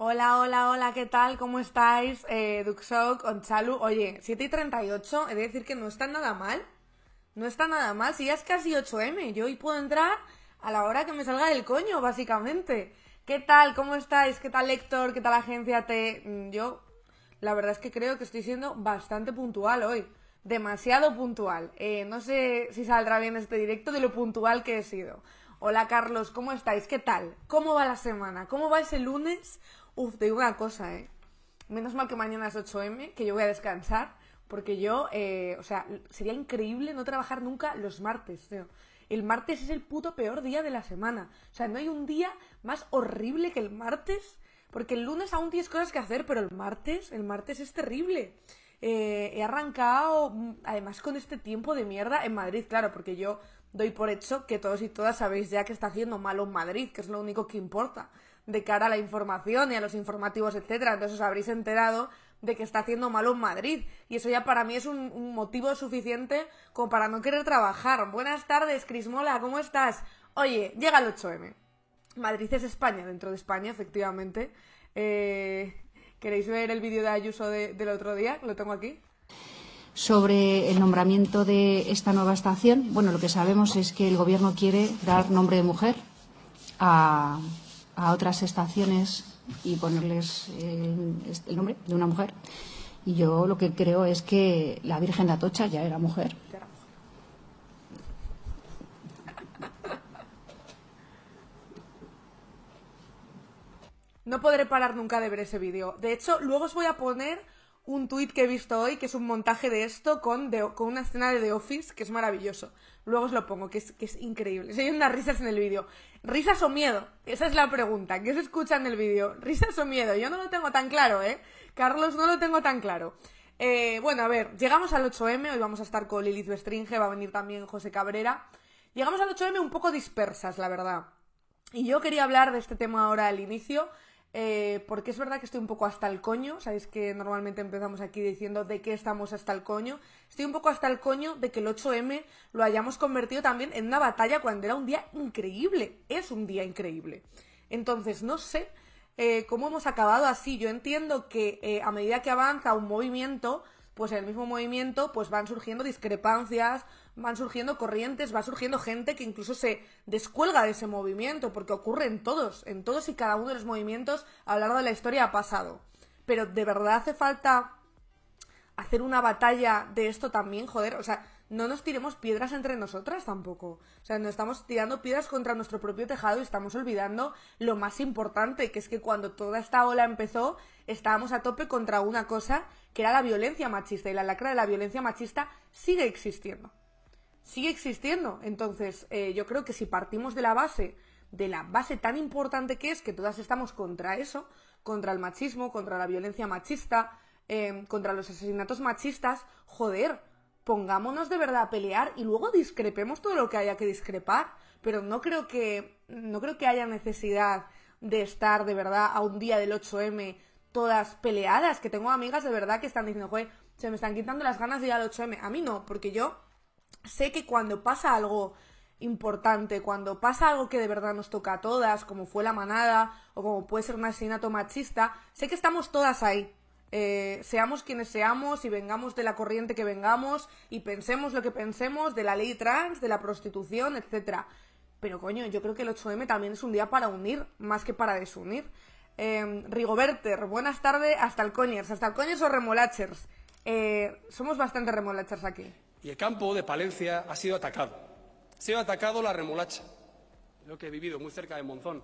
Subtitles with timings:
[0.00, 1.36] Hola, hola, hola, ¿qué tal?
[1.38, 2.24] ¿Cómo estáis?
[2.28, 3.78] Eh, Duxok, Onchalu.
[3.80, 6.62] Oye, 7 y 38, he de decir que no está nada mal.
[7.34, 9.32] No está nada mal, si ya es casi 8M.
[9.32, 10.16] Yo hoy puedo entrar
[10.60, 12.94] a la hora que me salga del coño, básicamente.
[13.26, 13.74] ¿Qué tal?
[13.74, 14.38] ¿Cómo estáis?
[14.38, 15.14] ¿Qué tal Héctor?
[15.14, 16.22] ¿Qué tal Agencia T?
[16.24, 16.80] Mm, Yo,
[17.40, 20.06] la verdad es que creo que estoy siendo bastante puntual hoy.
[20.44, 21.72] Demasiado puntual.
[21.74, 25.24] Eh, no sé si saldrá bien este directo de lo puntual que he sido.
[25.60, 26.86] Hola Carlos, ¿cómo estáis?
[26.86, 27.34] ¿Qué tal?
[27.48, 28.46] ¿Cómo va la semana?
[28.46, 29.58] ¿Cómo va ese lunes?
[29.98, 31.08] Uf, te digo una cosa, ¿eh?
[31.68, 34.14] Menos mal que mañana es 8M, que yo voy a descansar,
[34.46, 38.68] porque yo, eh, o sea, sería increíble no trabajar nunca los martes, tío.
[39.08, 41.32] El martes es el puto peor día de la semana.
[41.50, 42.30] O sea, no hay un día
[42.62, 44.38] más horrible que el martes,
[44.70, 48.36] porque el lunes aún tienes cosas que hacer, pero el martes, el martes es terrible.
[48.80, 53.40] Eh, he arrancado, mm, además con este tiempo de mierda en Madrid, claro, porque yo
[53.72, 56.92] doy por hecho que todos y todas sabéis ya que está haciendo malo en Madrid,
[56.92, 58.10] que es lo único que importa
[58.48, 60.94] de cara a la información y a los informativos, etcétera.
[60.94, 62.08] Entonces os habréis enterado
[62.40, 63.84] de que está haciendo malo en Madrid.
[64.08, 68.10] Y eso ya para mí es un, motivo suficiente como para no querer trabajar.
[68.10, 70.02] Buenas tardes, Crismola, ¿cómo estás?
[70.34, 71.52] Oye, llega el 8M.
[72.16, 74.50] Madrid es España, dentro de España, efectivamente.
[74.94, 75.74] Eh,
[76.18, 78.38] ¿Queréis ver el vídeo de Ayuso de- del otro día?
[78.42, 78.98] Lo tengo aquí.
[79.92, 84.54] Sobre el nombramiento de esta nueva estación, bueno, lo que sabemos es que el Gobierno
[84.56, 85.96] quiere dar nombre de mujer
[86.80, 87.40] a,
[87.98, 89.24] a otras estaciones
[89.64, 90.94] y ponerles eh,
[91.48, 92.32] el nombre de una mujer.
[93.04, 96.36] Y yo lo que creo es que la Virgen de Atocha ya era mujer.
[104.24, 105.96] No podré parar nunca de ver ese vídeo.
[106.00, 107.40] De hecho, luego os voy a poner
[107.86, 110.88] un tuit que he visto hoy, que es un montaje de esto con, The- con
[110.88, 112.70] una escena de The Office, que es maravilloso.
[113.06, 114.74] Luego os lo pongo, que es, que es increíble.
[114.74, 115.86] Se oyen unas risas en el vídeo.
[116.22, 117.06] ¿Risas o miedo?
[117.26, 118.22] Esa es la pregunta.
[118.22, 119.34] ¿Qué se escucha en el vídeo?
[119.34, 120.14] ¿Risas o miedo?
[120.16, 121.40] Yo no lo tengo tan claro, ¿eh?
[121.74, 123.14] Carlos, no lo tengo tan claro.
[123.58, 127.06] Eh, bueno, a ver, llegamos al 8M, hoy vamos a estar con Lilith Bestringe, va
[127.06, 128.46] a venir también José Cabrera.
[128.94, 131.06] Llegamos al 8M un poco dispersas, la verdad.
[131.72, 133.88] Y yo quería hablar de este tema ahora al inicio,
[134.34, 136.60] eh, porque es verdad que estoy un poco hasta el coño.
[136.60, 139.98] Sabéis que normalmente empezamos aquí diciendo de qué estamos hasta el coño.
[140.28, 143.86] Estoy un poco hasta el coño de que el 8M lo hayamos convertido también en
[143.86, 146.00] una batalla cuando era un día increíble.
[146.08, 147.22] Es un día increíble.
[147.70, 148.68] Entonces, no sé
[149.16, 150.58] eh, cómo hemos acabado así.
[150.58, 153.64] Yo entiendo que eh, a medida que avanza un movimiento,
[153.94, 156.84] pues en el mismo movimiento pues van surgiendo discrepancias,
[157.18, 162.06] van surgiendo corrientes, va surgiendo gente que incluso se descuelga de ese movimiento, porque ocurre
[162.06, 164.90] en todos, en todos y cada uno de los movimientos a lo largo de la
[164.90, 165.80] historia ha pasado.
[166.26, 167.74] Pero de verdad hace falta
[168.76, 173.24] hacer una batalla de esto también, joder, o sea, no nos tiremos piedras entre nosotras
[173.24, 173.80] tampoco.
[174.02, 178.00] O sea, nos estamos tirando piedras contra nuestro propio tejado y estamos olvidando lo más
[178.00, 182.64] importante, que es que cuando toda esta ola empezó, estábamos a tope contra una cosa
[182.92, 186.70] que era la violencia machista y la lacra de la violencia machista sigue existiendo.
[187.48, 188.40] Sigue existiendo.
[188.42, 190.98] Entonces, eh, yo creo que si partimos de la base,
[191.30, 194.46] de la base tan importante que es que todas estamos contra eso,
[194.82, 200.20] contra el machismo, contra la violencia machista, eh, contra los asesinatos machistas, joder,
[200.62, 204.52] pongámonos de verdad a pelear y luego discrepemos todo lo que haya que discrepar.
[204.82, 207.64] Pero no creo que, no creo que haya necesidad
[208.02, 210.36] de estar de verdad a un día del 8M
[210.70, 213.48] todas peleadas, que tengo amigas de verdad que están diciendo, joder,
[213.78, 215.38] se me están quitando las ganas de ir al 8M.
[215.40, 216.36] A mí no, porque yo
[217.08, 218.54] sé que cuando pasa algo
[219.00, 223.12] importante, cuando pasa algo que de verdad nos toca a todas, como fue la manada
[223.34, 226.52] o como puede ser un asesinato machista, sé que estamos todas ahí.
[226.90, 231.50] Eh, seamos quienes seamos y vengamos de la corriente que vengamos y pensemos lo que
[231.50, 234.46] pensemos de la ley trans, de la prostitución, etcétera.
[235.00, 237.94] Pero coño, yo creo que el 8M también es un día para unir, más que
[237.94, 238.68] para desunir.
[239.16, 243.28] Eh, Rigoberter, buenas tardes, hasta el coñers, hasta el coñers o remolachers.
[243.64, 245.72] Eh, somos bastante remolachers aquí.
[246.02, 247.96] Y el campo de Palencia ha sido atacado.
[248.56, 249.82] Ha sido atacado la remolacha,
[250.66, 252.02] lo que he vivido muy cerca de Monzón.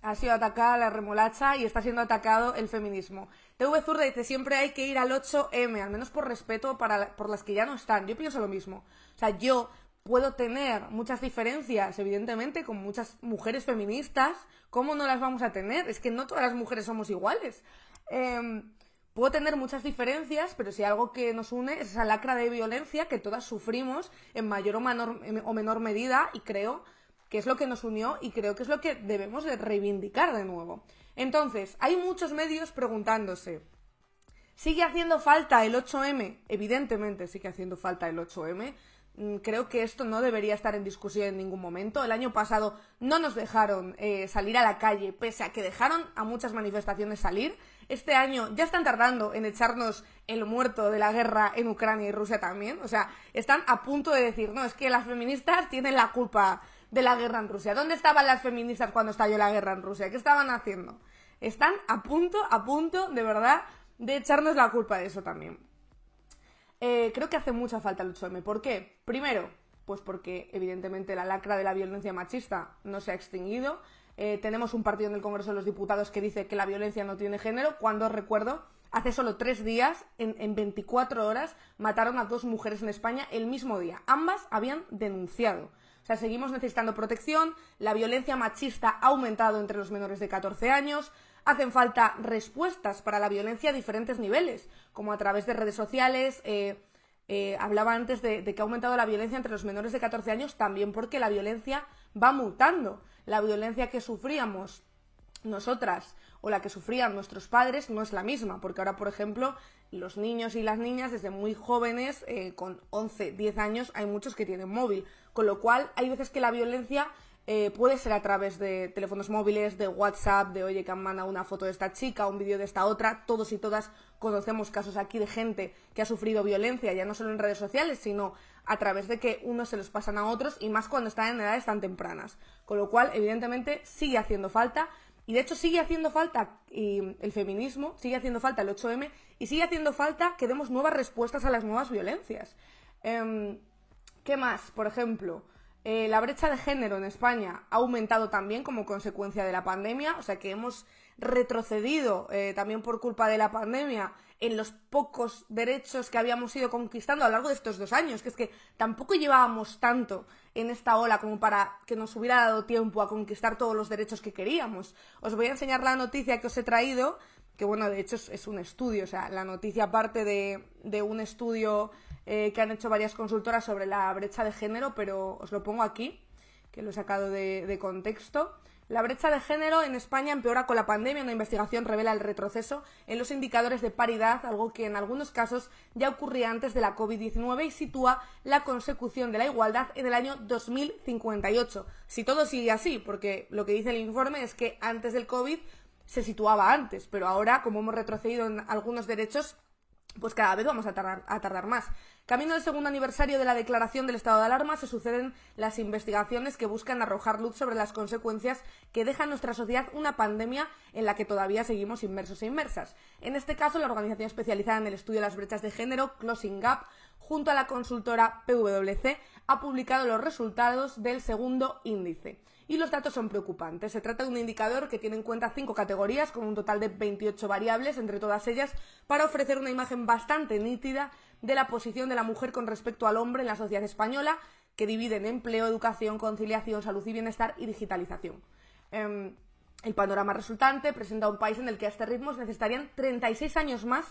[0.00, 3.28] Ha sido atacada la remolacha y está siendo atacado el feminismo.
[3.56, 7.28] TV Zurda dice, siempre hay que ir al 8M, al menos por respeto para, por
[7.28, 8.06] las que ya no están.
[8.06, 8.84] Yo pienso lo mismo.
[9.16, 9.70] O sea, yo
[10.04, 14.36] puedo tener muchas diferencias, evidentemente, con muchas mujeres feministas.
[14.70, 15.88] ¿Cómo no las vamos a tener?
[15.88, 17.64] Es que no todas las mujeres somos iguales.
[18.08, 18.72] Em,
[19.18, 23.08] puedo tener muchas diferencias, pero si algo que nos une es esa lacra de violencia
[23.08, 26.84] que todas sufrimos en mayor o menor, o menor medida y creo
[27.28, 30.36] que es lo que nos unió y creo que es lo que debemos de reivindicar
[30.36, 30.84] de nuevo.
[31.16, 33.60] Entonces, hay muchos medios preguntándose,
[34.54, 36.38] ¿sigue haciendo falta el 8M?
[36.46, 38.72] Evidentemente sigue haciendo falta el 8M.
[39.16, 42.04] Mm, creo que esto no debería estar en discusión en ningún momento.
[42.04, 46.04] El año pasado no nos dejaron eh, salir a la calle, pese a que dejaron
[46.14, 47.58] a muchas manifestaciones salir.
[47.88, 52.12] Este año ya están tardando en echarnos el muerto de la guerra en Ucrania y
[52.12, 52.78] Rusia también.
[52.82, 56.60] O sea, están a punto de decir, no, es que las feministas tienen la culpa
[56.90, 57.74] de la guerra en Rusia.
[57.74, 60.10] ¿Dónde estaban las feministas cuando estalló la guerra en Rusia?
[60.10, 61.00] ¿Qué estaban haciendo?
[61.40, 63.62] Están a punto, a punto, de verdad,
[63.98, 65.58] de echarnos la culpa de eso también.
[66.80, 68.42] Eh, creo que hace mucha falta el 8M.
[68.42, 69.00] ¿Por qué?
[69.04, 69.50] Primero,
[69.84, 73.80] pues porque evidentemente la lacra de la violencia machista no se ha extinguido.
[74.20, 77.04] Eh, tenemos un partido en el Congreso de los Diputados que dice que la violencia
[77.04, 82.24] no tiene género, cuando recuerdo, hace solo tres días, en, en 24 horas, mataron a
[82.24, 84.02] dos mujeres en España el mismo día.
[84.06, 85.70] Ambas habían denunciado.
[86.02, 90.70] O sea, seguimos necesitando protección, la violencia machista ha aumentado entre los menores de 14
[90.70, 91.12] años,
[91.44, 96.42] hacen falta respuestas para la violencia a diferentes niveles, como a través de redes sociales.
[96.44, 96.82] Eh,
[97.28, 100.56] eh, hablaba antes de, que ha aumentado la violencia entre los menores de 14 años,
[100.56, 101.86] también porque la violencia
[102.20, 103.02] va mutando.
[103.28, 104.82] La violencia que sufríamos
[105.44, 109.54] nosotras o la que sufrían nuestros padres no es la misma, porque ahora, por ejemplo,
[109.90, 114.34] los niños y las niñas desde muy jóvenes, eh, con 11, 10 años, hay muchos
[114.34, 115.04] que tienen móvil,
[115.34, 117.08] con lo cual hay veces que la violencia
[117.46, 121.28] eh, puede ser a través de teléfonos móviles, de WhatsApp, de oye que han mandado
[121.28, 123.24] una foto de esta chica, un vídeo de esta otra.
[123.26, 127.30] Todos y todas conocemos casos aquí de gente que ha sufrido violencia, ya no solo
[127.30, 128.32] en redes sociales, sino
[128.68, 131.40] a través de que unos se los pasan a otros y más cuando están en
[131.40, 132.38] edades tan tempranas.
[132.66, 134.88] Con lo cual, evidentemente, sigue haciendo falta.
[135.26, 139.62] Y de hecho sigue haciendo falta el feminismo, sigue haciendo falta el 8M y sigue
[139.62, 142.56] haciendo falta que demos nuevas respuestas a las nuevas violencias.
[143.02, 143.58] Em,
[144.24, 144.70] ¿Qué más?
[144.70, 145.42] Por ejemplo,
[145.84, 150.16] eh, la brecha de género en España ha aumentado también como consecuencia de la pandemia,
[150.18, 150.86] o sea que hemos
[151.18, 156.70] retrocedido eh, también por culpa de la pandemia en los pocos derechos que habíamos ido
[156.70, 160.70] conquistando a lo largo de estos dos años, que es que tampoco llevábamos tanto en
[160.70, 164.32] esta ola como para que nos hubiera dado tiempo a conquistar todos los derechos que
[164.32, 164.94] queríamos.
[165.20, 167.18] Os voy a enseñar la noticia que os he traído,
[167.56, 171.90] que bueno, de hecho es, un estudio, o sea, la noticia parte de un estudio
[172.30, 175.82] eh, que han hecho varias consultoras sobre la brecha de género, pero os lo pongo
[175.82, 176.20] aquí,
[176.70, 178.52] que lo he sacado de, contexto.
[178.88, 181.22] La brecha de género en España empeora con la pandemia.
[181.22, 185.68] Una investigación revela el retroceso en los indicadores de paridad, algo que en algunos casos
[185.94, 190.14] ya ocurría antes de la COVID-19 y sitúa la consecución de la igualdad en el
[190.14, 191.86] año 2058.
[192.06, 195.58] Si todo sigue así, porque lo que dice el informe es que antes del COVID
[196.06, 199.56] se situaba antes, pero ahora, como hemos retrocedido en algunos derechos,
[200.20, 201.86] pues cada vez vamos a tardar, más.
[202.26, 206.56] Camino del segundo aniversario de la declaración del estado de alarma se suceden las investigaciones
[206.56, 208.62] que buscan arrojar luz sobre las consecuencias
[208.92, 212.96] que deja en nuestra sociedad una pandemia en la que todavía seguimos inmersos e inmersas.
[213.20, 216.60] En este caso, la organización especializada en el estudio de las brechas de género, Closing
[216.60, 216.84] Gap,
[217.18, 223.14] junto a la consultora PwC, ha publicado los resultados del segundo índice y los datos
[223.14, 223.92] son preocupantes.
[223.92, 226.88] Se trata de un indicador que tiene en cuenta cinco categorías con un total de
[226.88, 228.72] 28 variables entre todas ellas
[229.06, 231.10] para ofrecer una imagen bastante nítida
[231.40, 234.38] de la posición de la mujer con respecto al hombre en la sociedad española,
[234.76, 238.40] que divide en empleo, educación, conciliación, salud y bienestar y digitalización.
[238.92, 239.34] Em,
[239.82, 243.56] el panorama resultante presenta un país en el que a este ritmo se necesitarían 36
[243.56, 244.04] años más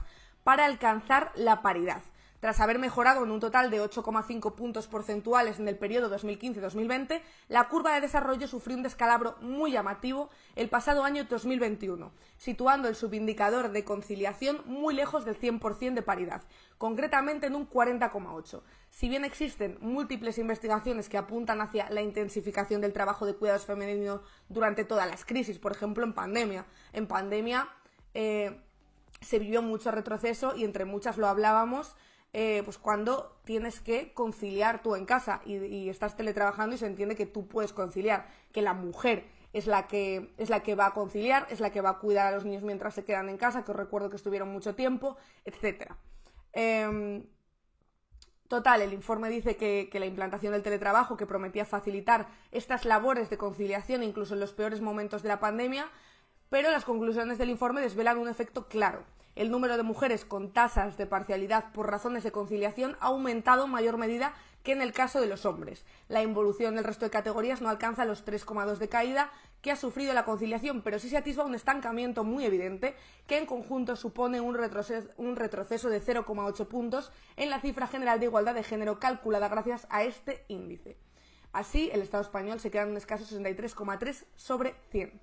[0.44, 2.02] para alcanzar la paridad.
[2.40, 7.68] Tras haber mejorado en un total de 8,5 puntos porcentuales en el periodo 2015-2020, la
[7.68, 13.72] curva de desarrollo sufrió un descalabro muy llamativo el pasado año 2021, situando el subindicador
[13.72, 16.44] de conciliación muy lejos del 100% de paridad,
[16.78, 18.62] concretamente en un 40,8.
[18.92, 24.22] Si bien existen múltiples investigaciones que apuntan hacia la intensificación del trabajo de cuidados femeninos
[24.48, 27.68] durante todas las crisis, por ejemplo en pandemia, en pandemia
[28.14, 28.62] eh,
[29.22, 31.96] se vivió mucho retroceso y entre muchas lo hablábamos
[32.34, 37.16] eh, pues cuando tienes que conciliar tú en casa y, estás teletrabajando y se entiende
[37.16, 40.94] que tú puedes conciliar, que la mujer es la que es la que va a
[40.94, 43.64] conciliar, es la que va a cuidar a los niños mientras se quedan en casa,
[43.64, 45.98] que os recuerdo que estuvieron mucho tiempo, etcétera.
[46.54, 47.26] Em,
[48.48, 53.30] total, el informe dice que, que, la implantación del teletrabajo, que prometía facilitar estas labores
[53.30, 55.90] de conciliación incluso en los peores momentos de la pandemia,
[56.50, 59.06] pero las conclusiones del informe desvelan un efecto claro
[59.38, 63.72] el número de mujeres con tasas de parcialidad por razones de conciliación ha aumentado en
[63.72, 65.86] mayor medida que en el caso de los hombres.
[66.10, 70.14] La involución del resto de categorías no alcanza los 3,2 de caída que ha sufrido
[70.14, 72.96] la conciliación, pero sí se atisba un estancamiento muy evidente
[73.28, 78.20] que en conjunto supone un retroceso, un retroceso de 0,8 puntos en la cifra general
[78.20, 80.98] de igualdad de género calculada gracias a este índice.
[81.54, 85.20] Así, el Estado español se queda en un escaso 63,3 sobre 100.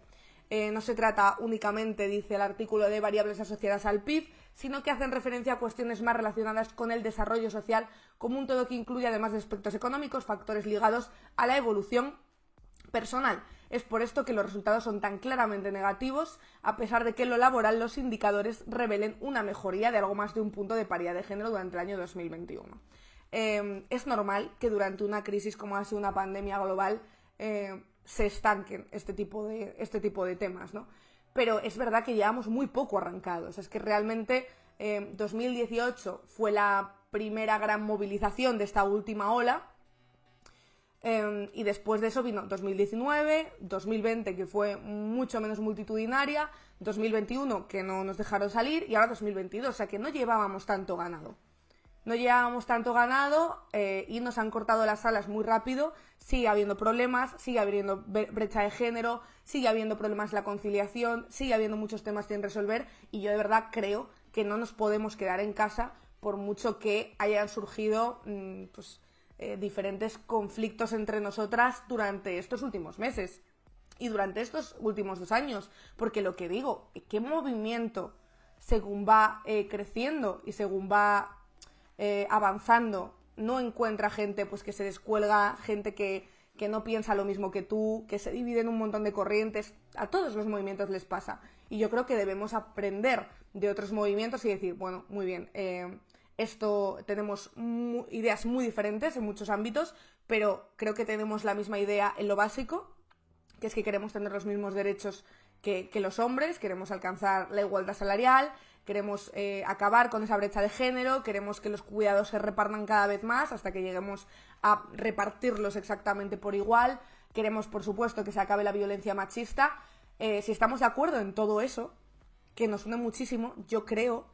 [0.50, 4.90] Eh, no se trata únicamente, dice el artículo, de variables asociadas al PIB, sino que
[4.90, 9.06] hacen referencia a cuestiones más relacionadas con el desarrollo social como un todo que incluye,
[9.06, 12.16] además de aspectos económicos, factores ligados a la evolución
[12.92, 13.42] personal.
[13.70, 17.30] Es por esto que los resultados son tan claramente negativos, a pesar de que en
[17.30, 21.14] lo laboral los indicadores revelen una mejoría de algo más de un punto de paridad
[21.14, 22.80] de género durante el año 2021.
[23.32, 27.02] Eh, es normal que durante una crisis como ha sido una pandemia global
[27.40, 30.86] eh, se estanquen este tipo de, este tipo de temas, ¿no?
[31.32, 33.58] Pero es verdad que llevamos muy poco arrancados.
[33.58, 34.46] Es que realmente
[34.78, 39.66] 2018 eh, fue la primera gran movilización de esta última ola.
[41.02, 47.82] Em, y después de eso vino 2019, 2020 que fue mucho menos multitudinaria, 2021 que
[47.82, 51.36] no nos dejaron salir y ahora 2022, o sea que no llevábamos tanto ganado
[52.04, 55.94] no llevábamos tanto ganado eh, y nos han cortado las alas muy rápido.
[56.18, 61.54] Sigue habiendo problemas, sigue habiendo brecha de género, sigue habiendo problemas en la conciliación, sigue
[61.54, 65.40] habiendo muchos temas sin resolver y yo de verdad creo que no nos podemos quedar
[65.40, 69.00] en casa por mucho que hayan surgido mm, pues,
[69.38, 73.42] eh, diferentes conflictos entre nosotras durante estos últimos meses
[73.98, 75.70] y durante estos últimos dos años.
[75.96, 78.14] Porque lo que digo, qué movimiento
[78.58, 81.43] según va eh, creciendo y según va
[81.98, 87.24] eh, avanzando no encuentra gente pues que se descuelga, gente que, que no piensa lo
[87.24, 90.90] mismo que tú, que se divide en un montón de corrientes, a todos los movimientos
[90.90, 91.40] les pasa.
[91.68, 95.98] Y yo creo que debemos aprender de otros movimientos y decir, bueno, muy bien, eh,
[96.36, 97.52] esto tenemos
[98.10, 99.94] ideas muy diferentes en muchos ámbitos,
[100.26, 102.90] pero creo que tenemos la misma idea en lo básico,
[103.60, 105.24] que es que queremos tener los mismos derechos
[105.62, 108.52] que, que los hombres, queremos alcanzar la igualdad salarial,
[108.84, 113.06] queremos eh, acabar con esa brecha de género, queremos que los cuidados se repartan cada
[113.06, 114.26] vez más hasta que lleguemos
[114.62, 117.00] a repartirlos exactamente por igual,
[117.32, 119.76] queremos, por supuesto, que se acabe la violencia machista.
[120.18, 121.92] Eh, si estamos de acuerdo en todo eso,
[122.54, 124.26] que nos une muchísimo, yo creo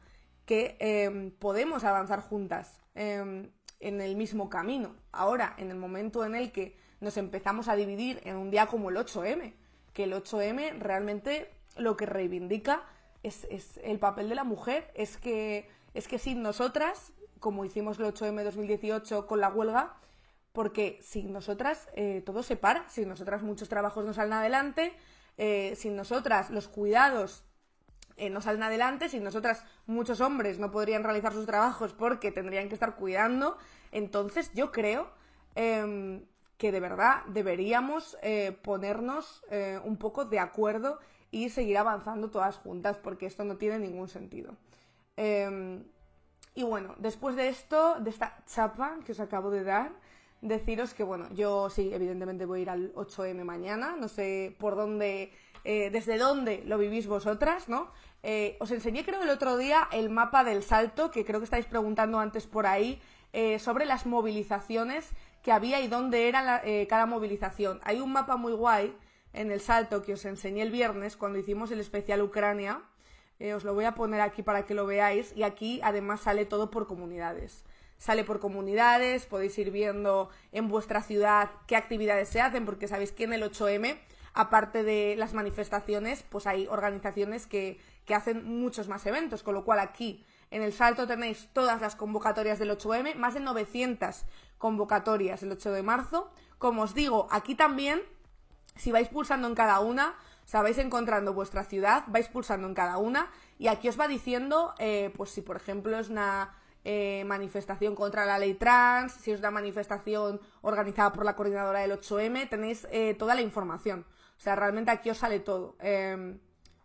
[0.45, 4.95] que em, podemos avanzar juntas em, en el mismo camino.
[5.11, 8.89] Ahora, en el momento en el que nos empezamos a dividir en un día como
[8.89, 9.55] el 8M,
[9.93, 12.83] que el 8M realmente lo que reivindica
[13.23, 14.91] es, es, el papel de la mujer.
[14.95, 19.95] Es que, es que sin nosotras, como hicimos el 8M 2018 con la huelga,
[20.53, 24.93] porque sin nosotras eh, todo se para, sin nosotras muchos trabajos no salen adelante,
[25.37, 27.45] eh, sin nosotras los cuidados
[28.17, 32.67] eh, no salen adelante, sin nosotras muchos hombres no podrían realizar sus trabajos porque tendrían
[32.67, 33.57] que estar cuidando.
[33.91, 35.09] Entonces yo creo
[35.55, 36.25] em,
[36.57, 38.17] que de verdad deberíamos
[38.61, 39.43] ponernos
[39.83, 40.99] un poco de acuerdo
[41.31, 44.55] y seguir avanzando todas juntas porque esto no tiene ningún sentido.
[45.15, 45.83] Em,
[46.53, 49.91] y bueno, después de esto, de esta chapa que os acabo de dar,
[50.41, 54.75] deciros que bueno, yo sí, evidentemente voy a ir al 8M mañana, no sé por
[54.75, 55.31] dónde,
[55.63, 57.89] eh, desde dónde lo vivís vosotras, ¿no?
[58.23, 61.65] Eh, os enseñé creo el otro día el mapa del salto, que creo que estáis
[61.65, 63.01] preguntando antes por ahí,
[63.33, 65.09] eh, sobre las movilizaciones
[65.41, 67.79] que había y dónde era cada movilización.
[67.83, 68.93] Hay un mapa muy guay
[69.33, 72.81] en el salto que os enseñé el viernes cuando hicimos el especial Ucrania.
[73.39, 76.45] Eh, os lo voy a poner aquí para que lo veáis y aquí además sale
[76.45, 77.63] todo por comunidades.
[77.97, 83.11] Sale por comunidades, podéis ir viendo en vuestra ciudad qué actividades se hacen, porque sabéis
[83.11, 83.99] que en el 8M,
[84.33, 89.63] aparte de las manifestaciones, pues hay organizaciones que, que hacen muchos más eventos, con lo
[89.63, 94.25] cual aquí en el salto tenéis todas las convocatorias del 8M, más de 900
[94.57, 96.31] convocatorias el 8 de marzo.
[96.57, 98.01] Como os digo, aquí también
[98.75, 102.73] si vais pulsando en cada una, o sea, vais encontrando vuestra ciudad, vais pulsando en
[102.73, 107.23] cada una y aquí os va diciendo, eh, pues si por ejemplo es una eh,
[107.25, 112.49] manifestación contra la ley trans, si es una manifestación organizada por la coordinadora del 8M,
[112.49, 114.05] tenéis eh, toda la información.
[114.35, 115.75] O sea, realmente aquí os sale todo.
[115.79, 116.39] Em,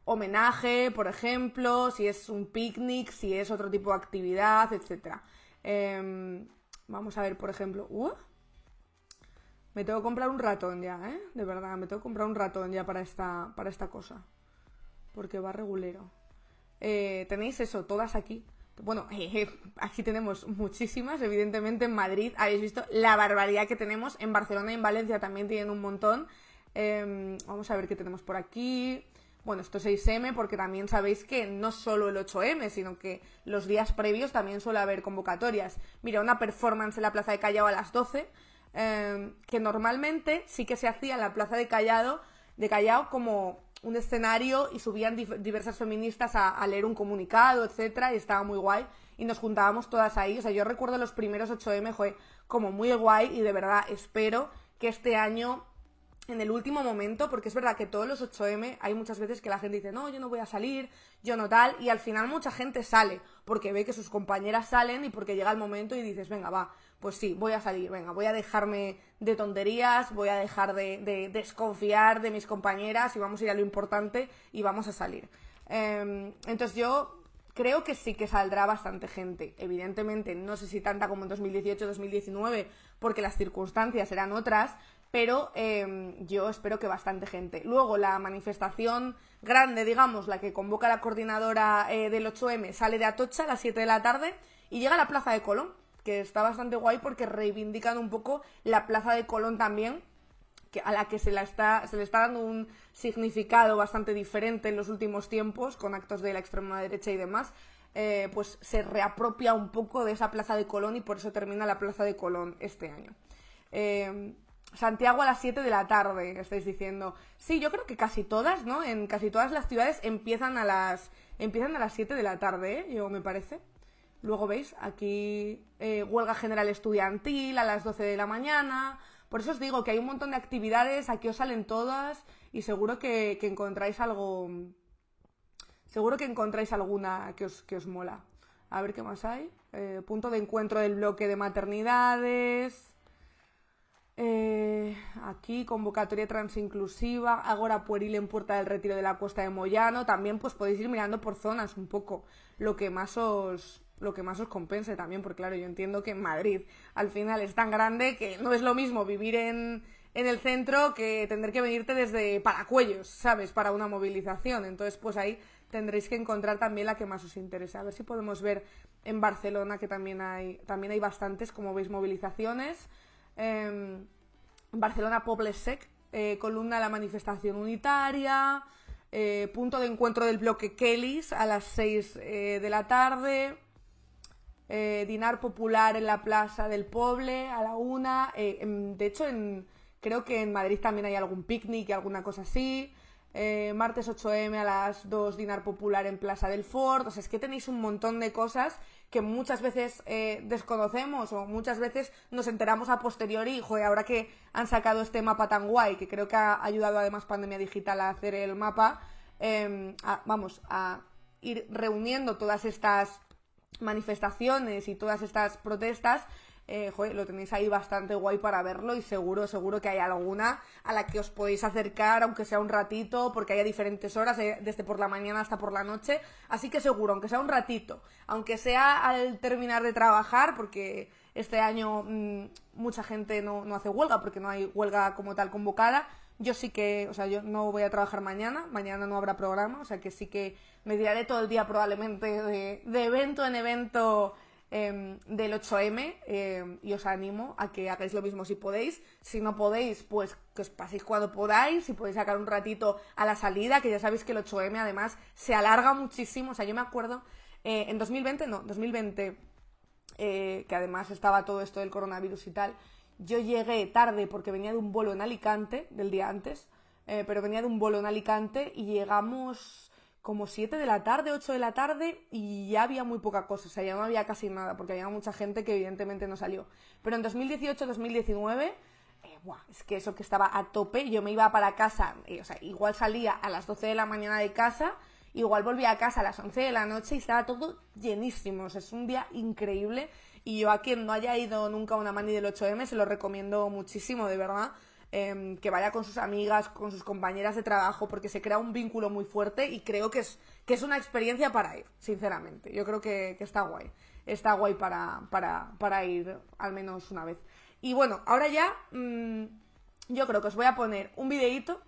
[0.05, 5.16] homenaje, por ejemplo, si es un picnic, si es otro tipo de actividad, etc.
[5.62, 6.47] Em,
[6.88, 7.87] vamos a ver, por ejemplo...
[7.88, 8.12] Uh,
[9.76, 11.21] me tengo que comprar un ratón ya, ¿eh?
[11.35, 14.23] De verdad, me tengo que comprar un ratón ya para esta, para esta cosa.
[15.12, 16.11] Porque va regulero.
[16.80, 18.42] Eh, tenéis eso, todas aquí.
[18.83, 19.06] Bueno,
[19.76, 24.16] aquí tenemos muchísimas, evidentemente en Madrid habéis visto la barbaridad que tenemos.
[24.18, 26.26] En Barcelona y en Valencia también tienen un montón.
[26.73, 29.04] Em, vamos a ver qué tenemos por aquí.
[29.45, 33.66] Bueno, esto es 6M porque también sabéis que no solo el 8M, sino que los
[33.66, 35.76] días previos también suele haber convocatorias.
[36.00, 38.26] Mira, una performance en la Plaza de Callao a las 12
[38.78, 42.21] Em, que normalmente sí que se hacía en la plaza de Callao,
[42.59, 48.16] de Callao como un escenario y subían diversas feministas a, leer un comunicado, etcétera, y
[48.16, 48.87] estaba muy guay.
[49.16, 50.38] Y nos juntábamos todas ahí.
[50.38, 52.18] O sea, yo recuerdo los primeros 8M, fue
[52.49, 55.64] como muy guay y de verdad espero que este año
[56.28, 59.49] en el último momento, porque es verdad que todos los 8M hay muchas veces que
[59.49, 60.90] la gente dice, no, yo no voy a salir,
[61.23, 65.04] yo no tal, y al final mucha gente sale, porque ve que sus compañeras salen
[65.04, 66.75] y porque llega el momento y dices, venga, va,
[67.07, 71.31] pues sí, voy a salir, venga, voy a dejarme de tonterías, voy a dejar de,
[71.33, 75.29] desconfiar de mis compañeras y vamos a ir a lo importante y vamos a salir.
[75.69, 77.23] Em, entonces yo
[77.55, 79.55] creo que sí que saldrá bastante gente.
[79.57, 82.67] Evidentemente, no sé si tanta como en 2018-2019,
[82.99, 84.75] porque las circunstancias eran otras,
[85.13, 87.63] pero em, yo espero que bastante gente.
[87.65, 93.05] Luego, la manifestación grande, digamos, la que convoca la coordinadora eh, del 8M, sale de
[93.05, 94.35] Atocha a las 7 de la tarde
[94.71, 98.43] y llega a la Plaza de Colón, que está bastante guay porque reivindican un poco
[98.63, 100.05] la Plaza de Colón también,
[100.71, 104.69] que, a la que se, la está, se le está dando un significado bastante diferente
[104.69, 107.53] en los últimos tiempos, con actos de la extrema derecha y demás.
[107.97, 111.67] Eh, pues se reapropia un poco de esa Plaza de Colón y por eso termina
[111.67, 113.13] la Plaza de Colón este año.
[113.73, 114.37] Eh,
[114.75, 117.17] Santiago a las 7 de la tarde, estáis diciendo.
[117.37, 118.85] Sí, yo creo que casi todas, ¿no?
[118.85, 121.11] En casi todas las ciudades empiezan a las
[121.41, 122.95] empiezan a las 7 de la tarde, ¿eh?
[122.95, 123.59] Yo me parece.
[124.23, 128.99] Luego veis, aquí eh, huelga general estudiantil a las 12 de la mañana.
[129.28, 132.62] Por eso os digo que hay un montón de actividades, aquí os salen todas y
[132.62, 134.49] seguro que, encontráis algo.
[135.87, 138.25] Seguro que encontráis alguna que os, que os mola.
[138.70, 139.50] A ver qué más hay.
[139.73, 142.96] Eh, punto de encuentro del bloque de maternidades.
[144.18, 150.06] Eh, aquí, convocatoria transinclusiva, Agora Pueril en Puerta del Retiro de la Costa de Moyano.
[150.06, 152.25] También pues podéis ir mirando por zonas un poco
[152.58, 156.15] lo que más os lo que más os compense también, porque claro, yo entiendo que
[156.15, 156.62] Madrid
[156.95, 159.83] al final es tan grande que no es lo mismo vivir en,
[160.15, 163.53] en el centro que tener que venirte desde Paracuellos, ¿sabes?
[163.53, 164.65] Para una movilización.
[164.65, 165.38] Entonces, pues ahí
[165.71, 167.79] tendréis que encontrar también la que más os interese.
[167.79, 168.65] A ver si podemos ver
[169.05, 172.88] en Barcelona que también hay, también hay bastantes, como veis, movilizaciones.
[173.37, 174.07] Em,
[174.73, 178.65] Barcelona Poblesec, eh, columna de la manifestación unitaria,
[179.12, 183.57] eh, punto de encuentro del bloque Kellys a las 6 eh, de la tarde,
[184.68, 189.25] dinar popular en la plaza del Poble a la 1, de hecho
[190.00, 192.92] creo que en Madrid también hay algún picnic y alguna cosa así,
[193.74, 197.38] martes 8M a las 2 dinar popular en Plaza del Ford, o sea, es que
[197.38, 198.79] tenéis un montón de cosas
[199.11, 204.31] que muchas veces eh, desconocemos o muchas veces nos enteramos a posteriori, y ahora que
[204.52, 208.11] han sacado este mapa tan guay, que creo que ha ayudado además Pandemia Digital a
[208.11, 209.00] hacer el mapa,
[209.38, 211.00] em, vamos, a
[211.40, 213.20] ir reuniendo todas estas
[213.81, 216.26] manifestaciones y todas estas protestas
[216.68, 220.92] eh, lo tenéis ahí bastante guay para verlo y seguro, seguro que hay alguna a
[220.92, 224.83] la que os podéis acercar, aunque sea un ratito, porque haya diferentes horas, eh, desde
[224.83, 226.20] por la mañana hasta por la noche.
[226.48, 231.61] Así que seguro, aunque sea un ratito, aunque sea al terminar de trabajar, porque este
[231.61, 236.09] año mm, mucha gente no, no hace huelga, porque no hay huelga como tal convocada.
[236.38, 239.81] Yo sí que, o sea, yo no voy a trabajar mañana, mañana no habrá programa,
[239.81, 243.57] o sea que sí que me tiraré todo el día probablemente de, de evento en
[243.57, 244.35] evento
[244.68, 249.01] Em, del 8M em, y os animo a que hagáis lo mismo si podéis.
[249.22, 253.25] Si no podéis, pues que os paséis cuando podáis, si podéis sacar un ratito a
[253.25, 256.51] la salida, que ya sabéis que el 8M además se alarga muchísimo.
[256.51, 257.22] O sea, yo me acuerdo
[257.62, 259.38] eh, en 2020, no, 2020,
[260.18, 262.75] eh, que además estaba todo esto del coronavirus y tal,
[263.18, 266.68] yo llegué tarde porque venía de un vuelo en Alicante, del día antes,
[267.07, 269.92] eh, pero venía de un vuelo en Alicante y llegamos
[270.26, 273.68] como 7 de la tarde, 8 de la tarde y ya había muy poca cosa,
[273.68, 276.66] o sea, ya no había casi nada, porque había mucha gente que evidentemente no salió.
[277.02, 278.72] Pero en 2018-2019,
[279.22, 279.38] eh,
[279.70, 282.59] es que eso que estaba a tope, yo me iba para casa, eh, o sea,
[282.61, 284.96] igual salía a las 12 de la mañana de casa,
[285.33, 288.70] igual volvía a casa a las 11 de la noche y estaba todo llenísimo, o
[288.70, 290.11] sea, es un día increíble
[290.46, 293.04] y yo a quien no haya ido nunca a una mani del 8M se lo
[293.04, 294.72] recomiendo muchísimo, de verdad
[295.12, 298.72] Em, que vaya con sus amigas, con sus compañeras de trabajo, porque se crea un
[298.72, 302.72] vínculo muy fuerte y creo que es, que es una experiencia para ir, sinceramente.
[302.72, 303.90] Yo creo que, está guay.
[304.26, 307.38] Está guay para, para, para, ir al menos una vez.
[307.80, 309.44] Y bueno, ahora ya mm,
[310.09, 311.80] yo creo que os voy a poner un videíto,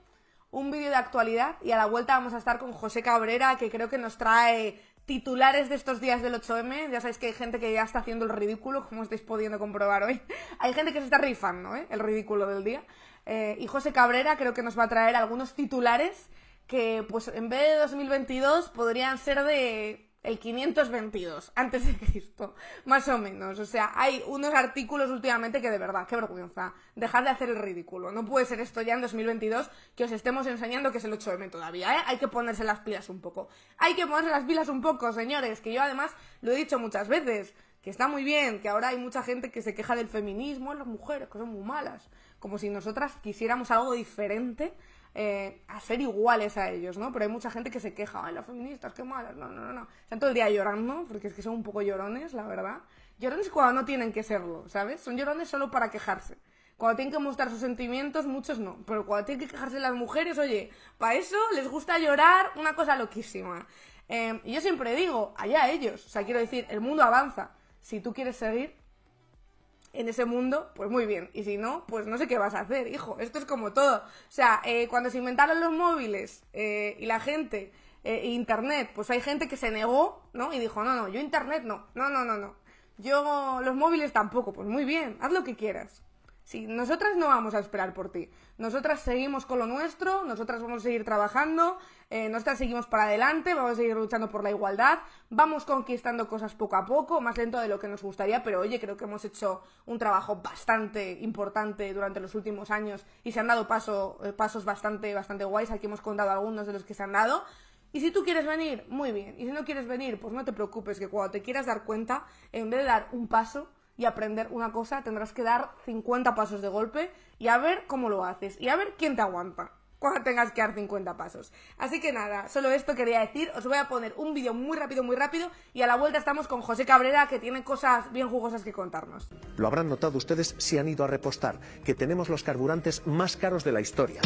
[0.50, 3.68] un vídeo de actualidad y a la vuelta vamos a estar con José Cabrera, que
[3.68, 6.90] creo que nos trae titulares de estos días del 8M.
[6.92, 10.04] Ya sabéis que hay gente que ya está haciendo el ridículo, como estáis pudiendo comprobar
[10.04, 10.20] hoy.
[10.60, 11.86] hay gente que se está rifando, ¿eh?
[11.90, 12.84] El ridículo del día.
[13.26, 16.28] Eh, y José Cabrera creo que nos va a traer algunos titulares
[16.66, 22.54] que, pues, en vez de 2022 podrían ser de el 522 antes de Cristo,
[22.84, 23.58] más o menos.
[23.58, 26.74] O sea, hay unos artículos últimamente que de verdad, qué vergüenza.
[26.94, 28.10] Dejad de hacer el ridículo.
[28.10, 31.50] No puede ser esto ya en 2022 que os estemos enseñando que es el 8M
[31.50, 32.02] todavía, ¿eh?
[32.06, 33.48] Hay que ponerse las pilas un poco.
[33.78, 37.08] Hay que ponerse las pilas un poco, señores, que yo además lo he dicho muchas
[37.08, 37.54] veces.
[37.82, 40.86] que está muy bien, que ahora hay mucha gente que se queja del feminismo, las
[40.86, 44.74] mujeres, que son muy malas, como si nosotras quisiéramos algo diferente
[45.14, 47.12] eh, a ser iguales a ellos, ¿no?
[47.12, 49.72] Pero hay mucha gente que se queja, ay, las feministas, qué malas, no, no, no,
[49.72, 49.88] no.
[50.02, 52.78] Están todo el día llorando, porque es que son un poco llorones, la verdad.
[53.18, 55.00] Llorones cuando no tienen que serlo, ¿sabes?
[55.00, 56.38] Son llorones solo para quejarse.
[56.76, 58.78] Cuando tienen que mostrar sus sentimientos, muchos no.
[58.86, 62.94] Pero cuando tienen que quejarse las mujeres, oye, para eso les gusta llorar, una cosa
[62.94, 63.66] loquísima.
[64.08, 66.06] Eh, y yo siempre digo, allá ellos.
[66.06, 67.50] O sea, quiero decir, el mundo avanza.
[67.80, 68.77] Si tú quieres seguir
[69.92, 71.30] en ese mundo, pues muy bien.
[71.32, 73.16] Y si no, pues no sé qué vas a hacer, hijo.
[73.20, 73.98] Esto es como todo.
[73.98, 77.72] O sea, eh, cuando se inventaron los móviles eh, y la gente,
[78.04, 80.52] Internet, pues hay gente que se negó, ¿no?
[80.54, 81.86] Y dijo, no, no, yo Internet no.
[81.94, 82.54] No, no, no, no.
[82.96, 84.52] Yo los móviles tampoco.
[84.52, 86.02] Pues muy bien, haz lo que quieras.
[86.48, 88.30] Sí, nosotras no vamos a esperar por ti.
[88.56, 91.76] Nosotras seguimos con lo nuestro, nosotras vamos a seguir trabajando,
[92.08, 96.54] eh, nosotras seguimos para adelante, vamos a seguir luchando por la igualdad, vamos conquistando cosas
[96.54, 99.26] poco a poco, más lento de lo que nos gustaría, pero oye, creo que hemos
[99.26, 104.32] hecho un trabajo bastante importante durante los últimos años y se han dado paso, eh,
[104.32, 105.70] pasos bastante, bastante guays.
[105.70, 107.44] Aquí hemos contado algunos de los que se han dado.
[107.92, 109.34] Y si tú quieres venir, muy bien.
[109.38, 112.24] Y si no quieres venir, pues no te preocupes, que cuando te quieras dar cuenta,
[112.52, 116.62] en vez de dar un paso, y aprender una cosa, tendrás que dar 50 pasos
[116.62, 120.22] de golpe y a ver cómo lo haces y a ver quién te aguanta cuando
[120.22, 121.52] tengas que dar 50 pasos.
[121.76, 123.50] Así que nada, solo esto quería decir.
[123.56, 126.46] Os voy a poner un vídeo muy rápido, muy rápido y a la vuelta estamos
[126.46, 129.28] con José Cabrera que tiene cosas bien jugosas que contarnos.
[129.56, 133.64] Lo habrán notado ustedes si han ido a repostar, que tenemos los carburantes más caros
[133.64, 134.20] de la historia.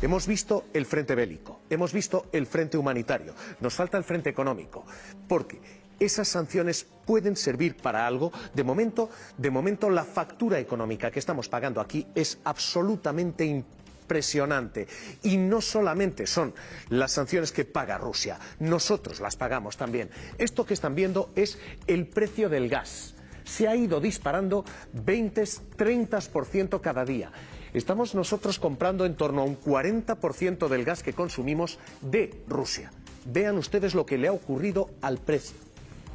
[0.00, 4.84] Hemos visto el frente bélico, hemos visto el frente humanitario, nos falta el frente económico,
[5.26, 5.60] porque
[5.98, 8.30] esas sanciones pueden servir para algo.
[8.54, 14.86] De momento, de momento la factura económica que estamos pagando aquí es absolutamente impresionante.
[15.24, 16.54] Y no solamente son
[16.90, 20.10] las sanciones que paga Rusia, nosotros las pagamos también.
[20.38, 21.58] Esto que están viendo es
[21.88, 23.14] el precio del gas.
[23.44, 27.32] Se ha ido disparando 20-30% cada día.
[27.78, 32.90] Estamos nosotros comprando en torno a un 40% del gas que consumimos de Rusia.
[33.24, 35.56] Vean ustedes lo que le ha ocurrido al precio.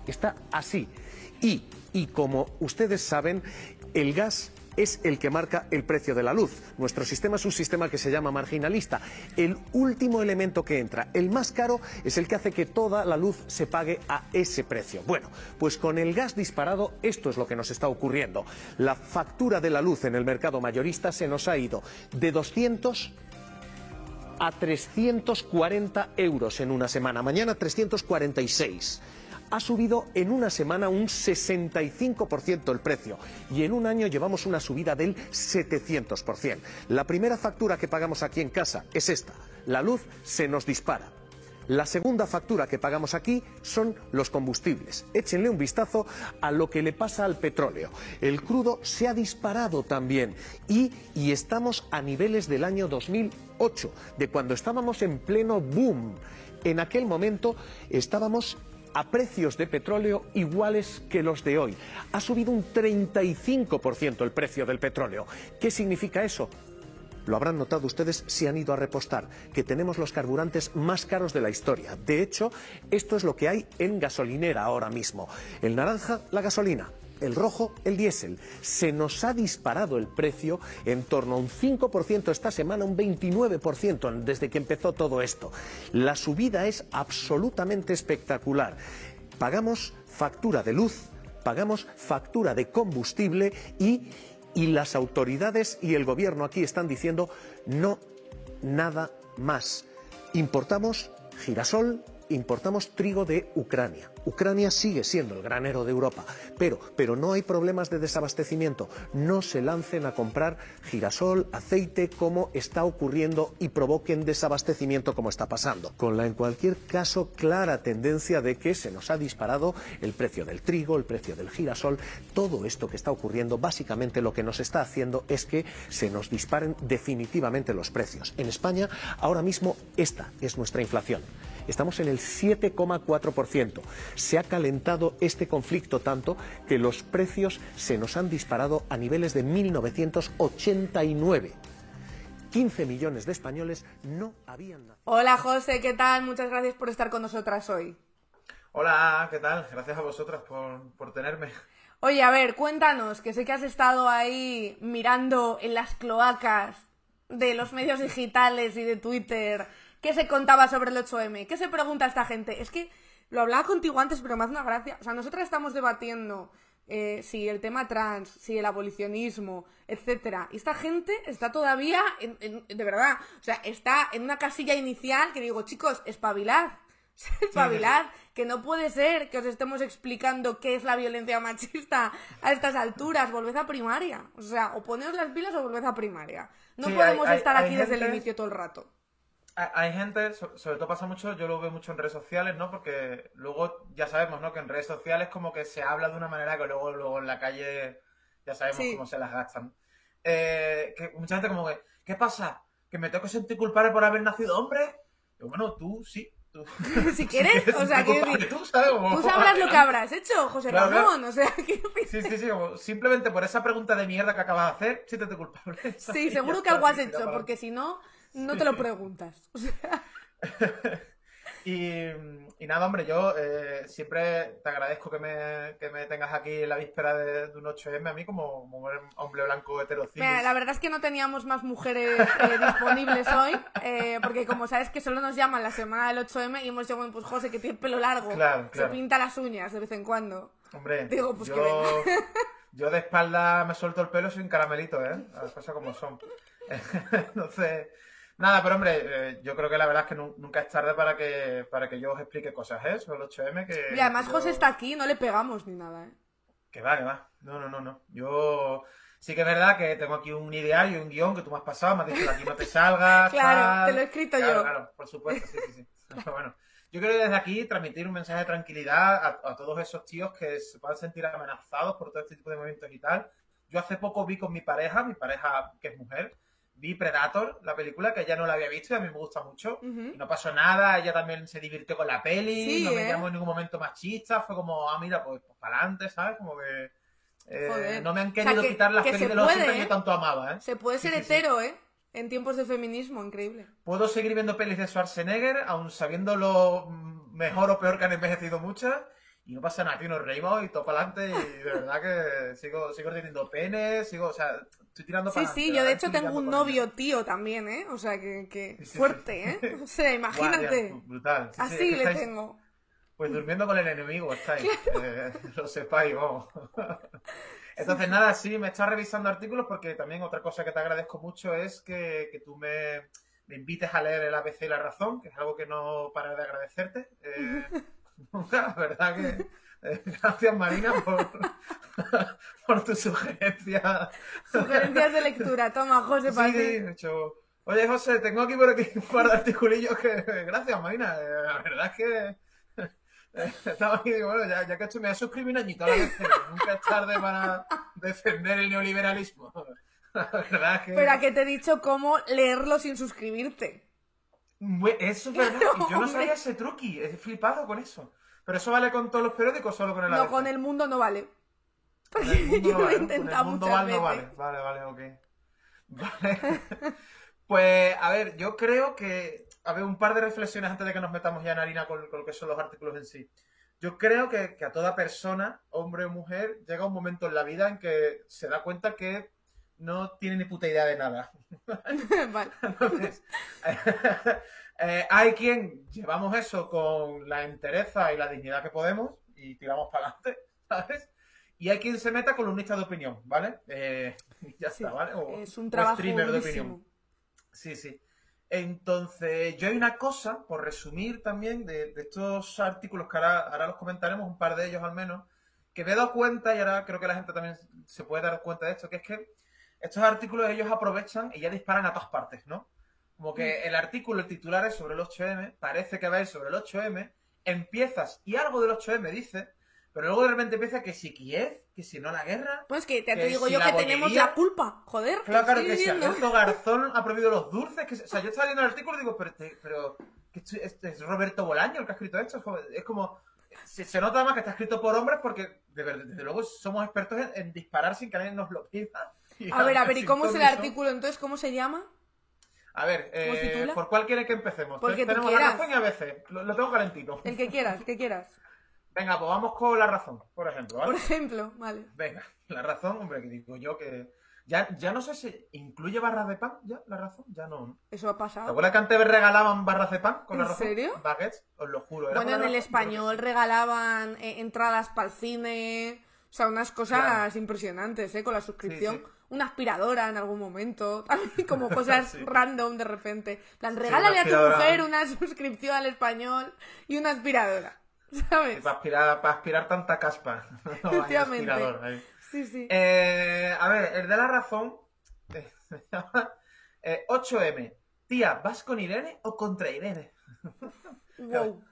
[0.06, 0.90] Está así.
[1.42, 3.42] Y, y como ustedes saben,
[3.94, 6.52] el gas es el que marca el precio de la luz.
[6.78, 9.02] Nuestro sistema es un sistema que se llama marginalista.
[9.38, 13.18] El último elemento que entra, el más caro, es el que hace que toda la
[13.18, 15.02] luz se pague a ese precio.
[15.06, 18.46] Bueno, pues con el gas disparado esto es lo que nos está ocurriendo.
[18.78, 21.84] La factura de la luz en el mercado mayorista se nos ha ido
[22.16, 23.14] de 200
[24.40, 27.22] a 340 euros en una semana.
[27.22, 29.02] Mañana 346
[29.54, 33.20] ha subido en una semana un 65% el precio
[33.52, 36.58] y en un año llevamos una subida del 700%.
[36.90, 39.34] La primera factura que pagamos aquí en casa es esta.
[39.68, 41.08] La luz se nos dispara.
[41.68, 45.06] La segunda factura que pagamos aquí son los combustibles.
[45.14, 46.08] Échenle un vistazo
[46.42, 47.92] a lo que le pasa al petróleo.
[48.22, 50.34] El crudo se ha disparado también
[50.68, 56.16] y, y, estamos a niveles del año 2008, de cuando estábamos en pleno boom.
[56.64, 57.56] En aquel momento
[57.90, 58.58] estábamos
[58.94, 61.76] a precios de petróleo iguales que los de hoy.
[62.12, 65.26] Ha subido un 35% el precio del petróleo.
[65.60, 66.50] ¿Qué significa eso?
[67.26, 71.32] Lo habrán notado ustedes si han ido a repostar, que tenemos los carburantes más caros
[71.32, 71.96] de la historia.
[71.96, 72.52] De hecho,
[72.92, 75.30] esto es lo que hay en gasolinera ahora mismo.
[75.62, 76.90] El naranja, la gasolina
[77.24, 78.40] el rojo, el diésel.
[78.62, 84.24] Se nos ha disparado el precio en torno a un 5% esta semana, un 29%
[84.24, 85.52] desde que empezó todo esto.
[85.92, 88.78] La subida es absolutamente espectacular.
[89.38, 91.10] Pagamos factura de luz,
[91.44, 94.10] pagamos factura de combustible y,
[94.54, 97.30] y las autoridades y el gobierno aquí están diciendo
[97.66, 98.00] no,
[98.62, 99.86] nada más.
[100.34, 101.12] Importamos
[101.46, 104.12] girasol, importamos trigo de Ucrania.
[104.26, 106.26] Ucrania sigue siendo el granero de Europa,
[106.58, 108.88] pero, pero no hay problemas de desabastecimiento.
[109.14, 115.48] No se lancen a comprar girasol, aceite, como está ocurriendo y provoquen desabastecimiento como está
[115.48, 115.92] pasando.
[115.98, 120.46] Con la, en cualquier caso, clara tendencia de que se nos ha disparado el precio
[120.46, 121.98] del trigo, el precio del girasol.
[122.34, 126.30] Todo esto que está ocurriendo, básicamente lo que nos está haciendo es que se nos
[126.30, 128.34] disparen definitivamente los precios.
[128.38, 131.22] En España, ahora mismo, esta es nuestra inflación.
[131.68, 133.82] Estamos en el 7,4%.
[134.16, 139.34] Se ha calentado este conflicto tanto que los precios se nos han disparado a niveles
[139.34, 141.54] de 1989.
[142.52, 145.02] 15 millones de españoles no habían nacido.
[145.06, 146.24] Hola José, ¿qué tal?
[146.24, 147.98] Muchas gracias por estar con nosotras hoy.
[148.74, 149.66] Hola, ¿qué tal?
[149.72, 151.48] Gracias a vosotras por, por tenerme.
[152.00, 156.76] Oye, a ver, cuéntanos, que sé que has estado ahí mirando en las cloacas
[157.30, 159.68] de los medios digitales y de Twitter,
[160.04, 161.48] ¿qué se contaba sobre el 8M?
[161.48, 162.62] ¿Qué se pregunta esta gente?
[162.62, 162.92] Es que
[163.32, 164.98] lo hablaba contigo antes, pero me hace una gracia.
[165.02, 166.52] O sea, nosotros estamos debatiendo
[166.88, 170.50] eh, si el tema trans, si el abolicionismo, etcétera.
[170.52, 174.76] Y esta gente está todavía, en- en- de verdad, o sea, está en una casilla
[174.76, 176.72] inicial que digo, chicos, espabilad.
[177.42, 182.12] Espabilad, que no puede ser que os estemos explicando qué es la violencia machista
[182.42, 183.32] a estas alturas.
[183.32, 184.26] Volved a primaria.
[184.36, 186.50] O sea, o poneos las pilas o volved a primaria.
[186.76, 188.92] No Sí, podemos hay- estar hay aquí desde el inicio todo el rato.
[189.56, 192.72] Hay gente, so- sobre todo pasa mucho, yo lo veo mucho en redes sociales, ¿no?
[192.72, 194.52] Porque luego ya sabemos, ¿no?
[194.52, 197.28] Que en redes sociales como que se habla de una manera que luego, luego en
[197.28, 198.02] la calle
[198.48, 198.94] ya sabemos Sí.
[198.96, 199.74] cómo se las gastan.
[200.24, 202.64] Eh, que mucha gente como que, ¿qué pasa?
[202.90, 204.96] ¿Que me tengo que sentir culpable por haber nacido hombre?
[205.40, 206.28] Bueno, tú sí.
[206.52, 206.64] Tú,
[207.16, 208.90] Si quieres, o sea, culpable decir, tú, ¿sabes?
[208.92, 211.06] Como, tú sabrás lo que habrás hecho, José Claro, claro.
[211.12, 211.24] Ramón.
[211.26, 214.80] O sea, decir- Sí, sí, sí, como simplemente por esa pregunta de mierda que acabas
[214.80, 215.80] de hacer, siéntete culpable.
[216.00, 218.00] Sí, seguro que algo has hecho, porque si no,
[218.34, 219.50] no te lo preguntas.
[219.54, 220.04] O sea,
[221.66, 222.10] Y,
[222.60, 226.70] y nada, hombre, yo eh, siempre te agradezco que me, que me tengas aquí en
[226.70, 230.16] la víspera de, de un 8M a mí como, como hombre blanco heterocilis.
[230.16, 234.68] mira, la verdad es que no teníamos más mujeres eh, disponibles hoy, eh, porque como
[234.68, 237.60] sabes que solo nos llaman la semana del 8M y hemos bueno, pues José, que
[237.60, 240.52] tiene pelo largo, Claro, se pinta las uñas de vez en cuando.
[240.74, 242.04] Hombre, Digo, pues que yo,
[242.74, 245.28] yo de espalda me suelto el pelo sin caramelito, ¿eh?
[245.34, 246.20] Las cosas como son.
[247.12, 247.88] Entonces,
[248.44, 250.94] nada, pero hombre, eh, yo creo que la verdad es que nu- nunca es tarde
[250.94, 253.00] para que, para que yo os explique cosas, ¿eh?
[253.00, 253.66] Sobre el 8M.
[253.66, 256.12] Que, Y además que José yo- está aquí, no le pegamos ni nada, ¿eh?
[256.70, 257.30] Que va, que va.
[257.42, 258.02] No, no, no, no.
[258.10, 258.84] Yo
[259.20, 261.58] sí que es verdad que tengo aquí un ideal y un guion que tú me
[261.58, 263.32] has pasado, me has dicho que aquí no te salgas.
[263.32, 263.86] Claro, tal.
[263.88, 264.62] te lo he escrito Claro, yo.
[264.62, 265.88] Claro, por supuesto, sí, sí, sí.
[266.10, 266.56] Pero bueno,
[266.92, 270.60] yo quiero desde aquí transmitir un mensaje de tranquilidad a, a todos esos tíos que
[270.60, 273.32] se puedan sentir amenazados por todo este tipo de movimientos y tal.
[273.70, 276.36] Yo hace poco vi con mi pareja, mi pareja que es mujer,
[276.76, 279.42] vi Predator, la película, que ella no la había visto y a mí me gusta
[279.44, 279.80] mucho.
[279.82, 280.12] Ujú.
[280.14, 283.08] Y no pasó nada, ella también se divirtió con la peli, Sí, no me ¿eh?
[283.08, 286.38] llamó en ningún momento machista, fue como, ah, mira, pues, pues para adelante, ¿sabes?
[286.38, 286.92] Como que
[287.48, 289.58] eh, no me han O sea, querido que- quitar las que pelis de los puede,
[289.60, 289.84] 80 que ¿eh?
[289.84, 290.62] yo tanto amaba, ¿eh?
[290.62, 291.34] Se puede Sí, ser sí, sí.
[291.34, 291.76] hetero, ¿eh?
[292.14, 293.66] En tiempos de feminismo, increíble.
[293.84, 296.88] Puedo seguir viendo pelis de Schwarzenegger, aun sabiendo lo
[297.34, 299.02] mejor o peor que han envejecido muchas,
[299.46, 302.56] y no pasa nada, tío, nos reímos y todo para adelante, y de verdad que
[302.56, 304.52] sigo, sigo teniendo penes, sigo, o sea,
[304.88, 307.86] estoy tirando Sí, para sí, yo de hecho tengo un novio tío también, ¿eh?
[307.90, 309.78] O sea, que, que Sí, sí, fuerte, ¿eh?
[309.82, 310.94] O sea, imagínate.
[311.06, 311.50] brutal.
[311.54, 312.58] Sí, sí, Así le estáis- tengo.
[313.18, 314.68] Pues durmiendo con el enemigo estáis.
[315.04, 316.48] Eh, lo sepáis, vamos.
[317.76, 321.54] Entonces, nada, sí, me estás revisando artículos porque también otra cosa que te agradezco mucho
[321.54, 323.10] es que, que tú me,
[323.48, 326.36] me invites a leer el ABC y la razón, que es algo que no para
[326.36, 327.10] de agradecerte.
[327.22, 327.64] Eh,
[328.52, 329.48] la verdad que.
[329.90, 331.30] eh, gracias, Marina, por,
[332.68, 334.10] por tu sugerencia.
[334.52, 335.74] Sugerencias de lectura.
[335.74, 336.60] Toma, José, Sí, para ti.
[336.92, 337.34] hecho,
[337.66, 340.10] Oye, José, tengo aquí por aquí un par de articulillos que.
[340.46, 341.16] Gracias, Marina.
[341.20, 342.28] eh, La verdad es que.
[343.36, 345.88] eh, Estaba aquí bueno, ya, ya que esto me voy a suscribir un añito a
[345.88, 346.14] la vez,
[346.52, 349.52] nunca es tarde para defender el neoliberalismo.
[350.14, 350.94] La verdad es que.
[350.94, 353.90] Pero a que te he dicho cómo leerlo sin suscribirte.
[355.00, 355.62] Es verdad.
[355.76, 357.00] y yo no sabía ese truqui.
[357.02, 358.14] He flipado con eso.
[358.46, 360.30] Pero eso vale con todos los periódicos solo con el No, ABC?
[360.30, 361.30] con el mundo no vale.
[362.22, 362.98] Mundo Yo no lo he ¿no?
[362.98, 364.22] Intentado mundo muchas val no vale.
[364.22, 364.36] veces.
[364.36, 365.00] Vale, vale, ok.
[365.88, 366.46] Vale.
[367.48, 369.48] Pues, a ver, yo creo que.
[369.64, 372.08] A ver, un par de reflexiones antes de que nos metamos ya en harina con,
[372.10, 373.30] con lo que son los artículos en sí.
[373.80, 377.44] Yo creo que, que a toda persona, hombre o mujer, llega un momento en la
[377.44, 379.32] vida en que se da cuenta que
[379.78, 381.32] no tiene ni puta idea de nada.
[382.32, 382.52] vale.
[382.62, 383.24] Entonces,
[384.80, 389.90] eh, hay quien llevamos eso con la entereza y la dignidad que podemos y tiramos
[389.92, 391.10] para adelante, ¿sabes?
[391.58, 393.60] Y hay quien se meta columnista de opinión, ¿vale?
[393.68, 395.14] Eh, y ya Sí, está, ¿vale?
[395.14, 396.86] O- es un o trabajo streamer de opinión.
[397.52, 398.00] Sí, sí.
[398.50, 403.68] Entonces, yo hay una cosa, por resumir también, de, de estos artículos que ahora, ahora
[403.68, 405.24] los comentaremos, un par de ellos al menos,
[405.74, 407.58] que me he dado cuenta, y ahora creo que la gente también
[407.88, 409.34] se puede dar cuenta de esto, que es que
[409.84, 412.68] estos artículos ellos aprovechan y ya disparan a todas partes, ¿no?
[413.18, 416.28] Como que el artículo, el titular es sobre el 8M, parece que va a ir
[416.28, 417.12] sobre el 8M,
[417.46, 419.50] empiezas y algo del 8M dice,
[419.94, 423.02] pero luego de repente empieza que si Kiev, que si no la guerra, Pues que
[423.04, 424.82] te Que digo si yo que tenemos la culpa.
[424.86, 425.90] Joder, Claro, claro que si.
[425.90, 427.86] Alberto Garzón ha prohibido los dulces.
[427.86, 429.98] Que, o sea, yo estaba leyendo el artículo y digo, pero, este- pero
[430.32, 432.44] que esto- este es Roberto Bolaño el que ha escrito esto.
[432.72, 433.20] Es como-.
[433.66, 437.20] Se, se nota más que está escrito por hombres porque, de desde luego, somos expertos
[437.20, 439.14] en, en disparar sin que nadie nos lo pida.
[439.54, 441.18] A ver, a ver, ¿y cómo es el artículo entonces?
[441.20, 441.84] ¿Cómo se llama?
[442.76, 443.68] A ver, ¿Cómo se eh?
[443.74, 444.80] ¿por cuál quiere que empecemos?
[444.80, 446.24] Por el que tú Tenemos la razón y a veces.
[446.30, 447.22] Lo, lo tengo calentito.
[447.24, 448.28] El que quieras, el que quieras.
[448.96, 450.78] Venga, pues vamos con la razón, por ejemplo.
[450.78, 450.92] ¿vale?
[450.92, 451.86] Por ejemplo, vale.
[451.96, 454.12] Venga, la razón, hombre, que digo yo que
[454.46, 457.80] Ya, ya no sé si incluye barras de pan, ya, la razón, ya no.
[457.90, 458.50] Eso ha ¿Te pasado.
[458.52, 460.68] acuerdas que antes regalaban barras de pan con la ¿En razón?
[460.68, 461.00] serio?
[461.04, 462.10] Baguettes, os lo juro.
[462.10, 466.04] era Bueno, en el español regalaban eh, entradas para el cine.
[466.30, 467.38] O sea, unas cosas Claro.
[467.40, 468.24] impresionantes, ¿eh?
[468.24, 468.96] Con la suscripción.
[468.98, 469.12] Sí, sí.
[469.30, 471.06] Una aspiradora en algún momento.
[471.48, 472.24] Como cosas Sí.
[472.26, 473.42] random de repente.
[473.54, 476.54] En plan, Sí, regálale una a tu mujer una suscripción al español
[476.88, 477.80] y una aspiradora.
[478.30, 478.62] ¿Sabes?
[478.62, 480.48] Para aspirar, para aspirar tanta caspa.
[480.66, 482.02] Efectivamente.
[482.32, 482.68] Sí, sí.
[482.70, 484.76] Eh, a ver, el de la razón.
[486.82, 487.74] eh, 8M.
[488.08, 490.12] Tía, ¿vas con Irene o contra Irene?
[491.18, 491.64] Wow.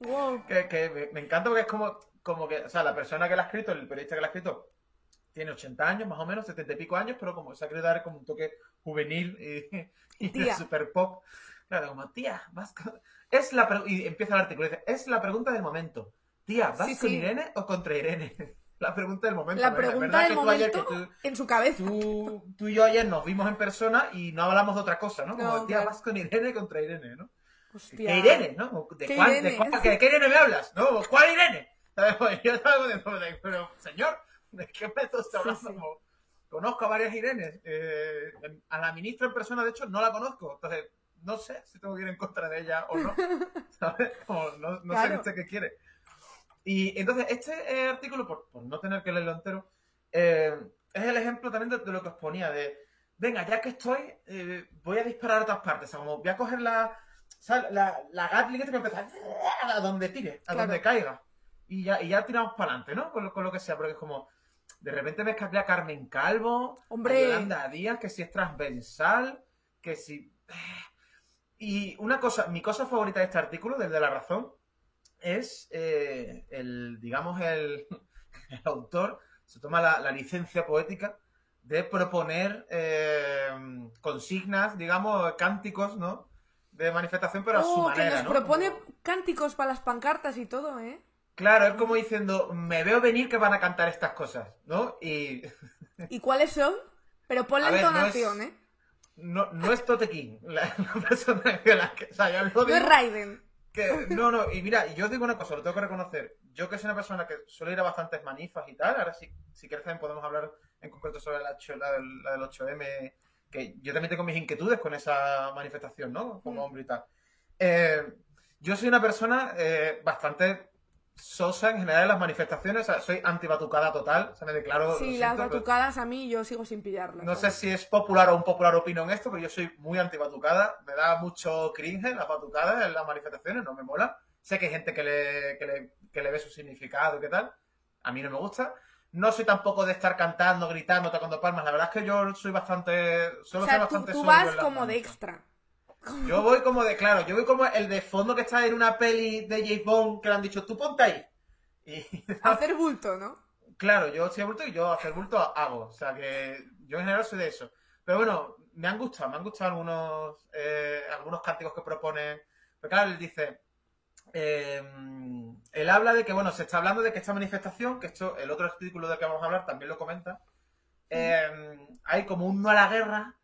[0.00, 0.46] Wow.
[0.46, 3.36] Que, que me, me encanta porque es como, como que, o sea, la persona que
[3.36, 4.68] la ha escrito, el periodista que la ha escrito,
[5.36, 7.84] tiene 80 años, más o menos, 70 y pico años, pero como se ha querido
[7.86, 9.68] dar como un toque juvenil y,
[10.18, 11.22] y de super pop.
[11.68, 12.98] Claro, como, tía, vas con...
[13.30, 16.14] Es la y empieza el artículo, dice, es la pregunta del momento.
[16.46, 17.16] Tía, ¿vas Sí, con sí.
[17.16, 18.34] Irene o contra Irene?
[18.78, 19.62] la pregunta del momento.
[19.62, 21.84] La pregunta ¿Verdad del que tú ayer momento que tú- en su cabeza.
[21.84, 25.26] tú, tú y yo ayer nos vimos en persona y no hablamos de otra cosa,
[25.26, 25.36] ¿no?
[25.36, 25.90] Como, No, tía, claro.
[25.90, 27.28] vas con Irene contra Irene, ¿no?
[27.74, 28.10] Hostia.
[28.10, 28.88] ¿Qué Irene, no?
[28.96, 29.50] ¿De, ¿Qué cuál, Irene?
[29.50, 30.72] ¿De, cuál, ¿de qué Irene me hablas?
[30.74, 31.02] ¿No?
[31.10, 31.68] ¿Cuál Irene?
[32.18, 32.98] Pues yo estaba de,
[33.42, 34.18] pero, señor,
[34.52, 35.70] ¿de qué me estás hablando?
[35.70, 35.76] Sí,
[36.48, 37.60] Conozco a varias Irenes.
[37.64, 38.32] Eh,
[38.68, 40.54] a la ministra en persona, de hecho, no la conozco.
[40.54, 40.86] Entonces,
[41.22, 43.14] no sé si tengo que ir en contra de ella o no.
[43.70, 44.12] ¿Sabes?
[44.26, 45.16] Como, no no sé Claro.
[45.16, 45.72] usted qué quiere.
[46.64, 49.68] Y entonces, este eh, artículo, por, por no tener que leerlo entero,
[50.12, 50.56] eh,
[50.92, 52.78] es el ejemplo también de, de lo que os ponía, de,
[53.18, 55.88] venga, ya que estoy, eh, voy a disparar a otras partes.
[55.88, 56.96] O sea, como voy a coger la,
[57.40, 57.70] ¿sabes?
[57.72, 59.08] la, la Gatling esta que empezar
[59.62, 60.60] a donde tire, a Claro.
[60.60, 61.22] donde caiga.
[61.68, 63.10] Y ya, y ya tiramos para adelante, ¿no?
[63.12, 64.28] Con lo, con lo que sea, porque es como,
[64.80, 67.16] de repente me escapé a Carmen Calvo, Hombre.
[67.18, 69.44] a Yolanda Díaz, que si es transversal,
[69.80, 70.32] que si...
[71.58, 74.52] Y una cosa, mi cosa favorita de este artículo, del de la razón,
[75.20, 77.86] es eh, el, digamos, el,
[78.50, 81.18] el autor se toma la, la licencia poética
[81.62, 83.48] de proponer eh,
[84.00, 86.28] consignas, digamos, cánticos, ¿no?
[86.70, 88.30] De manifestación, pero a su Oh, que manera, nos ¿no?
[88.30, 91.00] propone cánticos para las pancartas y todo, ¿eh?
[91.36, 94.96] Claro, es como diciendo, me veo venir que van a cantar estas cosas, ¿no?
[95.00, 95.42] Y
[96.08, 96.74] ¿Y cuáles son?
[97.28, 98.54] Pero ponle A ver, no entonación, es- ¿eh?
[99.16, 102.06] no, no es Tote King, la, la persona que la que...
[102.10, 103.42] O sea, yo lo No es Raiden.
[103.72, 106.36] que- no, no, y mira, yo os digo una cosa, lo tengo que reconocer.
[106.52, 109.30] Yo que soy una persona que suele ir a bastantes manifas y tal, ahora sí,
[109.52, 113.12] si quieres también podemos hablar en concreto sobre la, la del, la del 8M,
[113.50, 116.40] que yo también tengo mis inquietudes con esa manifestación, ¿no?
[116.40, 116.64] Como Mm.
[116.64, 117.04] hombre y tal.
[117.58, 118.02] Eh,
[118.60, 120.70] yo soy una persona eh, bastante
[121.16, 124.98] sosa en general en las manifestaciones, o sea, soy antibatucada total, o sea, me declaro...
[124.98, 127.24] Sí, siento, las pero- batucadas a mí yo sigo sin pillarlas.
[127.24, 130.76] no sé si es popular o un popular opinión esto, pero yo soy muy antibatucada.
[130.86, 134.18] Me da mucho cringe las batucadas en las manifestaciones, no me mola.
[134.40, 137.28] Sé que hay gente que le, que le, que le ve su significado y qué
[137.28, 137.52] tal.
[138.04, 138.74] A mí no me gusta.
[139.12, 141.64] No soy tampoco de estar cantando, gritando, tocando palmas.
[141.64, 143.28] La verdad es que yo soy bastante.
[143.28, 145.42] O Suelo ser sea, tú, bastante tú sobrio vas como de extra.
[146.24, 148.98] Yo voy como de, claro, yo voy como el de fondo que está en una
[148.98, 151.26] peli de James Bond que le han dicho, tú ponte ahí.
[151.84, 152.06] Y,
[152.42, 153.44] Hacer bulto, ¿no?
[153.76, 155.86] Claro, yo soy bulto y yo hacer bulto hago.
[155.88, 157.70] O sea que yo en general soy de eso.
[158.04, 162.42] Pero bueno, me han gustado, me han gustado algunos, eh, algunos cánticos que propone.
[162.80, 163.60] Pero claro, él dice.
[164.32, 164.82] eh,
[165.72, 168.50] él habla de que, bueno, se está hablando de que esta manifestación, que esto, el
[168.50, 170.40] otro artículo del que vamos a hablar también lo comenta.
[171.10, 173.36] eh, hay como un no a la guerra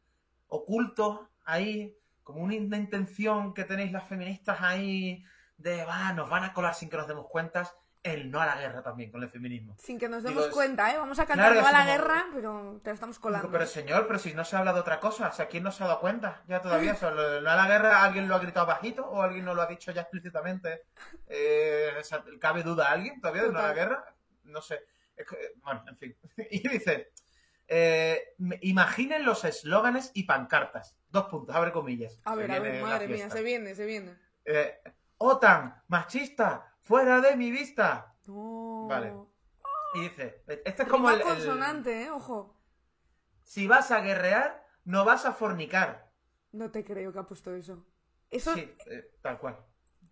[0.49, 5.25] oculto ahí, como una intención que tenéis las feministas ahí
[5.57, 8.57] de, va, nos van a colar sin que nos demos cuentas el no a la
[8.57, 9.77] guerra también con el feminismo.
[9.79, 10.99] Sin que nos demos cuenta, ¿eh?
[10.99, 13.49] Vamos a cantar Claro, no a la como- guerra, pero te la estamos colando.
[13.53, 15.85] Pero señor, pero si no se habla de otra cosa, o sea, ¿quién no se
[15.85, 16.95] ha dado cuenta ya todavía?
[16.95, 19.45] O sea, lo del no a la guerra, ¿alguien lo ha gritado bajito o alguien
[19.45, 20.83] no lo ha dicho ya explícitamente?
[21.29, 24.05] Eh, o sea, ¿Cabe duda a alguien todavía de no a la guerra?
[24.45, 24.81] No sé.
[25.17, 26.17] Es que, bueno, en fin.
[26.51, 27.13] Y dice,
[27.75, 30.97] eh, imaginen los eslóganes y pancartas.
[31.09, 32.21] Dos puntos, abre comillas.
[32.25, 34.15] A ver, a ver, madre mía, se viene, se viene.
[34.45, 34.79] Eh,
[35.19, 38.15] OTAN, machista, fuera de mi vista.
[38.27, 39.15] Vale.
[39.95, 42.11] Y dice, este es como el, el- consonante, ¿eh?
[42.11, 42.59] Ojo.
[43.43, 46.11] Si vas a guerrear, no vas a fornicar.
[46.53, 47.87] No te creo que ha puesto eso.
[48.31, 48.55] Eso.
[48.55, 49.59] Sí, eh, tal cual.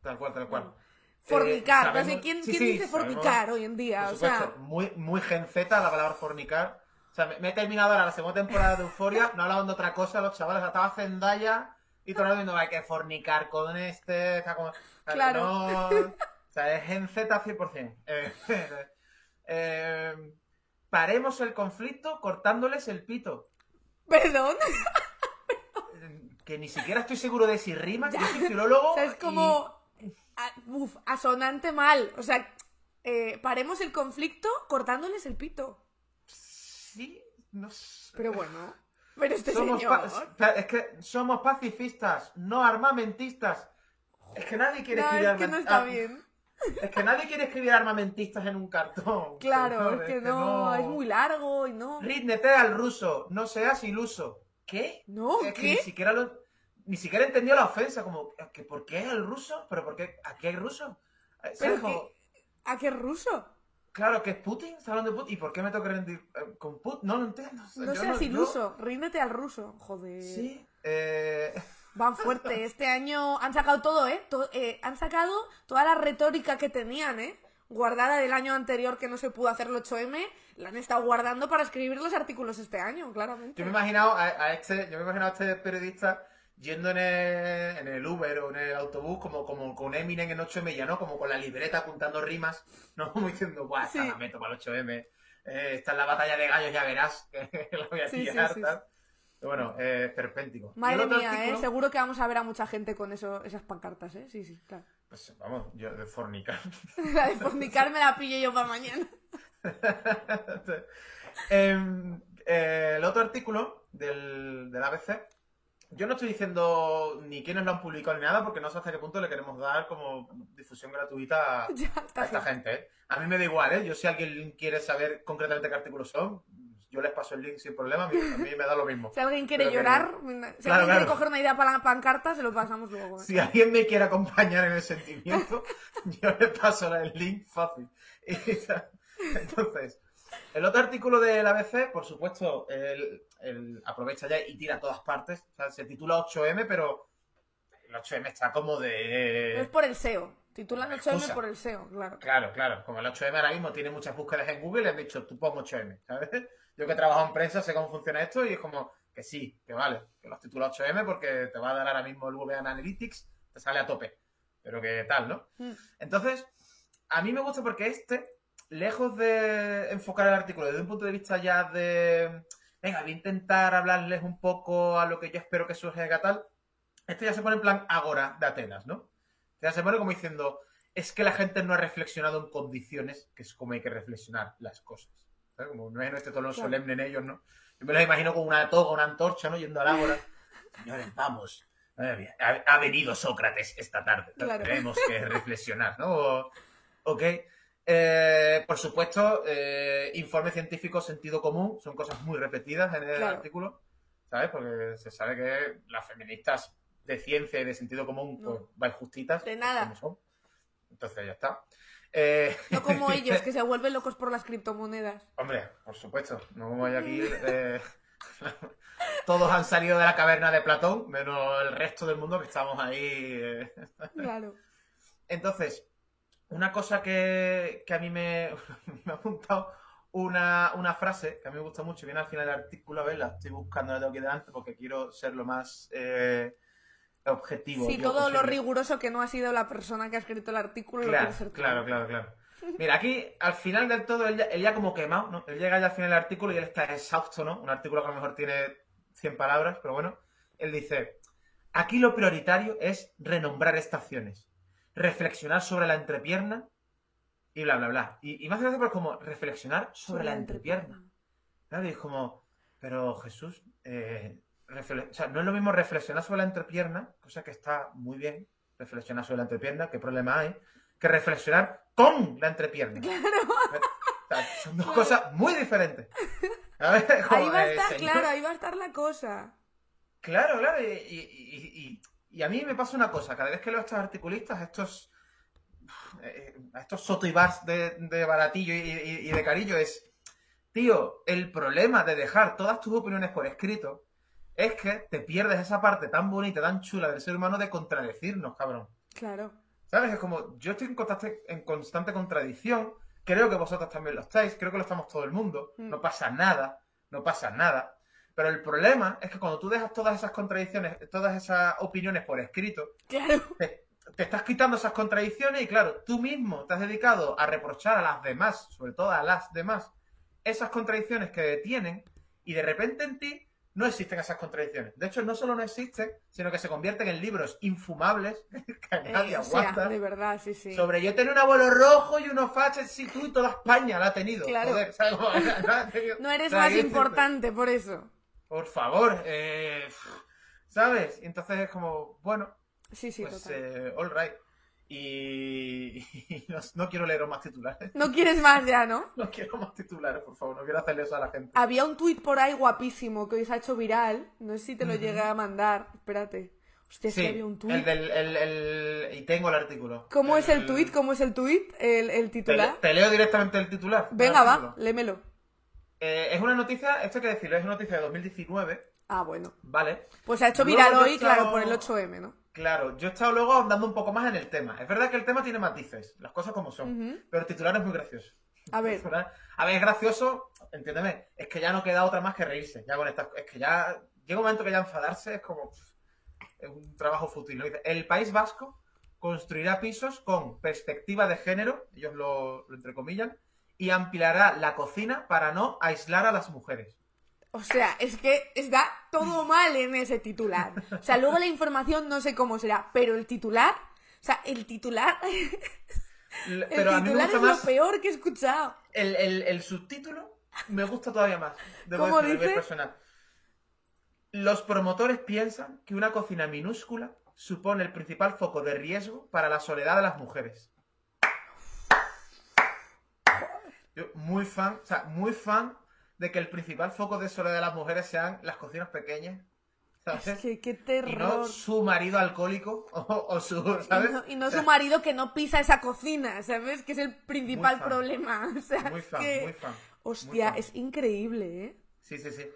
[0.03, 0.63] Tal cual, tal cual.
[0.63, 0.77] Bueno,
[1.23, 1.89] Fornicar.
[1.89, 4.05] Eh, sabemos- ¿quién, sí, quién sí, dice sabemos- fornicar hoy en día?
[4.07, 6.80] Por O sea, supuesto, muy, muy gen Z la palabra fornicar.
[7.11, 9.73] O sea, me, me he terminado ahora la segunda temporada de Euforia, no hablaban de
[9.73, 14.45] otra cosa, los chavales, estaba Zendaya y todo el mundo hay que fornicar con este,
[14.57, 14.73] como- o
[15.05, 15.41] sea, Claro.
[15.45, 17.97] no- o sea, es gen Z 100%.
[18.07, 18.33] Eh,
[19.47, 20.35] eh,
[20.89, 23.49] paremos el conflicto cortándoles el pito.
[24.09, 24.57] perdón.
[26.45, 28.93] Que ni siquiera estoy seguro de si rima, yo soy filólogo.
[28.93, 29.73] O sea, es y- como.
[30.37, 32.11] a- uf, asonante mal.
[32.19, 32.53] O sea,
[33.05, 35.87] eh, paremos el conflicto cortándoles el pito.
[36.93, 37.23] Sí,
[37.53, 38.13] no sé.
[38.17, 38.75] Pero bueno.
[39.17, 40.09] Pero este Somos señor.
[40.57, 43.69] es que somos pacifistas, no armamentistas.
[44.35, 46.25] Es que nadie quiere No, escribir es que no está bien.
[46.83, 49.39] Es que nadie quiere escribir armamentistas en un cartón.
[49.41, 52.01] Claro, es que no, es muy largo y no.
[52.03, 54.41] Ríndete al ruso, no seas iluso.
[54.67, 55.03] ¿Qué?
[55.07, 55.71] No, Es que ¿qué?
[55.71, 56.31] ni siquiera lo,
[56.85, 59.67] ni siquiera entendió la ofensa, como, ¿que ¿por qué el ruso?
[59.71, 60.17] ¿Pero por qué?
[60.23, 60.99] ¿Aquí hay ruso?
[61.59, 62.15] Pero que-
[62.67, 63.49] ¿A qué ruso?
[63.93, 65.35] Claro, que es Putin, está hablando de Putin.
[65.35, 67.01] ¿Y por qué me tengo que rendir eh, con Putin?
[67.09, 67.63] No lo entiendo.
[67.77, 69.75] No seas yo- iluso, ríndete al ruso.
[69.81, 70.23] Joder.
[70.23, 70.67] Sí.
[70.83, 71.53] Eh,
[71.95, 72.65] Van fuerte.
[72.65, 74.23] Este año han sacado todo, ¿eh?
[74.29, 75.33] To- eh, Han sacado
[75.67, 77.39] toda la retórica que tenían, ¿eh?
[77.69, 80.19] Guardada del año anterior que no se pudo hacer el 8M,
[80.57, 83.61] la han estado guardando para escribir los artículos este año, claramente.
[83.61, 86.27] Yo me he imaginado a, a este, yo me he imaginado a este periodista
[86.61, 90.39] yendo en el, en el Uber o en el autobús como, como con Eminem en
[90.39, 90.99] 8M ya, ¿no?
[90.99, 92.65] Como con la libreta apuntando rimas,
[92.97, 93.13] ¿no?
[93.13, 94.09] Como diciendo, guau, esta Sí.
[94.09, 95.07] la meto para el 8M,
[95.45, 98.85] eh, esta es la batalla de gallos, ya verás, que la voy a Sí, tal.
[99.43, 100.15] Bueno, eh,
[100.75, 101.57] Madre mía, ¿eh?
[101.57, 104.29] Seguro que vamos a ver a mucha gente con eso, esas pancartas, ¿eh?
[104.29, 104.85] Sí, sí, claro.
[105.09, 106.61] Pues vamos, yo de fornicar.
[107.13, 109.09] La de fornicar me la pillo yo para mañana.
[111.49, 115.21] Em, eh, el otro artículo del, del ABC,
[115.91, 118.93] yo no estoy diciendo ni quiénes lo han publicado ni nada, porque no sé hasta
[118.93, 122.73] qué punto le queremos dar como difusión gratuita a, Ya, a está esta gente.
[122.73, 122.89] ¿eh?
[123.09, 123.85] A mí me da igual, ¿eh?
[123.85, 126.43] Yo si alguien quiere saber concretamente qué artículos son,
[126.93, 129.11] yo les paso el link sin problema, a mí, a mí me da lo mismo.
[129.15, 131.07] Si alguien quiere Pero que- llorar, si Claro, alguien quiere claro.
[131.07, 133.21] coger una idea para la pancarta, se lo pasamos luego.
[133.21, 133.25] ¿eh?
[133.25, 135.63] Si alguien me quiere acompañar en el sentimiento,
[136.05, 137.89] yo le paso el link fácil.
[139.35, 139.99] Entonces,
[140.55, 145.01] el otro artículo del ABC, por supuesto, el, el- aprovecha ya y tira a todas
[145.01, 145.43] partes.
[145.53, 147.09] O sea, se titula 8M, pero
[147.89, 149.69] el 8M está como Pero es de...
[149.73, 150.39] por el SEO.
[150.53, 151.17] Titulan Excusa.
[151.29, 152.19] 8M por el SEO, claro.
[152.19, 152.85] Claro, claro.
[152.85, 155.53] Como el 8M ahora mismo tiene muchas búsquedas en Google, le han dicho, tú pon
[155.55, 156.31] 8M, ¿sabes?
[156.77, 159.73] Yo que trabajo en prensa sé cómo funciona esto y es como que sí, que
[159.75, 163.29] vale, que los titula 8M porque te va a dar ahora mismo el Google Analytics,
[163.53, 164.19] te sale a tope.
[164.63, 165.49] Pero que tal, ¿no?
[165.59, 165.73] Mm.
[165.99, 166.47] Entonces,
[167.11, 168.29] a mí me gusta porque este,
[168.71, 172.43] lejos de enfocar el artículo desde un punto de vista ya de,
[172.81, 176.45] venga, voy a intentar hablarles un poco a lo que yo espero que surja tal,
[177.07, 179.11] este ya se pone en plan agora de Atenas, ¿no?
[179.61, 180.61] Ya se pone como diciendo,
[180.95, 184.55] es que la gente no ha reflexionado en condiciones, que es como hay que reflexionar
[184.61, 185.13] las cosas.
[185.57, 185.71] ¿sabes?
[185.73, 186.63] Como no es este tono Claro.
[186.69, 187.43] solemne en ellos, ¿no?
[187.79, 189.57] Yo me los imagino con una toga, una antorcha, ¿no?
[189.59, 190.17] Yendo al ágora.
[190.83, 191.67] Señores, vamos.
[191.99, 194.33] Ha, ha venido Sócrates esta tarde.
[194.37, 194.65] Claro.
[194.65, 196.07] Tenemos que reflexionar, ¿no?
[196.15, 196.53] O-
[197.05, 197.23] ok.
[197.93, 203.37] Eh, por supuesto, eh, informe científico, sentido común, son cosas muy repetidas en el Claro.
[203.37, 203.81] artículo,
[204.31, 204.49] ¿sabes?
[204.51, 206.73] Porque se sabe que las feministas
[207.05, 208.51] de ciencia y de sentido común, No.
[208.51, 209.45] pues vais justitas.
[209.45, 209.93] De nada.
[209.97, 210.17] son.
[210.91, 211.65] Entonces ya está.
[212.13, 215.27] Eh, No como ellos, que se vuelven locos por las criptomonedas.
[215.37, 217.21] Hombre, por supuesto, no como hay aquí.
[217.47, 217.81] eh,
[219.27, 222.79] todos han salido de la caverna de Platón, menos el resto del mundo que estamos
[222.79, 222.99] ahí.
[223.03, 223.73] eh.
[224.17, 224.55] Claro.
[225.27, 225.85] Entonces,
[226.51, 228.51] una cosa que, que a mí me,
[229.05, 229.73] me ha apuntado
[230.13, 233.05] una, una frase que a mí me gusta mucho, viene al final del artículo, a
[233.05, 236.57] ver, la estoy buscando, la tengo aquí delante porque quiero ser lo más eh,
[237.27, 237.87] objetivo.
[237.87, 241.05] Sí, todo lo riguroso que no ha sido la persona que ha escrito el artículo
[241.05, 242.35] lo Claro, quiere ser claro, claro, claro.
[242.79, 245.45] Mira, aquí al final del todo, él ya, él ya como quemado, ¿no?
[245.47, 247.61] Él llega ya al final del artículo y él está exhausto, ¿no?
[247.61, 248.53] Un artículo que a lo mejor tiene
[249.15, 250.19] 100 palabras, pero bueno.
[250.59, 251.21] Él dice,
[251.73, 254.50] aquí lo prioritario es renombrar estaciones,
[254.95, 256.69] reflexionar sobre la entrepierna
[257.55, 258.19] y bla, bla, bla.
[258.23, 261.03] Y, y más gracia porque como reflexionar sobre, la entrepierna.
[261.69, 262.45] Claro, y es como,
[262.79, 264.39] pero Jesús, eh,
[264.69, 268.19] refle- o sea, no es lo mismo reflexionar sobre la entrepierna, cosa que está muy
[268.19, 268.47] bien,
[268.79, 270.57] reflexionar sobre la entrepierna, qué problema hay,
[270.99, 273.01] que reflexionar con la entrepierna.
[273.01, 276.09] O sea, son dos cosas muy diferentes.
[276.79, 277.05] ¿Sabes?
[277.29, 279.55] Como, Ahí va a eh, estar, claro, ahí va a estar la cosa.
[280.21, 280.83] Claro, claro.
[280.83, 283.83] Y, y- y- y- a mí me pasa una cosa, cada vez que leo a
[283.85, 285.11] estos articulistas, estos,
[286.23, 290.05] eh, a estos sotoibars de, de baratillo y, y- y de carillo, es,
[290.73, 294.05] tío, el problema de dejar todas tus opiniones por escrito
[294.55, 298.57] es que te pierdes esa parte tan bonita, tan chula del ser humano de contradecirnos,
[298.57, 298.89] cabrón.
[299.15, 299.53] Claro.
[299.87, 300.13] ¿Sabes?
[300.13, 302.93] Es como, yo estoy en constante, en constante contradicción,
[303.25, 305.89] creo que vosotros también lo estáis, creo que lo estamos todo el mundo, Mm.
[305.89, 307.97] no pasa nada, no pasa nada.
[308.41, 312.41] Pero el problema es que cuando tú dejas todas esas contradicciones, todas esas opiniones por
[312.41, 313.43] escrito, Claro.
[313.59, 313.85] te,
[314.17, 318.01] te estás quitando esas contradicciones y claro, tú mismo te has dedicado a reprochar a
[318.03, 319.93] las demás, sobre todo a las demás,
[320.43, 322.03] esas contradicciones que detienen
[322.43, 324.95] y de repente en ti no existen esas contradicciones.
[324.97, 328.43] De hecho, no solo no existen, sino que se convierten en libros infumables
[328.91, 329.89] que nadie Eh, sea, aguanta.
[329.89, 330.75] de verdad, sí, sí.
[330.75, 334.07] Sobre yo tenía un abuelo rojo y unos faches, sí, tú y toda España la
[334.07, 334.47] ha tenido.
[334.47, 334.71] Claro.
[336.21, 338.11] No eres o sea, más importante por eso.
[338.51, 339.87] Por favor, eh,
[340.67, 341.21] ¿sabes?
[341.23, 342.53] Y entonces es como, bueno,
[342.91, 344.33] Sí, sí, pues eh, all right.
[344.89, 345.99] Y,
[346.29, 347.95] y no, no quiero leer más titulares.
[347.95, 349.05] No quieres más ya, ¿no?
[349.17, 350.57] No quiero más titulares, por favor.
[350.57, 351.53] No quiero hacerle eso a la gente.
[351.55, 354.29] Había un tuit por ahí guapísimo que hoy se ha hecho viral.
[354.41, 355.87] No sé si te lo llegué a mandar.
[355.95, 356.53] Espérate.
[356.89, 357.73] Hostia, Sí, había un tuit.
[357.73, 358.11] el del...
[358.11, 360.09] El, el- y tengo el artículo.
[360.11, 360.91] ¿Cómo es el tuit?
[360.91, 361.73] ¿Cómo es el tuit?
[361.79, 362.73] El, el Te, titular.
[362.73, 364.09] le- te leo directamente el titular.
[364.11, 365.23] Venga, va, lémelo.
[366.01, 369.53] Eh, es una noticia, esto hay que decirlo, es una noticia de 2019, Ah, bueno.
[369.63, 370.09] ¿vale?
[370.25, 372.35] Pues se ha hecho viral hoy, claro, por el 8M, ¿no?
[372.53, 374.77] Claro, yo he estado luego andando un poco más en el tema.
[374.81, 377.83] Es verdad que el tema tiene matices, las cosas como son, pero el titular es
[377.83, 378.33] muy gracioso.
[378.73, 379.01] A ver.
[379.57, 382.85] A ver, es gracioso, entiéndeme, es que ya no queda otra más que reírse.
[382.89, 385.71] Ya con estas, es que ya llega un momento que ya enfadarse es como
[386.59, 387.59] es un trabajo fútil.
[387.59, 387.65] ¿no?
[387.85, 388.81] El País Vasco
[389.19, 393.37] construirá pisos con perspectiva de género, ellos lo, lo entrecomillan,
[393.81, 396.99] y ampliará la cocina para no aislar a las mujeres.
[397.53, 400.73] O sea, es que está todo mal en ese titular.
[400.93, 404.67] O sea, luego la información no sé cómo será, pero el titular, o sea, el
[404.67, 405.17] titular,
[406.47, 408.77] el Pero a mí me titular gusta es más lo peor que he escuchado.
[408.93, 410.37] el, el- el subtítulo,
[410.69, 411.55] me gusta todavía más.
[411.87, 412.51] Debo ¿Cómo dice?
[412.51, 412.95] personal.
[414.33, 419.59] Los promotores piensan que una cocina minúscula supone el principal foco de riesgo para la
[419.59, 420.71] soledad de las mujeres.
[423.95, 425.77] Yo, muy fan, o sea, muy fan
[426.19, 429.41] de que el principal foco de soledad de las mujeres sean las cocinas pequeñas.
[430.05, 430.27] ¿sabes?
[430.29, 431.41] Es que qué y terror.
[431.41, 434.13] no su marido alcohólico o, o su, Y ¿sabes?
[434.13, 436.83] no, y no O sea, su marido que no pisa esa cocina, ¿sabes?
[436.83, 438.53] Que es el principal problema.
[438.59, 439.75] O sea, Muy fan, que- muy fan.
[440.21, 440.55] muy Hostia, fan.
[440.57, 441.77] es increíble, ¿eh?
[442.03, 442.51] Sí, sí, sí.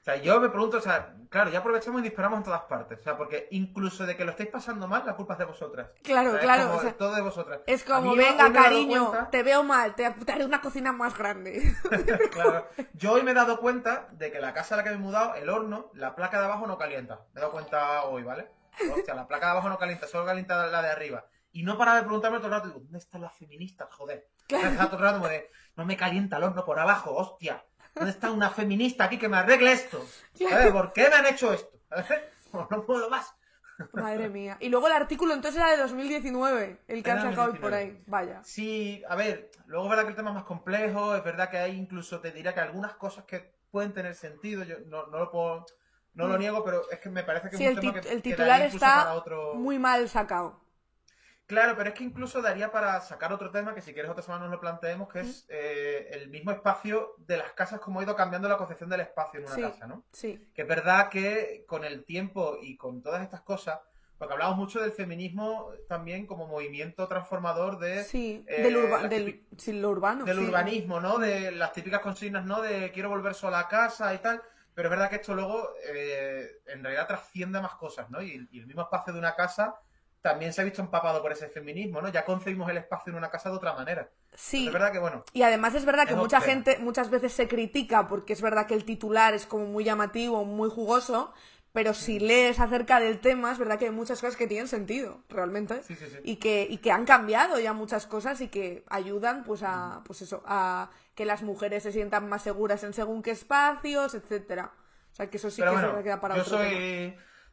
[0.00, 2.98] O sea, yo me pregunto, o sea, claro, ya aprovechamos y disparamos en todas partes.
[3.00, 5.90] O sea, porque incluso de que lo estéis pasando mal, la culpa es de vosotras.
[6.02, 7.60] Claro, O sea, claro, Es como o sea, todo de vosotras.
[7.66, 11.74] Es como, venga, cariño, cuenta- te veo mal, te te haré una cocina más grande.
[12.30, 12.66] Claro.
[12.94, 14.98] Yo hoy me he dado cuenta de que la casa a la que me he
[14.98, 17.20] mudado, el horno, la placa de abajo no calienta.
[17.34, 18.48] Me he dado cuenta hoy, ¿vale?
[18.96, 21.26] Hostia, la placa de abajo no calienta, solo calienta la de arriba.
[21.52, 24.28] Y no paraba de preguntarme todo el rato, digo, ¿dónde están las feministas, joder?
[24.46, 24.64] Claro.
[24.86, 27.64] Todo el rato como de, no me calienta el horno por abajo, hostia.
[27.94, 30.04] ¿Dónde está una feminista aquí que me arregle esto?
[30.34, 30.72] ¿Sabes?
[30.72, 31.70] ¿Por qué me han hecho esto?
[32.70, 33.32] No puedo más.
[33.92, 34.56] Madre mía.
[34.60, 37.76] Y luego el artículo entonces era de 2019, el que han sacado por 2019.
[37.76, 38.02] ahí.
[38.06, 38.42] Vaya.
[38.44, 41.58] Sí, a ver, luego es verdad que el tema es más complejo, es verdad que
[41.58, 45.30] hay incluso, te diría que algunas cosas que pueden tener sentido, yo no, no lo
[45.30, 45.64] puedo,
[46.14, 46.40] no lo Mm.
[46.40, 48.62] niego, pero es que me parece que Sí, es un el, tema que el titular
[48.62, 49.54] está para otro...
[49.54, 50.60] muy mal sacado.
[51.50, 54.44] Claro, pero es que incluso daría para sacar otro tema que si quieres otra semana
[54.44, 58.14] nos lo planteemos, que es eh, el mismo espacio de las casas, como ha ido
[58.14, 59.62] cambiando la concepción del espacio en una Sí.
[59.62, 60.04] casa, ¿no?
[60.12, 60.48] Sí.
[60.54, 63.80] Que es verdad que con el tiempo y con todas estas cosas,
[64.16, 68.44] porque hablamos mucho del feminismo también como movimiento transformador de Sí.
[68.46, 70.24] eh, del, urba- las del sí, lo urbano.
[70.24, 70.44] del sí.
[70.44, 71.18] urbanismo, ¿no?
[71.18, 72.62] De las típicas consignas, ¿no?
[72.62, 74.40] De quiero volver sola a casa y tal.
[74.72, 78.22] Pero es verdad que esto luego eh, en realidad trasciende a más cosas, ¿no?
[78.22, 79.74] Y, y el mismo espacio de una casa
[80.22, 82.08] también se ha visto empapado por ese feminismo, ¿no?
[82.10, 84.08] Ya concebimos el espacio en una casa de otra manera.
[84.34, 84.66] Sí.
[84.66, 86.52] Es verdad que, bueno, Y además es verdad que Es mucha tema.
[86.52, 90.44] gente muchas veces se critica porque es verdad que el titular es como muy llamativo,
[90.44, 91.32] muy jugoso,
[91.72, 92.22] pero si Mm.
[92.24, 95.82] lees acerca del tema es verdad que hay muchas cosas que tienen sentido, realmente.
[95.84, 96.18] Sí, sí, sí.
[96.24, 99.66] Y que, y que han cambiado ya muchas cosas y que ayudan pues Mm.
[99.66, 104.14] a, pues eso, a que las mujeres se sientan más seguras en según qué espacios,
[104.14, 104.72] etcétera.
[105.12, 106.70] O sea que eso sí pero que bueno, verdad que da para yo otro tema.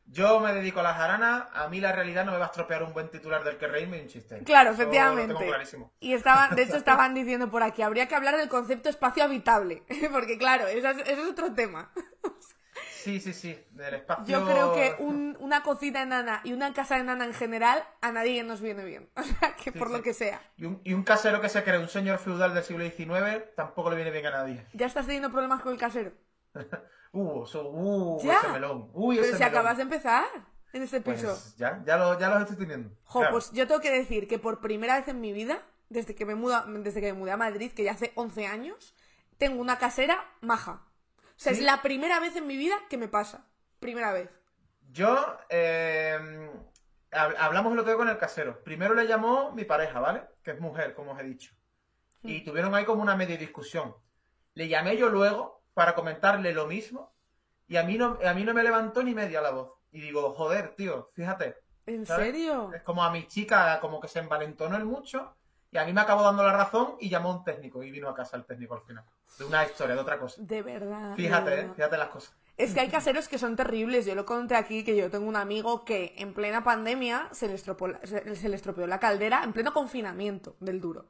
[0.10, 2.82] Yo me dedico a las jaranas, a mí la realidad no me va a estropear
[2.82, 4.40] un buen titular del que reírme y un chiste.
[4.46, 5.34] Claro, Eso Lo efectivamente.
[5.36, 5.94] tengo clarísimo.
[6.00, 9.84] Y estaban, de hecho, estaban diciendo por aquí, habría que hablar del concepto espacio habitable,
[10.12, 11.92] porque claro, eso es, otro tema.
[12.92, 14.26] Sí, sí, sí, del espacio...
[14.26, 18.44] Yo creo que un- una cocina enana y una casa enana en general a nadie
[18.44, 19.10] nos viene bien.
[19.16, 19.94] O sea, que Sí, por sí.
[19.94, 20.42] lo que sea.
[20.58, 23.90] Y un, y un casero que se cree un señor feudal del siglo XIX tampoco
[23.92, 24.66] le viene bien a nadie.
[24.74, 26.12] ¿Ya estás teniendo problemas con el casero?
[27.14, 28.40] Uh, eso, uh, Ya.
[28.40, 28.90] ese melón.
[28.94, 29.56] Uy, Pero ese si melón.
[29.58, 30.26] acabas de empezar
[30.74, 31.54] en este Pues piso.
[31.58, 32.90] ya, ya, lo, ya los estoy teniendo.
[33.06, 33.34] Jo, Claro.
[33.34, 36.36] pues yo tengo que decir que por primera vez en mi vida, desde que me
[36.36, 38.94] muda, desde que me mudé a Madrid, que ya hace 11 años,
[39.38, 40.84] tengo una casera maja.
[41.22, 41.60] O sea, ¿Sí?
[41.60, 43.46] es la primera vez en mi vida que me pasa.
[43.80, 44.30] Primera vez.
[44.92, 46.18] Yo, eh,
[47.12, 48.64] hab- hablamos el otro día con el casero.
[48.64, 50.24] Primero le llamó mi pareja, ¿vale?
[50.44, 51.54] Que es mujer, como os he dicho.
[52.24, 52.30] Mm.
[52.30, 53.96] Y tuvieron ahí como una media discusión.
[54.56, 57.14] Le llamé yo luego para comentarle lo mismo
[57.68, 59.74] y a mí no, a mí no me levantó ni media la voz.
[59.92, 61.56] Y digo, joder, tío, fíjate.
[61.86, 62.26] ¿En ¿sabes?
[62.34, 62.72] serio?
[62.74, 65.36] Es como a mi chica como que se envalentonó el mucho
[65.70, 68.10] y a mí me acabó dando la razón y llamó a un técnico y vino
[68.10, 69.06] a casa el técnico al final.
[69.38, 70.42] De una historia, de otra cosa.
[70.42, 71.12] De verdad.
[71.12, 71.66] de Fíjate, verdad.
[71.66, 72.36] eh, fíjate las cosas.
[72.58, 74.08] Es que hay caseros que son terribles.
[74.08, 77.54] Yo lo conté aquí que yo tengo un amigo que en plena pandemia se le
[77.54, 81.06] estropeó, la- se, se le estropeó la caldera, en pleno confinamiento del duro.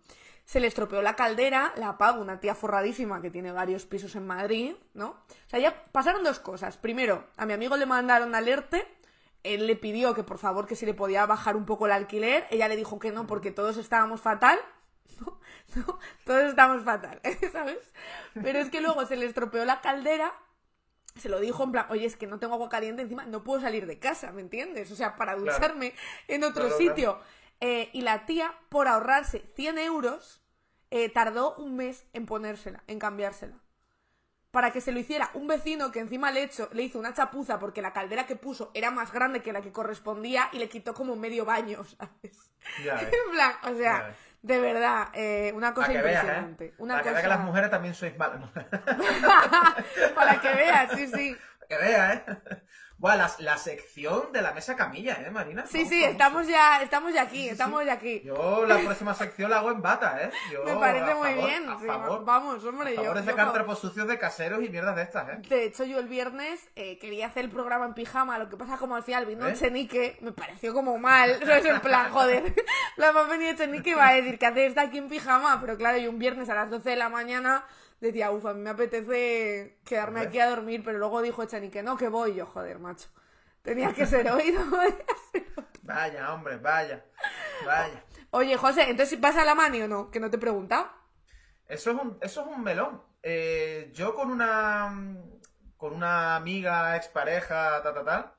[0.48, 4.26] Se le estropeó la caldera, la paga una tía forradísima que tiene varios pisos en
[4.26, 5.10] Madrid, ¿no?
[5.10, 6.78] O sea, ya pasaron dos cosas.
[6.78, 8.88] Primero, a mi amigo le mandaron alerte,
[9.43, 12.48] él le pidió que por favor que si le podía bajar un poco el alquiler,
[12.50, 14.58] ella le dijo que no porque todos estábamos fatal.
[15.76, 17.20] No, no, todos estamos fatal,
[17.52, 17.91] ¿sabes?
[18.34, 20.32] Pero es que luego se le estropeó la caldera
[21.18, 23.60] se lo dijo en plan, oye, es que no tengo agua caliente encima, no puedo
[23.60, 24.91] salir de casa, ¿me entiendes?
[24.91, 25.52] O sea, para Claro.
[25.58, 25.93] ducharme
[26.28, 27.20] en otro Claro, sitio.
[27.60, 30.41] Eh, y la tía, por ahorrarse 100 euros,
[30.91, 33.55] eh, tardó un mes en ponérsela, en cambiársela.
[34.51, 37.60] Para que se lo hiciera un vecino que encima le, hecho, le hizo una chapuza
[37.60, 40.93] porque la caldera que puso era más grande que la que correspondía y le quitó
[40.93, 42.51] como medio baño, ¿sabes?
[42.84, 43.03] Ya ves.
[43.03, 46.66] En plan, o sea, de verdad, eh, una cosa Para que veas, impresionante.
[46.66, 46.74] ¿eh?
[46.78, 48.49] Una Para que veas que las mujeres también sois malas.
[50.16, 51.38] Para que veas, sí, sí.
[51.60, 52.24] Para que veas, ¿eh?
[53.00, 55.66] Bueno, la, la sección de la mesa camilla, ¿eh, Marina?
[55.68, 58.22] Sí, sí, estamos ya, estamos ya aquí, Sí, sí, estamos ya aquí.
[58.26, 60.32] Yo la próxima sección la hago en bata, ¿eh?
[60.52, 61.70] Yo, Me parece muy favor, bien.
[61.70, 62.98] A sí, favor, vamos, hombre, a yo.
[63.02, 63.54] favor de yo sacar favor.
[63.54, 65.38] trapos sucios de caseros y mierdas de estas, ¿eh?
[65.48, 68.78] De hecho, yo el viernes eh, quería hacer el programa en pijama, lo que pasa
[68.78, 69.54] como al final vino ¿Eh?
[69.54, 71.66] Chenique, me pareció como mal, ¿sabes?
[71.66, 72.52] En plan, joder,
[72.95, 76.00] la más venía Chenique y va a decir que haces aquí en pijama, pero claro,
[76.00, 77.64] yo un viernes a las 12 de la mañana
[78.00, 81.98] decía, uff, a mí me apetece quedarme aquí a dormir, pero luego dijo Chenique, no,
[81.98, 83.10] que voy yo, joder, macho.
[83.62, 84.93] Tenía que ser hoy, no hoy.
[85.82, 87.06] Vaya, hombre, vaya.
[87.66, 88.04] Vaya.
[88.32, 90.12] Oye, José, entonces ¿vas a la mani o no?
[90.12, 90.89] Que no te he preguntado.
[91.66, 93.02] Eso es un, eso es un melón.
[93.24, 95.18] Eh, yo con una
[95.78, 98.34] con una amiga, expareja, ta, ta, tal,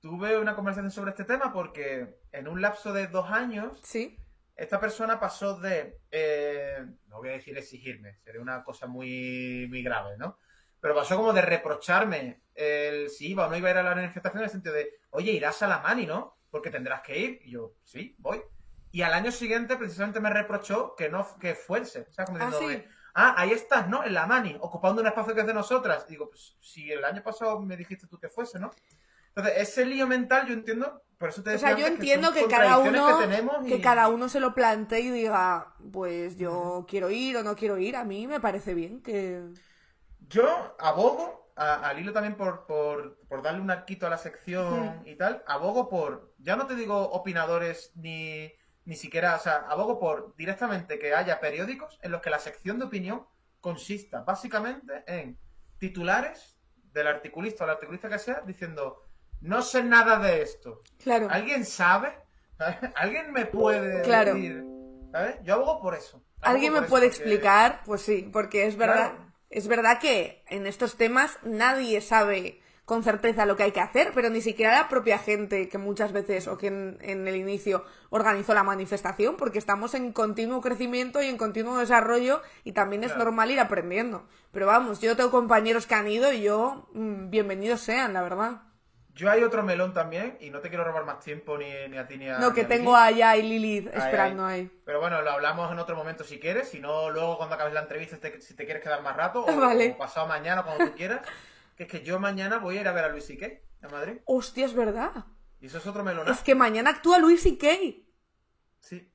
[0.00, 4.18] tuve una conversación sobre este tema porque en un lapso de dos años, Sí.
[4.58, 9.82] Esta persona pasó de, eh, no voy a decir exigirme, sería una cosa muy, muy
[9.84, 10.36] grave, ¿no?
[10.80, 13.94] Pero pasó como de reprocharme el si iba o no iba a ir a la
[13.94, 16.38] manifestación en el sentido de, oye, irás a la mani, ¿no?
[16.50, 17.40] Porque tendrás que ir.
[17.44, 18.42] Y yo, sí, voy.
[18.90, 22.06] Y al año siguiente precisamente me reprochó que no que fuese.
[22.08, 22.84] O sea, como Ah, sí.
[23.14, 24.04] ah, ahí estás, ¿no?
[24.04, 26.04] En la mani, ocupando un espacio que es de nosotras.
[26.08, 28.70] Y digo, pues si el año pasado me dijiste tú que fuese, ¿no?
[29.38, 32.34] Entonces, ese lío mental yo entiendo, por eso te O decía sea, yo entiendo son
[32.34, 36.84] que cada uno que, y- que cada uno se lo plantee y diga, pues yo
[36.88, 37.94] quiero ir o no quiero ir.
[37.96, 39.44] A mí me parece bien que
[40.28, 45.02] Yo abogo, a- al hilo también por, por, por darle un arquito a la sección
[45.06, 48.52] y tal, abogo por, ya no te digo opinadores ni,
[48.84, 52.78] ni siquiera, o sea, abogo por directamente que haya periódicos en los que la sección
[52.80, 53.24] de opinión
[53.60, 55.38] consista básicamente en
[55.78, 56.58] titulares
[56.92, 59.04] del articulista o la articulista que sea diciendo,
[59.40, 60.82] no sé nada de esto.
[61.02, 61.28] claro.
[61.30, 62.12] ¿Alguien sabe?
[62.96, 64.34] ¿Alguien me puede Claro.
[64.34, 64.64] decir?
[65.12, 65.36] ¿Sabes?
[65.44, 66.16] Yo abogo por eso.
[66.40, 67.80] Abogo ¿Alguien me eso, puede porque- explicar?
[67.84, 69.32] Pues sí, porque es verdad, Claro.
[69.50, 74.12] es verdad que en estos temas nadie sabe con certeza lo que hay que hacer,
[74.14, 77.84] pero ni siquiera la propia gente que muchas veces o que en, en el inicio
[78.08, 83.10] organizó la manifestación, porque estamos en continuo crecimiento y en continuo desarrollo y también es
[83.12, 83.24] Claro.
[83.26, 84.26] normal ir aprendiendo.
[84.52, 88.62] Pero vamos, yo tengo compañeros que han ido y yo, mm, bienvenidos sean, la verdad.
[89.18, 92.06] Yo hay otro melón también, y no te quiero robar más tiempo ni, ni a
[92.06, 92.38] ti ni a.
[92.38, 93.02] No, que a tengo Lili.
[93.22, 94.60] allá y Lilith esperando ahí.
[94.60, 94.70] ahí.
[94.84, 97.80] Pero bueno, lo hablamos en otro momento si quieres, si no, luego cuando acabes la
[97.80, 99.90] entrevista, te- si te quieres quedar más rato, o, Vale.
[99.90, 101.22] o pasado mañana, cuando tú quieras.
[101.76, 104.18] Que es que yo mañana voy a ir a ver a Luis Ique a Madrid.
[104.24, 105.10] Hostia, es verdad.
[105.60, 106.28] Y eso es otro melón.
[106.28, 108.08] Es que mañana actúa Luis Kay.
[108.78, 109.12] Sí.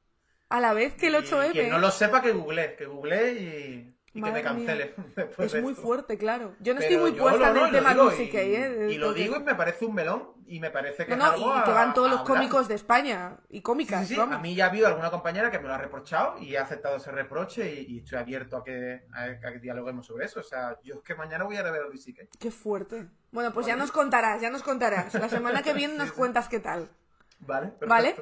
[0.49, 1.51] A la vez que el Y 8M.
[1.53, 4.93] Quien no lo sepa, que google, que google y, y que me cancele.
[5.15, 5.81] después Es de muy esto.
[5.83, 6.55] fuerte, claro.
[6.59, 8.87] Yo no Pero estoy muy puesta en el tema Luis y ¿eh?
[8.91, 11.55] Y lo digo y me parece un melón y me parece que No, es algo
[11.55, 14.19] y a- que van todos los cómicos de España y cómicas, sí, sí.
[14.19, 14.35] vamos.
[14.35, 16.97] A mí ya ha habido alguna compañera que me lo ha reprochado y he aceptado
[16.97, 20.39] ese reproche y, y estoy abierto a que, a, a que dialoguemos sobre eso.
[20.41, 22.05] O sea, yo es que mañana voy a ir a Luis.
[22.39, 23.07] Qué fuerte.
[23.31, 25.13] Bueno, pues ya nos contarás, ya nos contarás.
[25.15, 26.89] La semana que viene nos cuentas qué tal.
[27.45, 27.87] Vale, perfecto.
[27.87, 28.15] ¿Vale?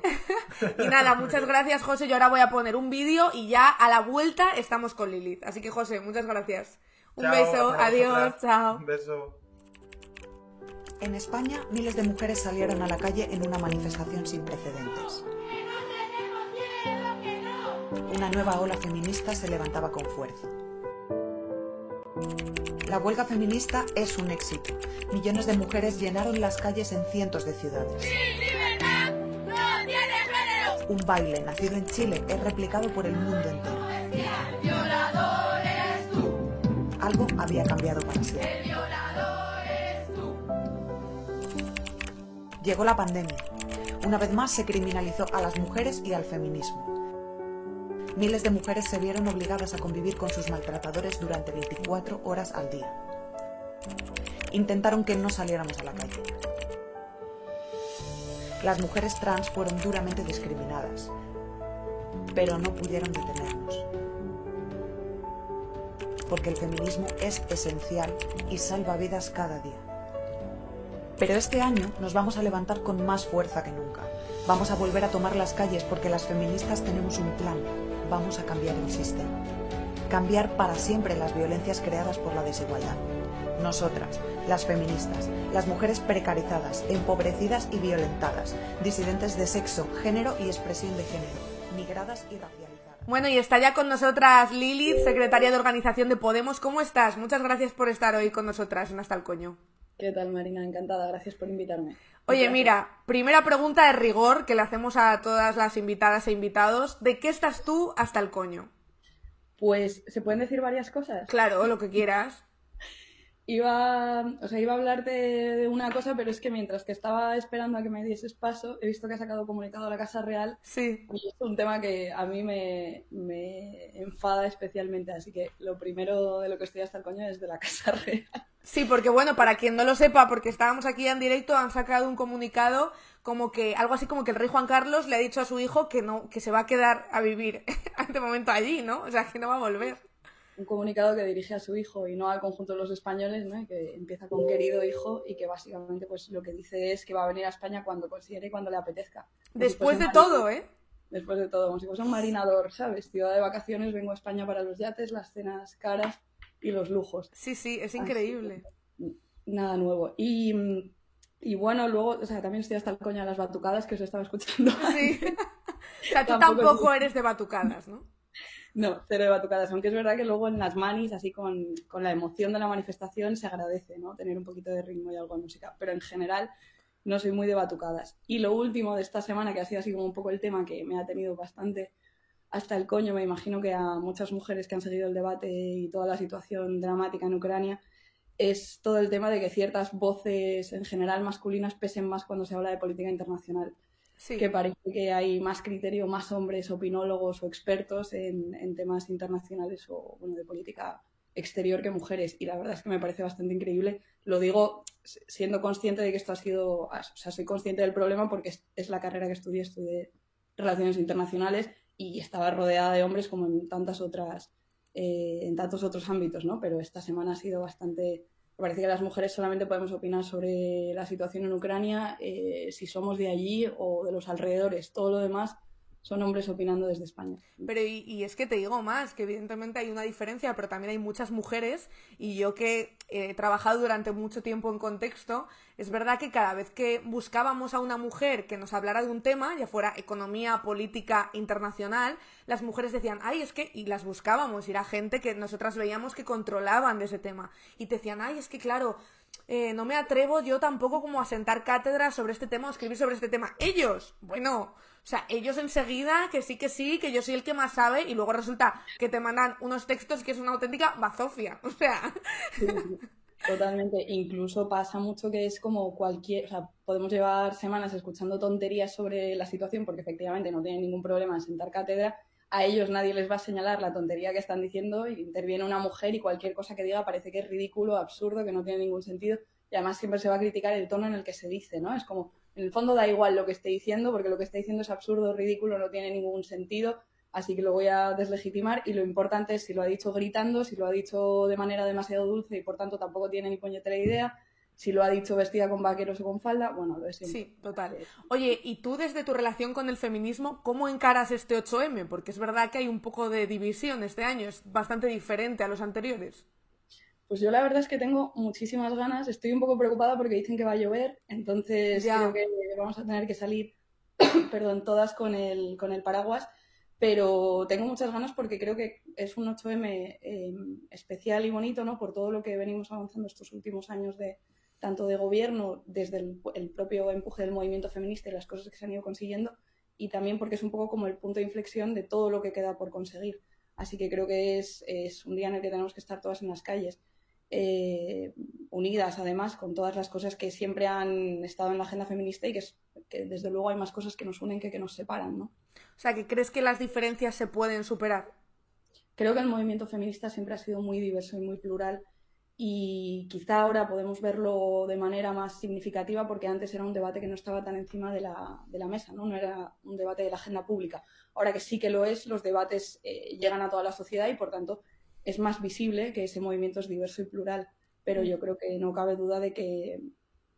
[0.84, 2.08] y nada, muchas gracias, José.
[2.08, 5.44] Yo ahora voy a poner un vídeo y ya a la vuelta estamos con Lilith.
[5.44, 6.80] Así que, José, muchas gracias.
[7.16, 8.78] Un Chao, beso, adiós, chao.
[8.78, 9.38] Un beso.
[11.02, 15.26] En España, miles de mujeres salieron a la calle en una manifestación sin precedentes.
[18.16, 20.48] Una nueva ola feminista se levantaba con fuerza.
[22.88, 24.78] La huelga feminista es un éxito.
[25.14, 28.06] Millones de mujeres llenaron las calles en cientos de ciudades.
[30.92, 33.80] Un baile nacido en Chile es replicado por el mundo entero.
[37.00, 38.66] Algo había cambiado para siempre.
[42.62, 43.38] Llegó la pandemia.
[44.06, 46.86] Una vez más se criminalizó a las mujeres y al feminismo.
[48.18, 52.70] Miles de mujeres se vieron obligadas a convivir con sus maltratadores durante 24 horas al
[52.70, 52.92] día.
[54.52, 56.22] intentaron que no saliéramos a la calle.
[58.64, 61.10] Las mujeres trans fueron duramente discriminadas,
[62.36, 63.84] pero no pudieron detenernos.
[66.30, 68.16] Porque el feminismo es esencial
[68.52, 69.74] y salva vidas cada día.
[71.18, 74.02] Pero este año nos vamos a levantar con más fuerza que nunca.
[74.46, 77.58] Vamos a volver a tomar las calles porque las feministas tenemos un plan.
[78.12, 79.44] Vamos a cambiar el sistema.
[80.08, 82.96] Cambiar para siempre las violencias creadas por la desigualdad.
[83.62, 90.96] Nosotras, las feministas, las mujeres precarizadas, empobrecidas y violentadas, disidentes de sexo, género y expresión
[90.98, 91.40] de género,
[91.76, 93.06] migradas y racializadas.
[93.08, 96.60] Bueno, y está ya con nosotras Lilith, secretaria de organización de Podemos.
[96.60, 97.18] ¿Cómo estás?
[97.18, 99.58] Muchas gracias por estar hoy con nosotras en Hasta el Coño.
[99.98, 100.64] ¿Qué tal, Marina?
[100.64, 101.96] Encantada, gracias por invitarme.
[102.26, 106.98] Oye, mira, primera pregunta de rigor que le hacemos a todas las invitadas e invitados.
[107.02, 108.70] ¿De qué estás tú hasta el coño?
[109.60, 111.28] Pues, ¿se pueden decir varias cosas?
[111.28, 112.44] Claro, lo que quieras
[113.46, 117.36] iba, o sea, iba a hablarte de una cosa, pero es que mientras que estaba
[117.36, 120.22] esperando a que me dieses paso, he visto que ha sacado comunicado a la Casa
[120.22, 120.58] Real.
[120.62, 121.06] Sí.
[121.12, 123.06] Y es un tema que a mí me,
[123.96, 127.48] enfada especialmente, así que lo primero de lo que estoy hasta el coño es de
[127.48, 128.26] la Casa Real.
[128.64, 132.08] Sí, porque bueno, para quien no lo sepa, porque estábamos aquí en directo, han sacado
[132.08, 135.42] un comunicado como que, algo así como que el rey Juan Carlos le ha dicho
[135.42, 137.64] a su hijo que no, que se va a quedar a vivir
[137.98, 139.02] este momento allí, ¿no?
[139.02, 140.11] O sea, que no va a volver
[140.58, 143.66] un comunicado que dirige a su hijo y no al conjunto de los españoles, ¿no?
[143.68, 147.24] que empieza con querido hijo y que básicamente pues lo que dice es que va
[147.24, 149.28] a venir a España cuando considere y cuando le apetezca.
[149.54, 150.66] Después de todo, ¿eh?
[151.10, 153.10] Después de todo, como si fuese un marinador, ¿sabes?
[153.12, 156.20] Ciudad de vacaciones, vengo a España para los yates, las cenas caras
[156.62, 157.30] y los lujos.
[157.34, 158.64] Sí, sí, es increíble.
[159.46, 160.14] nada nuevo.
[160.18, 160.54] Y,
[161.42, 164.02] y, bueno, luego, o sea, también estoy hasta el coño de las batucadas que os
[164.02, 164.72] estaba escuchando.
[164.94, 165.20] Sí.
[166.02, 168.06] o sea, tú tampoco eres de batucadas, ¿no?
[168.74, 172.12] No, cero de batucadas, aunque es verdad que luego en las manis, así con, la
[172.12, 174.16] emoción de la manifestación, se agradece, ¿no?
[174.16, 175.76] Tener un poquito de ritmo y algo de música.
[175.78, 176.50] Pero en general
[177.04, 178.18] no soy muy de batucadas.
[178.28, 180.66] Y lo último de esta semana, que ha sido así como un poco el tema
[180.66, 181.92] que me ha tenido bastante
[182.50, 185.90] hasta el coño, me imagino que a muchas mujeres que han seguido el debate y
[185.90, 187.82] toda la situación dramática en Ucrania,
[188.38, 192.56] es todo el tema de que ciertas voces en general masculinas pesen más cuando se
[192.56, 193.76] habla de política internacional
[194.28, 200.18] que parece que hay más criterio, más hombres opinólogos o expertos en, temas internacionales o
[200.20, 201.02] bueno, de política
[201.34, 202.36] exterior que mujeres.
[202.40, 204.02] Y la verdad es que me parece bastante increíble.
[204.24, 208.30] Lo digo siendo consciente de que esto ha sido, o sea, soy consciente del problema
[208.30, 210.12] porque es, la carrera que estudié, estudié
[210.56, 214.52] relaciones internacionales y estaba rodeada de hombres como en tantas otras,
[214.94, 216.60] eh, en tantos otros ámbitos, ¿no?
[216.60, 218.26] Pero esta semana ha sido bastante
[218.62, 223.18] parece que las mujeres solamente podemos opinar sobre la situación en Ucrania eh, si somos
[223.18, 224.94] de allí o de los alrededores.
[224.94, 225.58] Todo lo demás
[226.02, 227.38] son hombres opinando desde España.
[227.66, 230.98] Pero y, es que te digo más, que evidentemente hay una diferencia, pero también hay
[230.98, 235.48] muchas mujeres y yo que he trabajado durante mucho tiempo en contexto,
[235.78, 239.22] es verdad que cada vez que buscábamos a una mujer que nos hablara de un
[239.22, 244.68] tema, ya fuera economía, política, internacional, las mujeres decían, ay, es que, y las buscábamos,
[244.68, 248.38] y era gente que nosotras veíamos que controlaban de ese tema, y te decían, ay,
[248.38, 248.98] es que claro,
[249.48, 252.98] eh, no me atrevo yo tampoco como a sentar cátedra sobre este tema o escribir
[252.98, 253.56] sobre este tema.
[253.60, 254.74] Ellos, bueno,
[255.04, 258.04] o sea, ellos enseguida que sí que sí, que yo soy el que más sabe
[258.04, 261.60] y luego resulta que te mandan unos textos que es una auténtica bazofia.
[261.64, 262.14] O sea...
[263.48, 264.06] totalmente.
[264.08, 266.46] Incluso pasa mucho que es como cualquier...
[266.46, 271.02] O sea, podemos llevar semanas escuchando tonterías sobre la situación porque efectivamente no tienen ningún
[271.02, 272.16] problema en sentar cátedra.
[272.52, 275.80] A ellos nadie les va a señalar la tontería que están diciendo y interviene una
[275.80, 279.02] mujer y cualquier cosa que diga parece que es ridículo, absurdo, que no tiene ningún
[279.02, 279.40] sentido.
[279.72, 281.96] Y además siempre se va a criticar el tono en el que se dice, ¿no?
[281.96, 284.58] Es como, en el fondo da igual lo que esté diciendo, porque lo que está
[284.58, 288.94] diciendo es absurdo, ridículo, no tiene ningún sentido, así que lo voy a deslegitimar y
[288.94, 292.26] lo importante es si lo ha dicho gritando, si lo ha dicho de manera demasiado
[292.26, 294.38] dulce y por tanto tampoco tiene ni puñetera idea,
[294.76, 297.98] si lo ha dicho vestida con vaqueros o con falda, bueno, lo es Sí, total.
[298.30, 302.08] Oye, ¿y tú desde tu relación con el feminismo, cómo encaras este 8M?
[302.08, 305.68] Porque es verdad que hay un poco de división este año, es bastante diferente a
[305.68, 306.46] los anteriores.
[307.32, 309.30] Pues yo la verdad es que tengo muchísimas ganas.
[309.30, 312.46] Estoy un poco preocupada porque dicen que va a llover, entonces creo que
[312.78, 313.74] vamos a tener que salir,
[314.52, 316.50] perdón, todas con el, con el paraguas.
[317.00, 321.98] Pero tengo muchas ganas porque creo que es un 8M em, especial y bonito, ¿no?
[321.98, 324.36] Por todo lo que venimos avanzando estos últimos años de
[324.82, 328.76] tanto de gobierno, desde el, el propio empuje del movimiento feminista y las cosas que
[328.76, 329.54] se han ido consiguiendo,
[329.96, 332.52] y también porque es un poco como el punto de inflexión de todo lo que
[332.52, 333.40] queda por conseguir.
[333.78, 336.42] Así que creo que es, es un día en el que tenemos que estar todas
[336.42, 337.00] en las calles
[337.52, 338.34] eh,
[338.70, 342.54] unidas además con todas las cosas que siempre han estado en la agenda feminista y
[342.54, 345.52] que, desde luego hay más cosas que nos unen que que nos separan, ¿no?
[345.76, 348.32] O sea, que crees que las diferencias se pueden superar.
[349.16, 352.02] Creo que el movimiento feminista siempre ha sido muy diverso y muy plural
[352.64, 357.28] y quizá ahora podemos verlo de manera más significativa porque antes era un debate que
[357.28, 359.26] no estaba tan encima de la, de la mesa, ¿no?
[359.26, 361.04] no era un debate de la agenda pública.
[361.34, 364.36] Ahora que sí que lo es, los debates eh, llegan a toda la sociedad y
[364.36, 364.84] por tanto
[365.26, 367.68] es más visible que ese movimiento es diverso y plural.
[368.04, 370.02] Pero yo creo que no cabe duda de que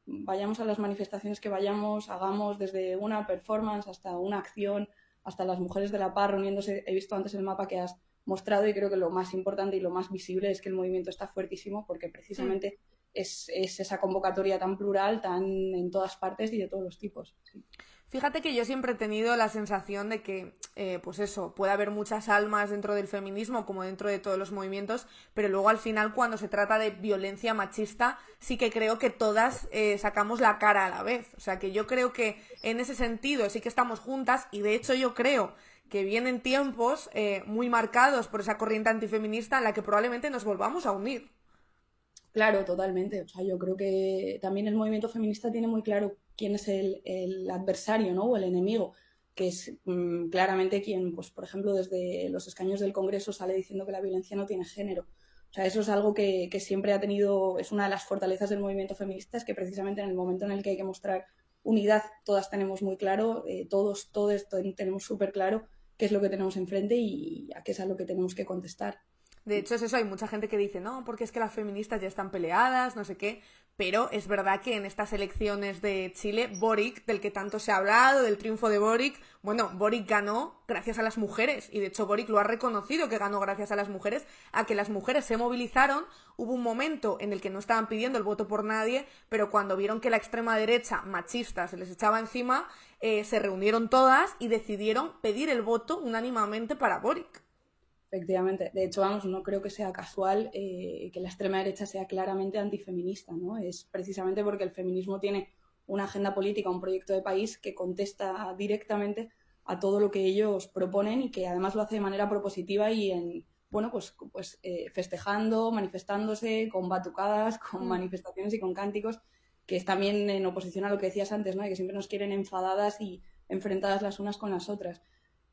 [0.06, 4.88] vayamos a las manifestaciones que vayamos, hagamos desde una performance hasta una acción,
[5.24, 6.84] hasta las mujeres de la paz reuniéndose.
[6.88, 7.96] He visto antes el mapa que has
[8.26, 11.10] mostrado y creo que lo más importante y lo más visible es que el movimiento
[11.10, 12.80] está fuertísimo porque precisamente
[13.14, 17.36] es, esa convocatoria tan plural, tan en todas partes y de todos los tipos.
[18.14, 21.90] Fíjate que yo siempre he tenido la sensación de que, eh, pues eso, puede haber
[21.90, 26.14] muchas almas dentro del feminismo como dentro de todos los movimientos, pero luego al final
[26.14, 30.86] cuando se trata de violencia machista, sí que creo que todas eh, sacamos la cara
[30.86, 31.34] a la vez.
[31.38, 34.76] O sea que yo creo que en ese sentido sí que estamos juntas y de
[34.76, 35.56] hecho yo creo
[35.90, 40.44] que vienen tiempos eh, muy marcados por esa corriente antifeminista en la que probablemente nos
[40.44, 41.32] volvamos a unir.
[42.32, 43.24] Claro, totalmente.
[43.24, 47.02] O sea, yo creo que también el movimiento feminista tiene muy claro quién es el,
[47.52, 48.26] adversario, ¿no?
[48.26, 48.94] O el enemigo,
[49.36, 53.86] que es mm, claramente quien, pues, por ejemplo, desde los escaños del Congreso sale diciendo
[53.86, 55.08] que la violencia no tiene género.
[55.50, 58.60] O sea, eso es algo que, siempre ha tenido, es una de las fortalezas del
[58.60, 61.28] movimiento feminista, es que precisamente en el momento en el que hay que mostrar
[61.62, 65.68] unidad, todas tenemos muy claro, eh, todos, todos tenemos súper claro
[65.98, 68.46] qué es lo que tenemos enfrente y a qué es a lo que tenemos que
[68.46, 69.00] contestar.
[69.46, 72.02] De hecho, es eso, hay mucha gente que dice, no, porque es que las feministas
[72.02, 73.42] ya están peleadas, no sé qué,
[73.76, 77.78] pero es verdad que en estas elecciones de Chile, Boric, del que tanto se ha
[77.78, 82.06] hablado, del triunfo de Boric, bueno, Boric ganó gracias a las mujeres, y de hecho
[82.06, 85.38] Boric lo ha reconocido que ganó gracias a las mujeres, a que las mujeres se
[85.38, 86.06] movilizaron,
[86.38, 89.76] hubo un momento en el que no estaban pidiendo el voto por nadie, pero cuando
[89.76, 92.70] vieron que la extrema derecha machista se les echaba encima,
[93.02, 97.43] eh, se reunieron todas y decidieron pedir el voto unánimamente para Boric.
[98.14, 98.70] Efectivamente.
[98.76, 102.60] De hecho, vamos, no creo que sea casual eh, que la extrema derecha sea claramente
[102.60, 103.58] antifeminista, ¿no?
[103.58, 105.50] Es precisamente porque el feminismo tiene
[105.88, 109.32] una agenda política, un proyecto de país que contesta directamente
[109.66, 113.10] a todo lo que ellos proponen y que además lo hace de manera propositiva y
[113.10, 117.90] en, bueno, pues, pues eh, festejando, manifestándose, con batucadas, con mm.
[117.90, 119.22] manifestaciones y con cánticos,
[119.66, 121.64] que es también en oposición a lo que decías antes, ¿no?
[121.64, 125.02] que siempre nos quieren enfadadas y enfrentadas las unas con las otras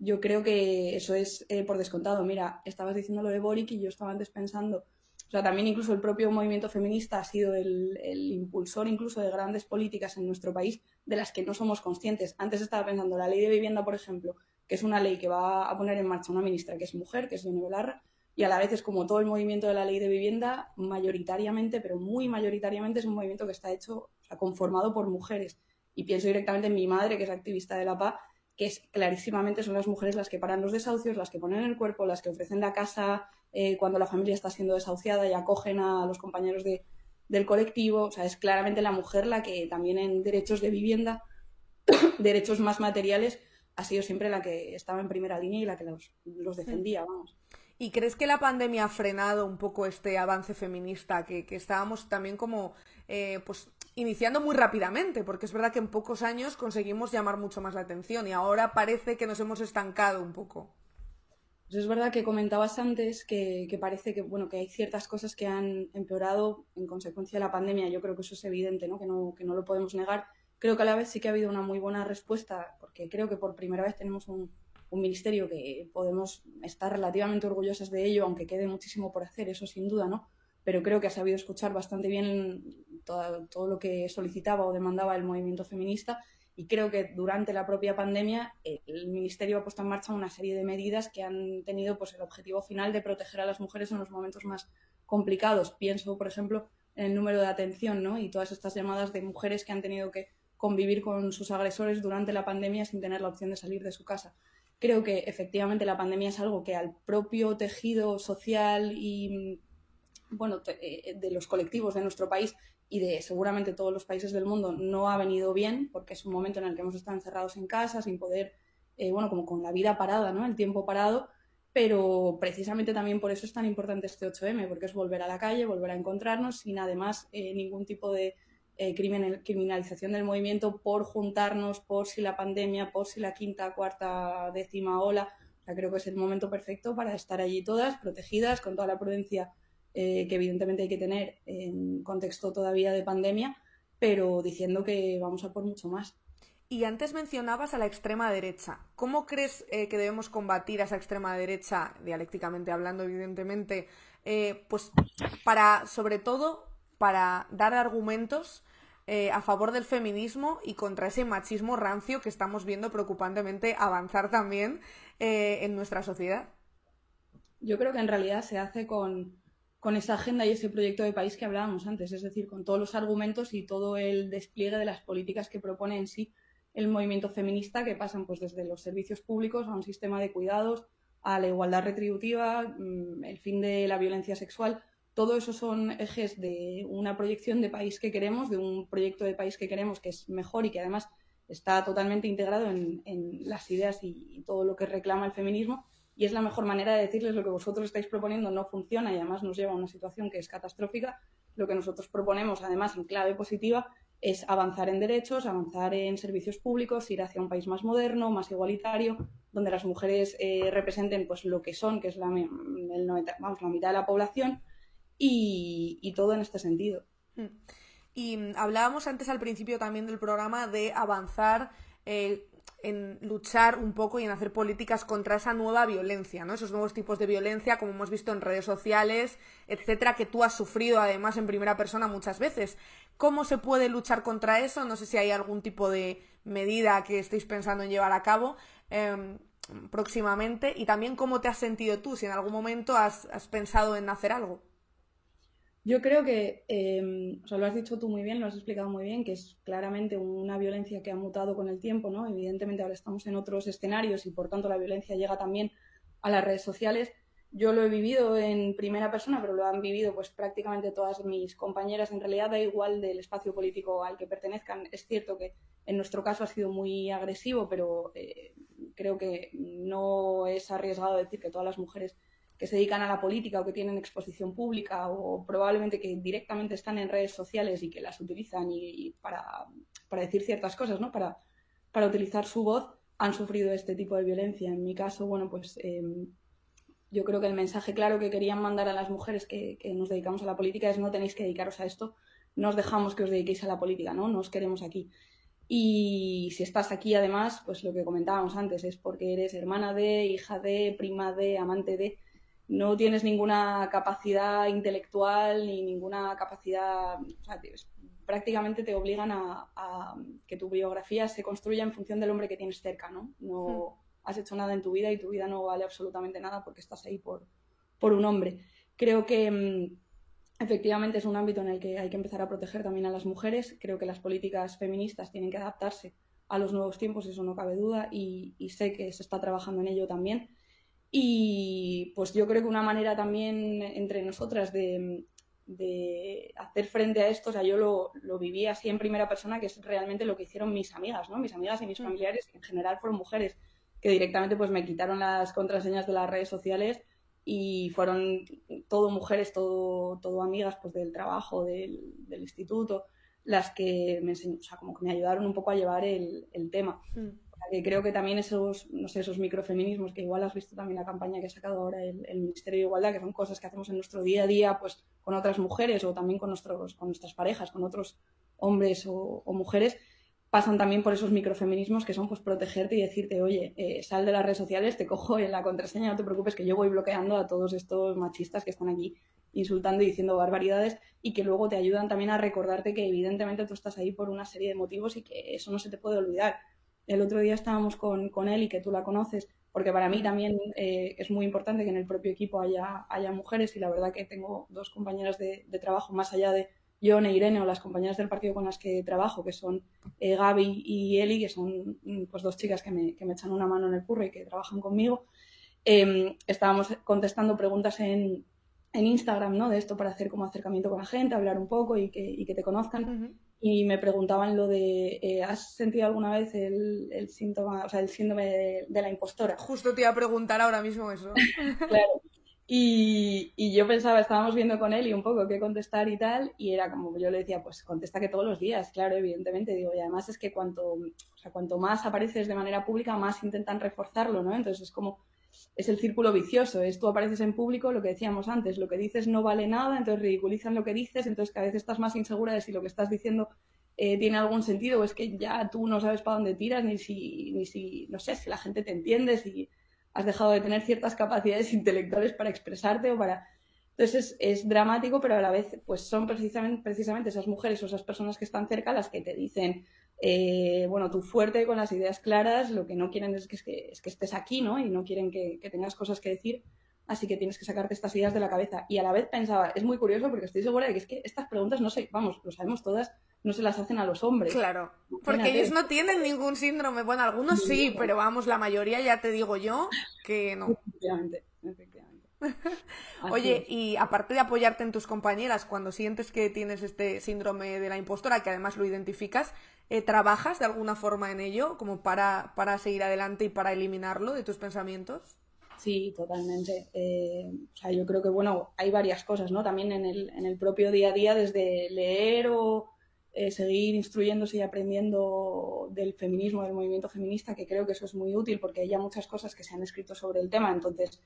[0.00, 2.24] yo creo que eso es eh, por descontado.
[2.24, 5.92] Mira, estabas diciendo lo de Boric y yo estaba antes pensando, o sea, también incluso
[5.92, 7.96] el propio movimiento feminista ha sido el,
[8.32, 12.34] impulsor incluso de grandes políticas en nuestro país de las que no somos conscientes.
[12.38, 14.36] Antes estaba pensando la ley de vivienda, por ejemplo,
[14.66, 17.28] que es una ley que va a poner en marcha una ministra que es mujer,
[17.28, 18.02] que es Yone Belarra,
[18.34, 21.80] y a la vez es como todo el movimiento de la ley de vivienda, mayoritariamente,
[21.80, 25.60] pero muy mayoritariamente es un movimiento que está hecho, o sea, conformado por mujeres.
[25.94, 28.14] Y pienso directamente en mi madre, que es activista de la paz,
[28.60, 31.78] que es, clarísimamente son las mujeres las que paran los desahucios, las que ponen el
[31.78, 35.80] cuerpo, las que ofrecen la casa eh, cuando la familia está siendo desahuciada y acogen
[35.80, 36.84] a los compañeros de,
[37.26, 38.02] del colectivo.
[38.02, 41.24] O sea, es claramente la mujer la que también en derechos de vivienda,
[42.18, 43.40] derechos más materiales,
[43.76, 47.02] ha sido siempre la que estaba en primera línea y la que los, los defendía,
[47.06, 47.39] vamos.
[47.82, 52.36] ¿Y crees que la pandemia ha frenado un poco este avance feminista que, estábamos también
[52.36, 52.74] como
[53.08, 55.24] eh, pues iniciando muy rápidamente?
[55.24, 58.74] Porque es verdad que en pocos años conseguimos llamar mucho más la atención y ahora
[58.74, 60.74] parece que nos hemos estancado un poco.
[61.70, 65.46] Pues es verdad que comentabas antes que, parece que bueno que hay ciertas cosas que
[65.46, 67.88] han empeorado en consecuencia de la pandemia.
[67.88, 68.98] Yo creo que eso es evidente, ¿no?
[68.98, 70.26] Que no, que no lo podemos negar.
[70.58, 73.26] Creo que a la vez sí que ha habido una muy buena respuesta, porque creo
[73.30, 74.50] que por primera vez tenemos un,
[74.90, 79.66] un ministerio que podemos estar relativamente orgullosas de ello, aunque quede muchísimo por hacer, eso
[79.66, 80.28] sin duda, ¿no?
[80.64, 85.24] Pero creo que ha sabido escuchar bastante bien todo, lo que solicitaba o demandaba el
[85.24, 86.22] movimiento feminista
[86.54, 90.54] y creo que durante la propia pandemia el ministerio ha puesto en marcha una serie
[90.54, 93.98] de medidas que han tenido pues el objetivo final de proteger a las mujeres en
[93.98, 94.68] los momentos más
[95.06, 95.72] complicados.
[95.72, 98.18] Pienso, por ejemplo, en el número de atención, ¿no?
[98.18, 100.28] Y todas estas llamadas de mujeres que han tenido que
[100.58, 104.04] convivir con sus agresores durante la pandemia sin tener la opción de salir de su
[104.04, 104.34] casa
[104.80, 109.60] creo que efectivamente la pandemia es algo que al propio tejido social y
[110.30, 112.56] bueno, eh, de los colectivos de nuestro país
[112.88, 116.32] y de seguramente todos los países del mundo no ha venido bien, porque es un
[116.32, 118.52] momento en el que hemos estado encerrados en casa, sin poder,
[118.96, 120.44] eh, bueno, como con la vida parada, ¿no?
[120.46, 121.28] El tiempo parado,
[121.72, 125.38] pero precisamente también por eso es tan importante este 8M, porque es volver a la
[125.38, 128.34] calle, volver a encontrarnos sin además eh, ningún tipo de
[128.82, 134.50] eh, criminalización del movimiento por juntarnos, por si la pandemia, por si la quinta, cuarta,
[134.54, 135.28] décima ola.
[135.66, 139.52] Creo que es el momento perfecto para estar allí todas, protegidas, con toda la prudencia
[139.92, 143.54] eh, que evidentemente hay que tener en contexto todavía de pandemia,
[143.98, 146.16] pero diciendo que vamos a por mucho más.
[146.70, 148.80] Y antes mencionabas a la extrema derecha.
[148.96, 153.88] ¿Cómo crees eh, que debemos combatir a esa extrema derecha, dialécticamente hablando, evidentemente,
[154.24, 154.90] eh, pues
[155.44, 156.64] para, sobre todo,
[156.96, 158.64] para dar argumentos
[159.12, 164.30] eh, a favor del feminismo y contra ese machismo rancio que estamos viendo preocupantemente avanzar
[164.30, 164.82] también
[165.18, 166.50] eh, en nuestra sociedad.
[167.58, 169.36] Yo creo que en realidad se hace con,
[169.80, 172.78] con esa agenda y ese proyecto de país que hablábamos antes, es decir, con todos
[172.78, 176.32] los argumentos y todo el despliegue de las políticas que propone en sí
[176.72, 180.86] el movimiento feminista, que pasan pues desde los servicios públicos a un sistema de cuidados,
[181.22, 184.84] a la igualdad retributiva, mm, el fin de la violencia sexual.
[185.20, 189.34] Todo eso son ejes de una proyección de país que queremos, de un proyecto de
[189.34, 191.10] país que queremos que es mejor y que además
[191.46, 193.02] está totalmente integrado en,
[193.44, 195.84] las ideas y todo lo que reclama el feminismo
[196.16, 199.16] y es la mejor manera de decirles lo que vosotros estáis proponiendo no funciona y
[199.16, 201.20] además nos lleva a una situación que es catastrófica.
[201.54, 203.88] Lo que nosotros proponemos, además, en clave positiva,
[204.22, 208.50] es avanzar en derechos, avanzar en servicios públicos, ir hacia un país más moderno, más
[208.50, 209.18] igualitario,
[209.52, 212.28] donde las mujeres eh, representen pues lo que son, que es la,
[213.38, 214.62] vamos, la mitad de la población,
[215.22, 217.04] y, todo en este sentido.
[217.36, 217.46] Mm.
[218.14, 221.70] Y mm, hablábamos antes al principio también del programa de avanzar
[222.06, 222.48] eh,
[222.82, 226.54] en luchar un poco y en hacer políticas contra esa nueva violencia, ¿no?
[226.54, 230.54] Esos nuevos tipos de violencia, como hemos visto en redes sociales, etcétera, que tú has
[230.54, 232.78] sufrido además en primera persona muchas veces.
[233.18, 234.86] ¿Cómo se puede luchar contra eso?
[234.86, 238.56] No sé si hay algún tipo de medida que estéis pensando en llevar a cabo
[238.88, 239.38] em,
[239.90, 240.72] próximamente.
[240.74, 244.32] Y también cómo te has sentido tú, si en algún momento has pensado en hacer
[244.32, 244.62] algo.
[245.82, 248.90] Yo creo que, eh, o sea, lo has dicho tú muy bien, lo has explicado
[248.90, 252.28] muy bien, que es claramente una violencia que ha mutado con el tiempo, ¿no?
[252.28, 255.72] Evidentemente ahora estamos en otros escenarios y por tanto la violencia llega también
[256.20, 257.10] a las redes sociales.
[257.50, 261.56] Yo lo he vivido en primera persona, pero lo han vivido pues prácticamente todas mis
[261.56, 262.12] compañeras.
[262.12, 264.86] En realidad da igual del espacio político al que pertenezcan.
[264.92, 265.54] Es cierto que
[265.86, 268.52] en nuestro caso ha sido muy agresivo, pero eh,
[268.94, 272.16] creo que no es arriesgado decir que todas las mujeres
[272.60, 276.74] que se dedican a la política o que tienen exposición pública o probablemente que directamente
[276.74, 279.40] están en redes sociales y que las utilizan y, para,
[280.10, 281.10] decir ciertas cosas, ¿no?
[281.10, 281.38] Para,
[281.90, 282.84] para utilizar su voz,
[283.16, 284.68] han sufrido este tipo de violencia.
[284.68, 286.26] En mi caso, bueno, pues em,
[287.10, 290.42] yo creo que el mensaje claro que querían mandar a las mujeres que, nos dedicamos
[290.42, 292.14] a la política es no tenéis que dedicaros a esto,
[292.56, 294.28] no os dejamos que os dediquéis a la política, ¿no?
[294.28, 295.08] No os queremos aquí.
[295.66, 300.26] Y si estás aquí, además, pues lo que comentábamos antes, es porque eres hermana de,
[300.26, 302.18] hija de, prima de, amante de
[302.70, 307.60] no tienes ninguna capacidad intelectual ni ninguna capacidad, o sea,
[308.24, 310.14] prácticamente te obligan a,
[310.46, 313.34] que tu biografía se construya en función del hombre que tienes cerca, ¿no?
[313.40, 314.20] No hmm.
[314.22, 317.04] has hecho nada en tu vida y tu vida no vale absolutamente nada porque estás
[317.06, 317.44] ahí por,
[317.98, 318.60] por un hombre.
[318.94, 322.84] Creo que mm, efectivamente es un ámbito en el que hay que empezar a proteger
[322.84, 323.76] también a las mujeres.
[323.80, 326.14] Creo que las políticas feministas tienen que adaptarse
[326.46, 329.88] a los nuevos tiempos, eso no cabe duda, y sé que se está trabajando en
[329.88, 330.50] ello también
[331.10, 335.24] y pues yo creo que una manera también entre nosotras de,
[336.56, 339.66] hacer frente a esto, o sea, yo lo, lo, viví así en primera persona, que
[339.66, 341.38] es realmente lo que hicieron mis amigas, ¿no?
[341.38, 342.04] Mis amigas y mis mm.
[342.04, 343.56] familiares, en general fueron mujeres,
[344.00, 347.02] que directamente pues me quitaron las contraseñas de las redes sociales
[347.44, 348.44] y fueron
[348.88, 353.04] todo mujeres, todo, todo amigas pues del trabajo, del, del instituto,
[353.44, 356.48] las que me enseñó, o sea, como que me ayudaron un poco a llevar el,
[356.52, 357.00] el tema.
[357.14, 360.98] Mm que creo que también esos, no sé, esos microfeminismos, que igual has visto también
[360.98, 363.88] la campaña que ha sacado ahora el, Ministerio de Igualdad, que son cosas que hacemos
[363.88, 367.34] en nuestro día a día, pues con otras mujeres o también con, nuestros, con nuestras
[367.34, 368.18] parejas, con otros
[368.56, 369.96] hombres o, mujeres,
[370.50, 374.32] pasan también por esos microfeminismos que son pues protegerte y decirte, oye, eh, sal de
[374.32, 377.36] las redes sociales, te cojo en la contraseña, no te preocupes que yo voy bloqueando
[377.36, 379.16] a todos estos machistas que están aquí
[379.52, 383.74] insultando y diciendo barbaridades y que luego te ayudan también a recordarte que evidentemente tú
[383.74, 386.56] estás ahí por una serie de motivos y que eso no se te puede olvidar
[387.06, 390.58] el otro día estábamos con, él y que tú la conoces, porque para mí también
[390.76, 394.12] eh, es muy importante que en el propio equipo haya, haya mujeres y la verdad
[394.12, 396.68] que tengo dos compañeras de, trabajo más allá de
[397.02, 399.82] John e Irene o las compañeras del partido con las que trabajo, que son
[400.18, 403.52] eh, Gaby y Eli, que son mm, pues dos chicas que me, que me, echan
[403.52, 405.24] una mano en el curro y que trabajan conmigo.
[405.84, 408.44] Em, estábamos contestando preguntas en,
[408.92, 409.68] en Instagram, ¿no?
[409.68, 412.44] De esto para hacer como acercamiento con la gente, hablar un poco y que, y
[412.44, 417.28] que te conozcan y me preguntaban lo de, eh, ¿has sentido alguna vez el, el,
[417.28, 419.56] síntoma, o sea, el síndrome de, la impostora?
[419.58, 421.34] Justo te iba a preguntar ahora mismo eso.
[421.88, 422.22] claro.
[422.66, 426.52] Y, y, yo pensaba, estábamos viendo con él y un poco qué contestar y tal,
[426.56, 429.90] y era como yo le decía, pues contesta que todos los días, claro, evidentemente, digo,
[429.92, 433.80] y además es que cuanto, o sea, cuanto más apareces de manera pública, más intentan
[433.80, 434.54] reforzarlo, ¿no?
[434.54, 435.18] Entonces es como,
[435.76, 438.96] es el círculo vicioso, es tú apareces en público, lo que decíamos antes, lo que
[438.96, 442.52] dices no vale nada, entonces ridiculizan lo que dices, entonces cada vez estás más insegura
[442.52, 443.48] de si lo que estás diciendo
[443.96, 446.96] eh, tiene algún sentido o es que ya tú no sabes para dónde tiras, ni
[446.96, 449.68] si, ni si, no sé, si la gente te entiende, si
[450.14, 453.46] has dejado de tener ciertas capacidades intelectuales para expresarte o para...
[453.90, 458.02] Entonces es, dramático, pero a la vez pues son precisamente, precisamente esas mujeres o esas
[458.02, 459.84] personas que están cerca las que te dicen,
[460.20, 463.56] eh, bueno, tú fuerte, con las ideas claras, lo que no quieren es que,
[463.90, 464.78] es que, estés aquí, ¿no?
[464.78, 466.62] Y no quieren que, que, tengas cosas que decir,
[467.06, 468.84] así que tienes que sacarte estas ideas de la cabeza.
[468.88, 471.22] Y a la vez pensaba, es muy curioso porque estoy segura de que es que
[471.24, 473.12] estas preguntas, no sé, vamos, lo sabemos todas,
[473.42, 474.52] no se las hacen a los hombres.
[474.52, 474.92] Claro,
[475.24, 477.02] porque ellos no tienen ningún síndrome.
[477.02, 479.88] Bueno, algunos sí, pero vamos, la mayoría ya te digo yo
[480.24, 480.68] que no.
[480.86, 482.28] Efectivamente, efectivamente.
[483.30, 487.88] Oye, y aparte de apoyarte en tus compañeras, cuando sientes que tienes este síndrome de
[487.88, 489.52] la impostora, que además lo identificas,
[489.90, 494.32] eh, ¿trabajas de alguna forma en ello, como para, para seguir adelante y para eliminarlo
[494.32, 495.36] de tus pensamientos?
[495.76, 496.88] Sí, totalmente.
[496.92, 499.62] Eh, o sea, yo creo que, bueno, hay varias cosas, ¿no?
[499.62, 502.90] También en el, en el propio día a día, desde leer o
[503.32, 508.14] eh, seguir instruyéndose y aprendiendo del feminismo, del movimiento feminista, que creo que eso es
[508.14, 511.20] muy útil porque hay ya muchas cosas que se han escrito sobre el tema, entonces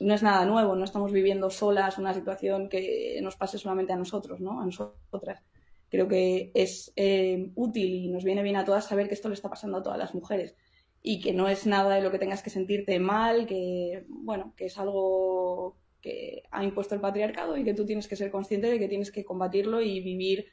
[0.00, 3.96] no es nada nuevo, no estamos viviendo solas una situación que nos pase solamente a
[3.96, 4.60] nosotros, ¿no?
[4.60, 5.42] A nosotras.
[5.90, 9.34] Creo que es eh, útil y nos viene bien a todas saber que esto le
[9.34, 10.56] está pasando a todas las mujeres
[11.02, 14.66] y que no es nada de lo que tengas que sentirte mal, que, bueno, que
[14.66, 18.78] es algo que ha impuesto el patriarcado y que tú tienes que ser consciente de
[18.78, 20.46] que tienes que combatirlo y vivir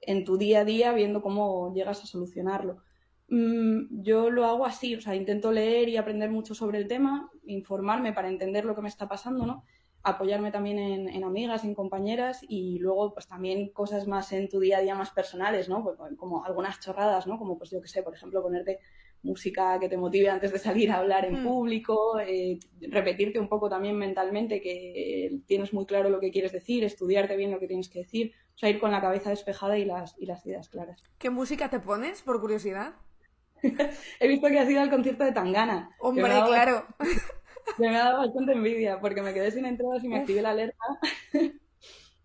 [0.00, 2.82] en tu día a día viendo cómo llegas a solucionarlo.
[3.28, 7.30] Mm, yo lo hago así, o sea, intento leer y aprender mucho sobre el tema,
[7.44, 9.64] informarme para entender lo que me está pasando, ¿no?
[10.04, 14.78] Apoyarme también en, amigas, en compañeras y luego pues también cosas más en tu día
[14.78, 15.84] a día más personales, ¿no?
[15.84, 17.38] Pues, como algunas chorradas, ¿no?
[17.38, 18.80] Como pues yo que sé, por ejemplo, ponerte
[19.22, 21.46] música que te motive antes de salir a hablar en hmm.
[21.46, 26.84] público, eh, repetirte un poco también mentalmente que tienes muy claro lo que quieres decir,
[26.84, 29.84] estudiarte bien lo que tienes que decir, o sea, ir con la cabeza despejada y
[29.84, 31.02] las, y las ideas claras.
[31.18, 32.94] ¿Qué música te pones, por curiosidad?
[34.20, 35.94] He visto que has ido al concierto de Tangana.
[36.00, 36.86] Hombre, claro.
[37.78, 40.84] Me ha dado bastante envidia porque me quedé sin entradas y me activé la alerta.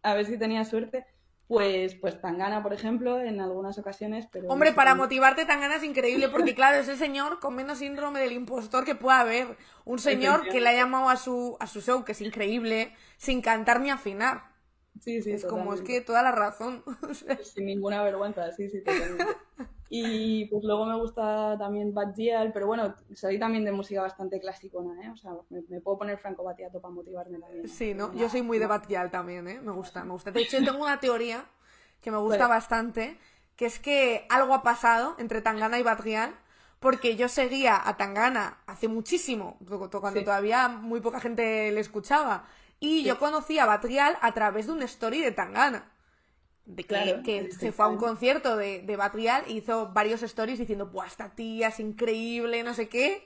[0.03, 1.05] a ver si tenía suerte.
[1.47, 4.27] Pues, pues Tangana, por ejemplo, en algunas ocasiones.
[4.31, 8.19] Pero Hombre, para motivarte Tangana es increíble porque, claro, es el señor con menos síndrome
[8.19, 9.57] del impostor que pueda haber.
[9.85, 13.41] Un señor que le ha llamado a su, a su show, que es increíble, sin
[13.41, 14.57] cantar ni afinar.
[14.99, 16.83] Sí, sí, es como, es que toda la razón.
[17.43, 19.25] Sin ninguna vergüenza, sí, sí, totalmente.
[19.89, 22.13] Y pues luego me gusta también Bad
[22.53, 25.09] pero bueno, soy también de música bastante clasicona, ¿eh?
[25.09, 27.67] O sea, me, puedo poner Franco Battiato para motivarme también.
[27.67, 28.13] Sí, ¿no?
[28.13, 29.59] Yo soy muy de Bad también, ¿eh?
[29.61, 30.31] Me gusta, me gusta.
[30.31, 31.45] De hecho, tengo una teoría
[32.01, 33.17] que me gusta bastante,
[33.55, 36.03] que es que algo ha pasado entre Tangana y Bad
[36.79, 39.57] porque yo seguía a Tangana hace muchísimo,
[39.99, 42.45] cuando todavía muy poca gente le escuchaba,
[42.79, 45.91] y yo conocí a Batrial a través de un story de Tangana
[46.67, 50.91] de que, se fue a un concierto de, de Batrial y hizo varios stories diciendo,
[50.91, 53.23] pues esta tía es increíble, no sé qué.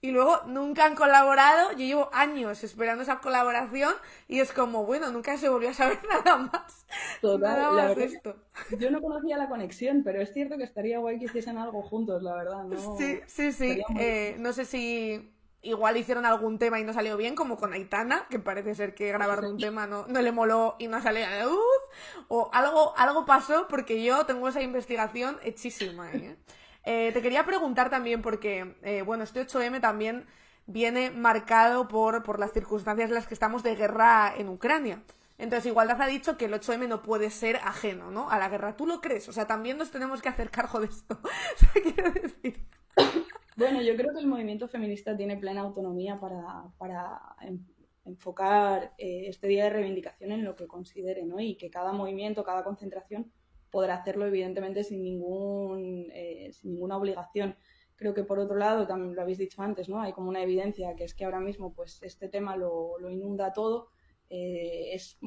[0.00, 3.94] Y luego nunca han colaborado, yo llevo años esperando esa colaboración
[4.28, 6.86] y es como, bueno, nunca se volvió a saber nada más.
[7.20, 8.36] Total, la esto.
[8.78, 12.22] Yo no conocía la conexión, pero es cierto que estaría guay que hiciesen algo juntos,
[12.22, 12.64] la verdad.
[12.64, 12.96] ¿no?
[12.96, 13.82] Sí, sí, sí.
[13.98, 15.33] Eh, no sé si
[15.64, 19.08] igual hicieron algún tema y no salió bien, como con Aitana, que parece ser que
[19.08, 21.58] grabar un tema no, no le moló y no salió a la luz,
[22.28, 26.10] o algo, algo pasó porque yo tengo esa investigación hechísima.
[26.12, 26.36] ¿eh?
[26.86, 30.26] Eh, te quería preguntar también porque, eh, bueno, este 8M también
[30.66, 35.02] viene marcado por, por las circunstancias en las que estamos de guerra en Ucrania.
[35.38, 38.30] Entonces, Igualdad ha dicho que el 8M no puede ser ajeno, ¿no?
[38.30, 38.76] A la guerra.
[38.76, 39.28] ¿Tú lo crees?
[39.28, 41.18] O sea, también nos tenemos que hacer cargo de esto.
[41.22, 42.66] o sea, quiero decir...
[43.56, 47.36] Bueno, yo creo que el movimiento feminista tiene plena autonomía para,
[48.04, 51.40] enfocar eh, este día de reivindicación en lo que considere, ¿no?
[51.40, 53.32] Y que cada movimiento, cada concentración
[53.70, 57.56] podrá hacerlo, evidentemente, sin, ningún, eh, sin ninguna obligación.
[57.96, 60.00] Creo que, por otro lado, también lo habéis dicho antes, ¿no?
[60.00, 63.52] Hay como una evidencia que es que ahora mismo pues, este tema lo, lo inunda
[63.52, 63.88] todo.
[64.28, 65.18] Eh, es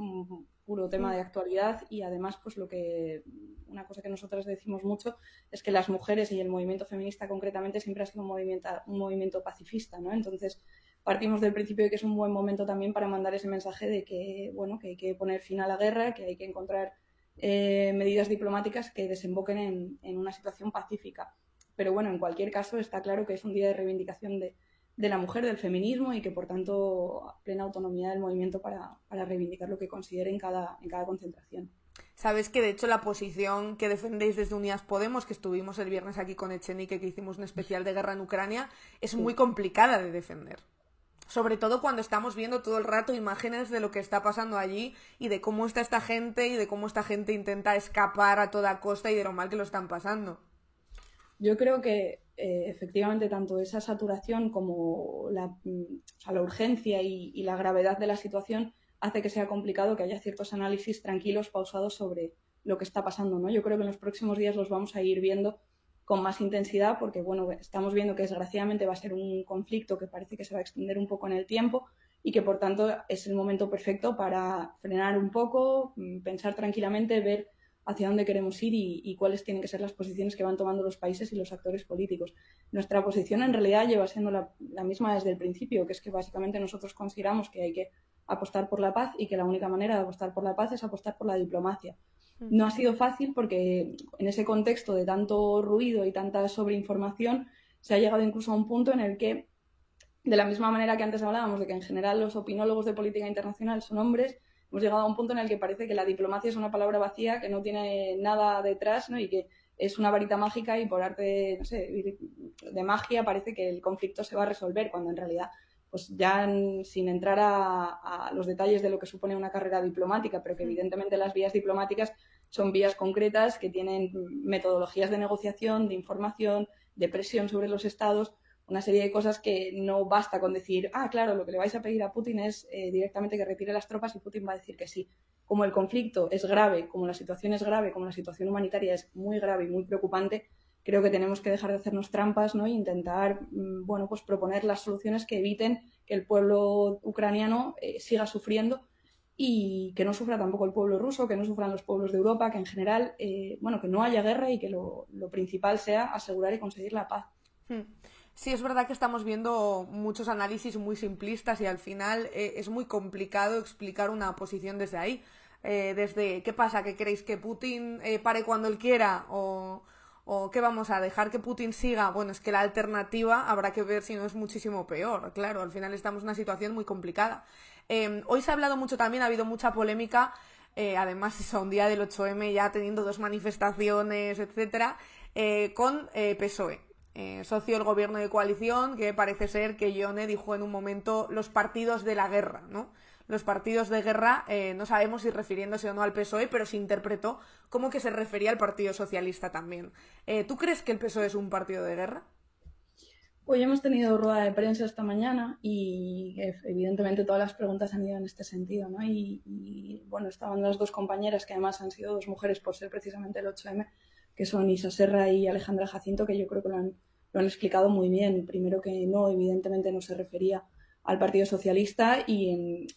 [0.68, 3.24] puro tema de actualidad y además pues lo que
[3.70, 5.16] una cosa que nosotras decimos mucho
[5.50, 9.00] es que las mujeres y el movimiento feminista concretamente siempre ha sido un movimiento, un
[9.00, 10.12] movimiento pacifista, ¿no?
[10.12, 10.62] Entonces
[11.04, 14.04] partimos del principio de que es un buen momento también para mandar ese mensaje de
[14.04, 16.92] que bueno que hay que poner fin a la guerra, que hay que encontrar
[17.38, 21.34] eh, medidas diplomáticas que desemboquen en, en una situación pacífica.
[21.78, 24.56] Pero bueno, en cualquier caso está claro que es un día de reivindicación de,
[24.98, 29.70] de la mujer, del feminismo y que por tanto plena autonomía del movimiento para, reivindicar
[29.70, 31.70] lo que considere en cada, en cada concentración.
[32.16, 36.18] Sabes que de hecho la posición que defendéis desde Unidas Podemos, que estuvimos el viernes
[36.18, 38.70] aquí con Echenique, que hicimos un especial de guerra en Ucrania,
[39.00, 40.60] es muy complicada de defender.
[41.28, 44.96] Sobre todo cuando estamos viendo todo el rato imágenes de lo que está pasando allí
[45.20, 48.80] y de cómo está esta gente y de cómo esta gente intenta escapar a toda
[48.80, 50.40] costa y de lo mal que lo están pasando.
[51.38, 57.58] Yo creo que eh, efectivamente tanto esa saturación como la, mm, la urgencia y, la
[57.58, 62.34] gravedad de la situación hace que sea complicado que haya ciertos análisis tranquilos, pausados sobre
[62.64, 63.50] lo que está pasando, ¿no?
[63.50, 65.60] Yo creo que en los próximos días los vamos a ir viendo
[66.06, 70.08] con más intensidad porque, bueno, estamos viendo que desgraciadamente va a ser un conflicto que
[70.08, 71.88] parece que se va a extender un poco en el tiempo
[72.22, 77.20] y que, por tanto, es el momento perfecto para frenar un poco, mm, pensar tranquilamente,
[77.20, 77.50] ver
[77.88, 80.98] hacia dónde queremos ir y, cuáles tienen que ser las posiciones que van tomando los
[80.98, 82.34] países y los actores políticos.
[82.72, 86.12] Nuestra posición en realidad lleva siendo la, la misma desde el principio, que es que
[86.12, 87.92] básicamente nosotros consideramos que hay que
[88.28, 90.84] apostar por la paz y que la única manera de apostar por la paz es
[90.84, 91.96] apostar por la diplomacia.
[92.40, 92.58] Mm.
[92.58, 97.48] No ha sido fácil porque en ese contexto de tanto ruido y tanta sobreinformación
[97.80, 99.48] se ha llegado incluso a un punto en el que,
[100.26, 103.28] de la misma manera que antes hablábamos de que en general los opinólogos de política
[103.30, 104.38] internacional son hombres,
[104.70, 107.00] hemos llegado a un punto en el que parece que la diplomacia es una palabra
[107.00, 109.20] vacía, que no tiene nada detrás ¿no?
[109.20, 112.18] y que es una varita mágica y por arte no sé,
[112.62, 115.50] de magia parece que el conflicto se va a resolver, cuando en realidad
[115.90, 116.48] pues ya
[116.84, 121.18] sin entrar a, los detalles de lo que supone una carrera diplomática, pero que evidentemente
[121.18, 122.12] las vías diplomáticas
[122.50, 124.12] son vías concretas que tienen
[124.44, 128.34] metodologías de negociación, de información, de presión sobre los estados,
[128.68, 131.74] una serie de cosas que no basta con decir, ah, claro, lo que le vais
[131.76, 134.58] a pedir a Putin es eh, directamente que retire las tropas y Putin va a
[134.58, 135.10] decir que sí.
[135.46, 139.10] Como el conflicto es grave, como la situación es grave, como la situación humanitaria es
[139.16, 140.50] muy grave y muy preocupante,
[140.84, 142.66] creo que tenemos que dejar de hacernos trampas ¿no?
[142.66, 148.00] e intentar mm, bueno, pues proponer las soluciones que eviten que el pueblo ucraniano eh,
[148.00, 148.88] siga sufriendo
[149.36, 152.50] y que no sufra tampoco el pueblo ruso, que no sufran los pueblos de Europa,
[152.52, 156.54] que en general, eh, bueno, que no haya guerra y que lo, principal sea asegurar
[156.54, 157.26] y conseguir la paz.
[157.70, 157.82] Hmm.
[158.38, 162.70] Sí, es verdad que estamos viendo muchos análisis muy simplistas y al final eh, es
[162.70, 165.24] muy complicado explicar una posición desde ahí.
[165.64, 166.84] desde, ¿qué pasa?
[166.84, 169.26] ¿Que queréis que Putin pare cuando él quiera?
[169.30, 169.82] ¿O,
[170.30, 172.12] ¿O qué vamos a dejar que Putin siga?
[172.12, 175.32] Bueno, es que la alternativa habrá que ver si no es muchísimo peor.
[175.34, 177.46] Claro, al final estamos en una situación muy complicada.
[177.88, 180.34] Em, hoy se ha hablado mucho también, ha habido mucha polémica.
[180.76, 184.98] Eh, además, es un día del 8M ya teniendo dos manifestaciones, etcétera,
[185.34, 186.10] eh, con
[187.18, 191.28] eh, socio del gobierno de coalición, que parece ser que Ione dijo en un momento
[191.30, 192.92] los partidos de la guerra, ¿no?
[193.28, 196.78] los partidos de guerra, eh, no sabemos si refiriéndose o no al PSOE, pero se
[196.78, 197.40] interpretó
[197.70, 199.92] como que se refería al Partido Socialista también.
[200.26, 202.24] Eh, ¿Tú crees que el PSOE es un partido de guerra?
[203.46, 208.18] Hoy hemos tenido rueda de prensa esta mañana y evidentemente todas las preguntas han ido
[208.18, 208.98] en este sentido, ¿no?
[209.04, 213.40] Y, bueno, estaban las dos compañeras que además han sido dos mujeres por ser precisamente
[213.40, 213.88] el 8M,
[214.36, 216.94] que son Isa Serra y Alejandra Jacinto, que yo creo que lo han,
[217.38, 218.46] lo han explicado muy bien.
[218.48, 220.64] Primero que no, evidentemente no se refería
[221.04, 222.88] al Partido Socialista y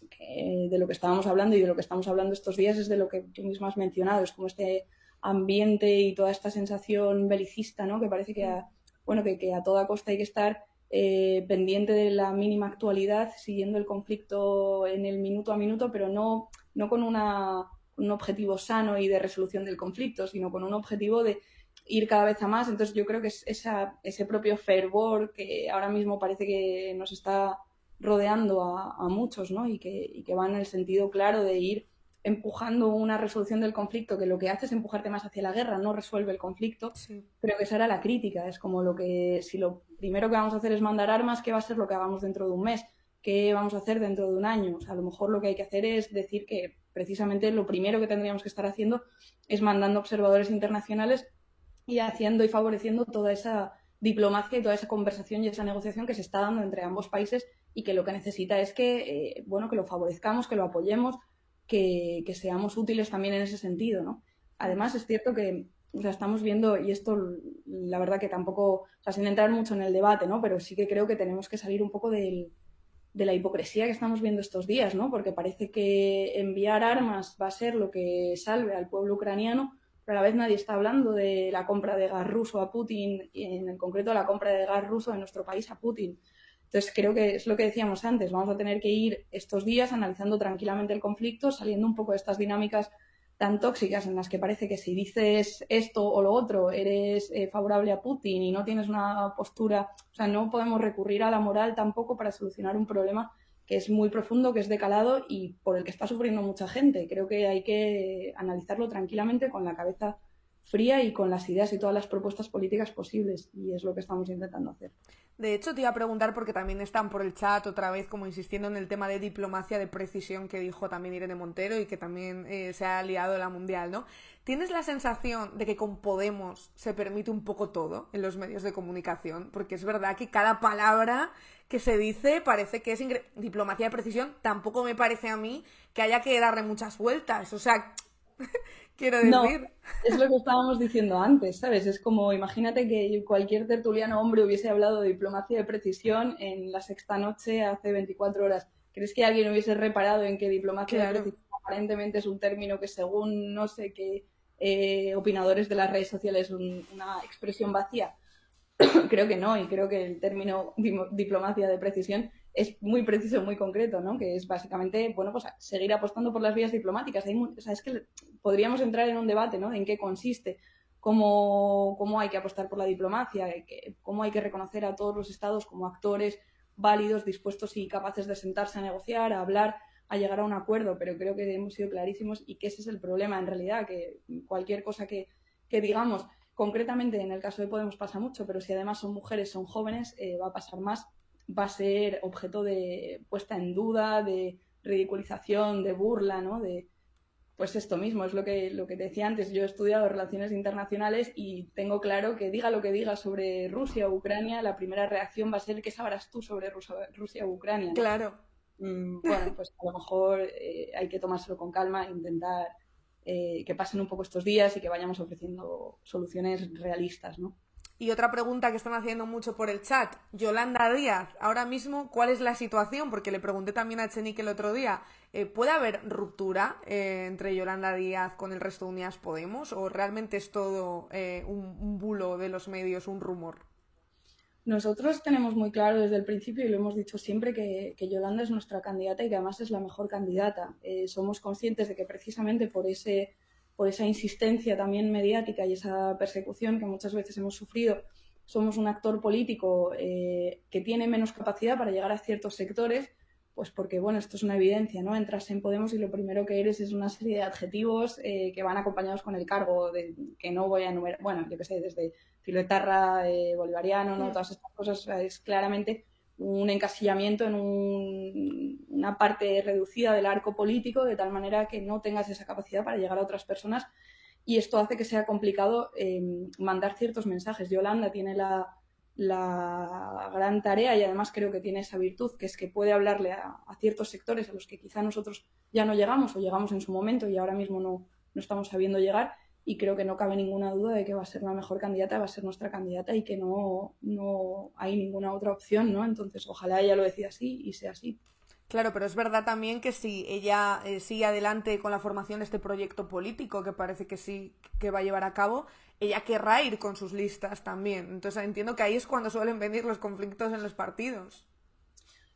[0.71, 2.97] de lo que estábamos hablando y de lo que estamos hablando estos días es de
[2.97, 4.87] lo que tú misma has mencionado, es como este
[5.21, 8.01] ambiente y toda esta sensación belicista, ¿no?
[8.01, 8.67] Que parece que a,
[9.05, 13.77] bueno, que, a toda costa hay que estar eh, pendiente de la mínima actualidad, siguiendo
[13.77, 17.67] el conflicto en el minuto a minuto, pero no, no con una,
[17.99, 21.41] un objetivo sano y de resolución del conflicto, sino con un objetivo de
[21.87, 22.69] ir cada vez a más.
[22.69, 27.13] Entonces yo creo que es esa, ese propio fervor que ahora mismo parece que nos
[27.13, 27.59] está
[27.99, 29.67] rodeando a, muchos, ¿no?
[29.67, 31.87] Y que, y que va en el sentido claro de ir
[32.23, 35.79] empujando una resolución del conflicto que lo que hace es empujarte más hacia la guerra,
[35.79, 36.93] no resuelve el conflicto,
[37.41, 38.47] pero que esa era la crítica.
[38.47, 41.53] Es como lo que, si lo primero que vamos a hacer es mandar armas, ¿qué
[41.53, 42.85] va a ser lo que hagamos dentro de un mes?
[43.23, 44.77] ¿Qué vamos a hacer dentro de un año?
[44.77, 47.67] O sea, a lo mejor lo que hay que hacer es decir que precisamente lo
[47.67, 49.03] primero que tendríamos que estar haciendo
[49.49, 51.27] es mandando observadores internacionales
[51.91, 56.15] y haciendo y favoreciendo toda esa diplomacia y toda esa conversación y esa negociación que
[56.15, 59.69] se está dando entre ambos países y que lo que necesita es que, eh, bueno,
[59.69, 61.17] que lo favorezcamos, que lo apoyemos,
[61.67, 64.23] que, seamos útiles también en ese sentido, ¿no?
[64.59, 67.19] Además, es cierto que o estamos viendo, y esto
[67.67, 70.41] la verdad que tampoco, sin entrar mucho en el debate, ¿no?
[70.41, 72.51] Pero sí que creo que tenemos que salir un poco de
[73.15, 75.11] la hipocresía que estamos viendo estos días, ¿no?
[75.11, 79.80] Porque parece que enviar armas va a ser lo que salve al pueblo ucraniano,
[80.11, 83.31] pero a la vez nadie está hablando de la compra de gas ruso a Putin,
[83.33, 86.19] y en el concreto la compra de gas ruso de nuestro país a Putin.
[86.65, 89.93] Entonces, creo que es lo que decíamos antes, vamos a tener que ir estos días
[89.93, 92.91] analizando tranquilamente el conflicto, saliendo un poco de estas dinámicas
[93.37, 97.47] tan tóxicas en las que parece que si dices esto o lo otro eres eh,
[97.47, 101.39] favorable a Putin y no tienes una postura, o sea, no podemos recurrir a la
[101.39, 103.31] moral tampoco para solucionar un problema
[103.71, 107.07] que es muy profundo, que es decalado y por el que está sufriendo mucha gente.
[107.09, 110.19] Creo que hay que analizarlo tranquilamente con la cabeza
[110.65, 114.01] fría y con las ideas y todas las propuestas políticas posibles y es lo que
[114.01, 114.93] estamos intentando hacer.
[115.41, 118.27] De hecho, te iba a preguntar porque también están por el chat otra vez como
[118.27, 121.97] insistiendo en el tema de diplomacia de precisión que dijo también Irene Montero y que
[121.97, 124.05] también eh, se ha liado la mundial, ¿no?
[124.45, 128.63] ¿Tienes la sensación de que con Podemos se permite un poco todo en los medios
[128.63, 129.49] de comunicación?
[129.51, 131.33] Porque es verdad que cada palabra
[131.69, 133.03] que se dice parece que es
[133.37, 134.35] diplomacia de precisión.
[134.43, 135.65] Tampoco me parece a mí
[135.95, 137.53] que haya que darle muchas vueltas.
[137.55, 137.95] O sea,
[139.01, 139.31] quiero decir.
[139.31, 141.87] No, es lo que estábamos diciendo antes, ¿sabes?
[141.87, 146.81] Es como, imagínate que cualquier tertuliano hombre hubiese hablado de diplomacia de precisión en la
[146.81, 148.69] sexta noche hace 24 horas.
[148.93, 152.89] ¿Crees que alguien hubiese reparado en que diplomacia de precisión aparentemente es un término que
[152.89, 154.27] según no sé qué
[154.59, 158.15] eh, opinadores de las redes sociales es una expresión vacía?
[159.09, 160.75] creo que no, y creo que el término
[161.13, 164.19] diplomacia de precisión es muy preciso, muy concreto, ¿no?
[164.19, 167.27] Que es básicamente, bueno, pues seguir apostando por las vías diplomáticas.
[167.27, 167.41] Hay,
[167.71, 168.07] es que
[168.43, 169.73] podríamos entrar en un debate, ¿no?
[169.73, 170.59] En qué consiste,
[170.99, 173.47] cómo, cómo hay que apostar por la diplomacia,
[174.03, 176.39] cómo hay que reconocer a todos los estados como actores
[176.77, 179.77] válidos, dispuestos y capaces de sentarse a negociar, a hablar,
[180.09, 182.89] a llegar a un acuerdo, pero creo que hemos sido clarísimos y que ese es
[182.89, 185.29] el problema en realidad, que cualquier cosa que,
[185.69, 186.27] que digamos
[186.61, 190.15] Concretamente, en el caso de Podemos pasa mucho, pero si además son mujeres, son jóvenes,
[190.19, 191.07] eh, va a pasar más,
[191.57, 196.61] va a ser objeto de puesta en duda, de ridiculización, de burla, ¿no?
[196.61, 196.89] De,
[197.57, 199.53] pues esto mismo, es lo que, lo que te decía antes.
[199.53, 204.09] Yo he estudiado relaciones internacionales y tengo claro que diga lo que diga sobre Rusia
[204.09, 207.93] o Ucrania, la primera reacción va a ser ¿qué sabrás tú sobre Rusia, o Ucrania?
[207.93, 208.39] Claro.
[208.79, 212.69] Mm, bueno, pues a lo mejor eh, hay que tomárselo con calma, intentar
[213.27, 217.59] eh, que pasen un poco estos días y que vayamos ofreciendo soluciones realistas, ¿no?
[218.01, 222.31] Y otra pregunta que están haciendo mucho por el chat, Yolanda Díaz, ahora mismo, ¿cuál
[222.31, 223.11] es la situación?
[223.11, 225.03] Porque le pregunté también a Chenique el otro día,
[225.35, 229.91] eh, ¿puede haber ruptura eh, entre Yolanda Díaz con el resto de Unidas Podemos o
[229.91, 231.11] realmente es todo
[231.47, 233.67] un bulo de los medios, un rumor?
[234.65, 238.51] Nosotros tenemos muy claro desde el principio y lo hemos dicho siempre que, Yolanda es
[238.51, 240.75] nuestra candidata y que además es la mejor candidata.
[240.83, 243.35] Eh, somos conscientes de que precisamente por, ese,
[243.81, 248.03] por esa insistencia también mediática y esa persecución que muchas veces hemos sufrido,
[248.45, 253.11] somos un actor político eh, que tiene menos capacidad para llegar a ciertos sectores,
[253.55, 255.17] pues porque, bueno, esto es una evidencia, ¿no?
[255.17, 258.63] Entras en Podemos y lo primero que eres es una serie de adjetivos eh, que
[258.63, 261.81] van acompañados con el cargo, de, que no voy a enumerar, bueno, yo qué sé,
[261.81, 262.13] desde
[262.43, 264.31] filetarra eh, bolivariano, ¿no?
[264.31, 266.05] Todas estas cosas, es claramente
[266.41, 267.55] un encasillamiento en
[268.89, 272.97] una parte reducida del arco político, de tal manera que no tengas esa capacidad para
[272.97, 273.87] llegar a otras personas
[274.47, 277.69] y esto hace que sea complicado em, mandar ciertos mensajes.
[277.69, 278.67] Yolanda tiene la,
[279.17, 283.33] la, gran tarea y además creo que tiene esa virtud, que es que puede hablarle
[283.33, 286.91] a, ciertos sectores a los que quizá nosotros ya no llegamos o llegamos en su
[286.91, 289.35] momento y ahora mismo no, no estamos sabiendo llegar
[289.71, 292.19] y creo que no cabe ninguna duda de que va a ser la mejor candidata,
[292.19, 296.05] va a ser nuestra candidata y que no, no hay ninguna otra opción, ¿no?
[296.05, 298.19] Entonces, ojalá ella lo decida así y sea así.
[298.67, 302.47] Claro, pero es verdad también que si ella eh, sigue adelante con la formación de
[302.47, 305.67] este proyecto político, que parece que sí que va a llevar a cabo,
[306.01, 308.11] ella querrá ir con sus listas también.
[308.11, 311.47] Entonces entiendo que ahí es cuando suelen venir los conflictos en los partidos.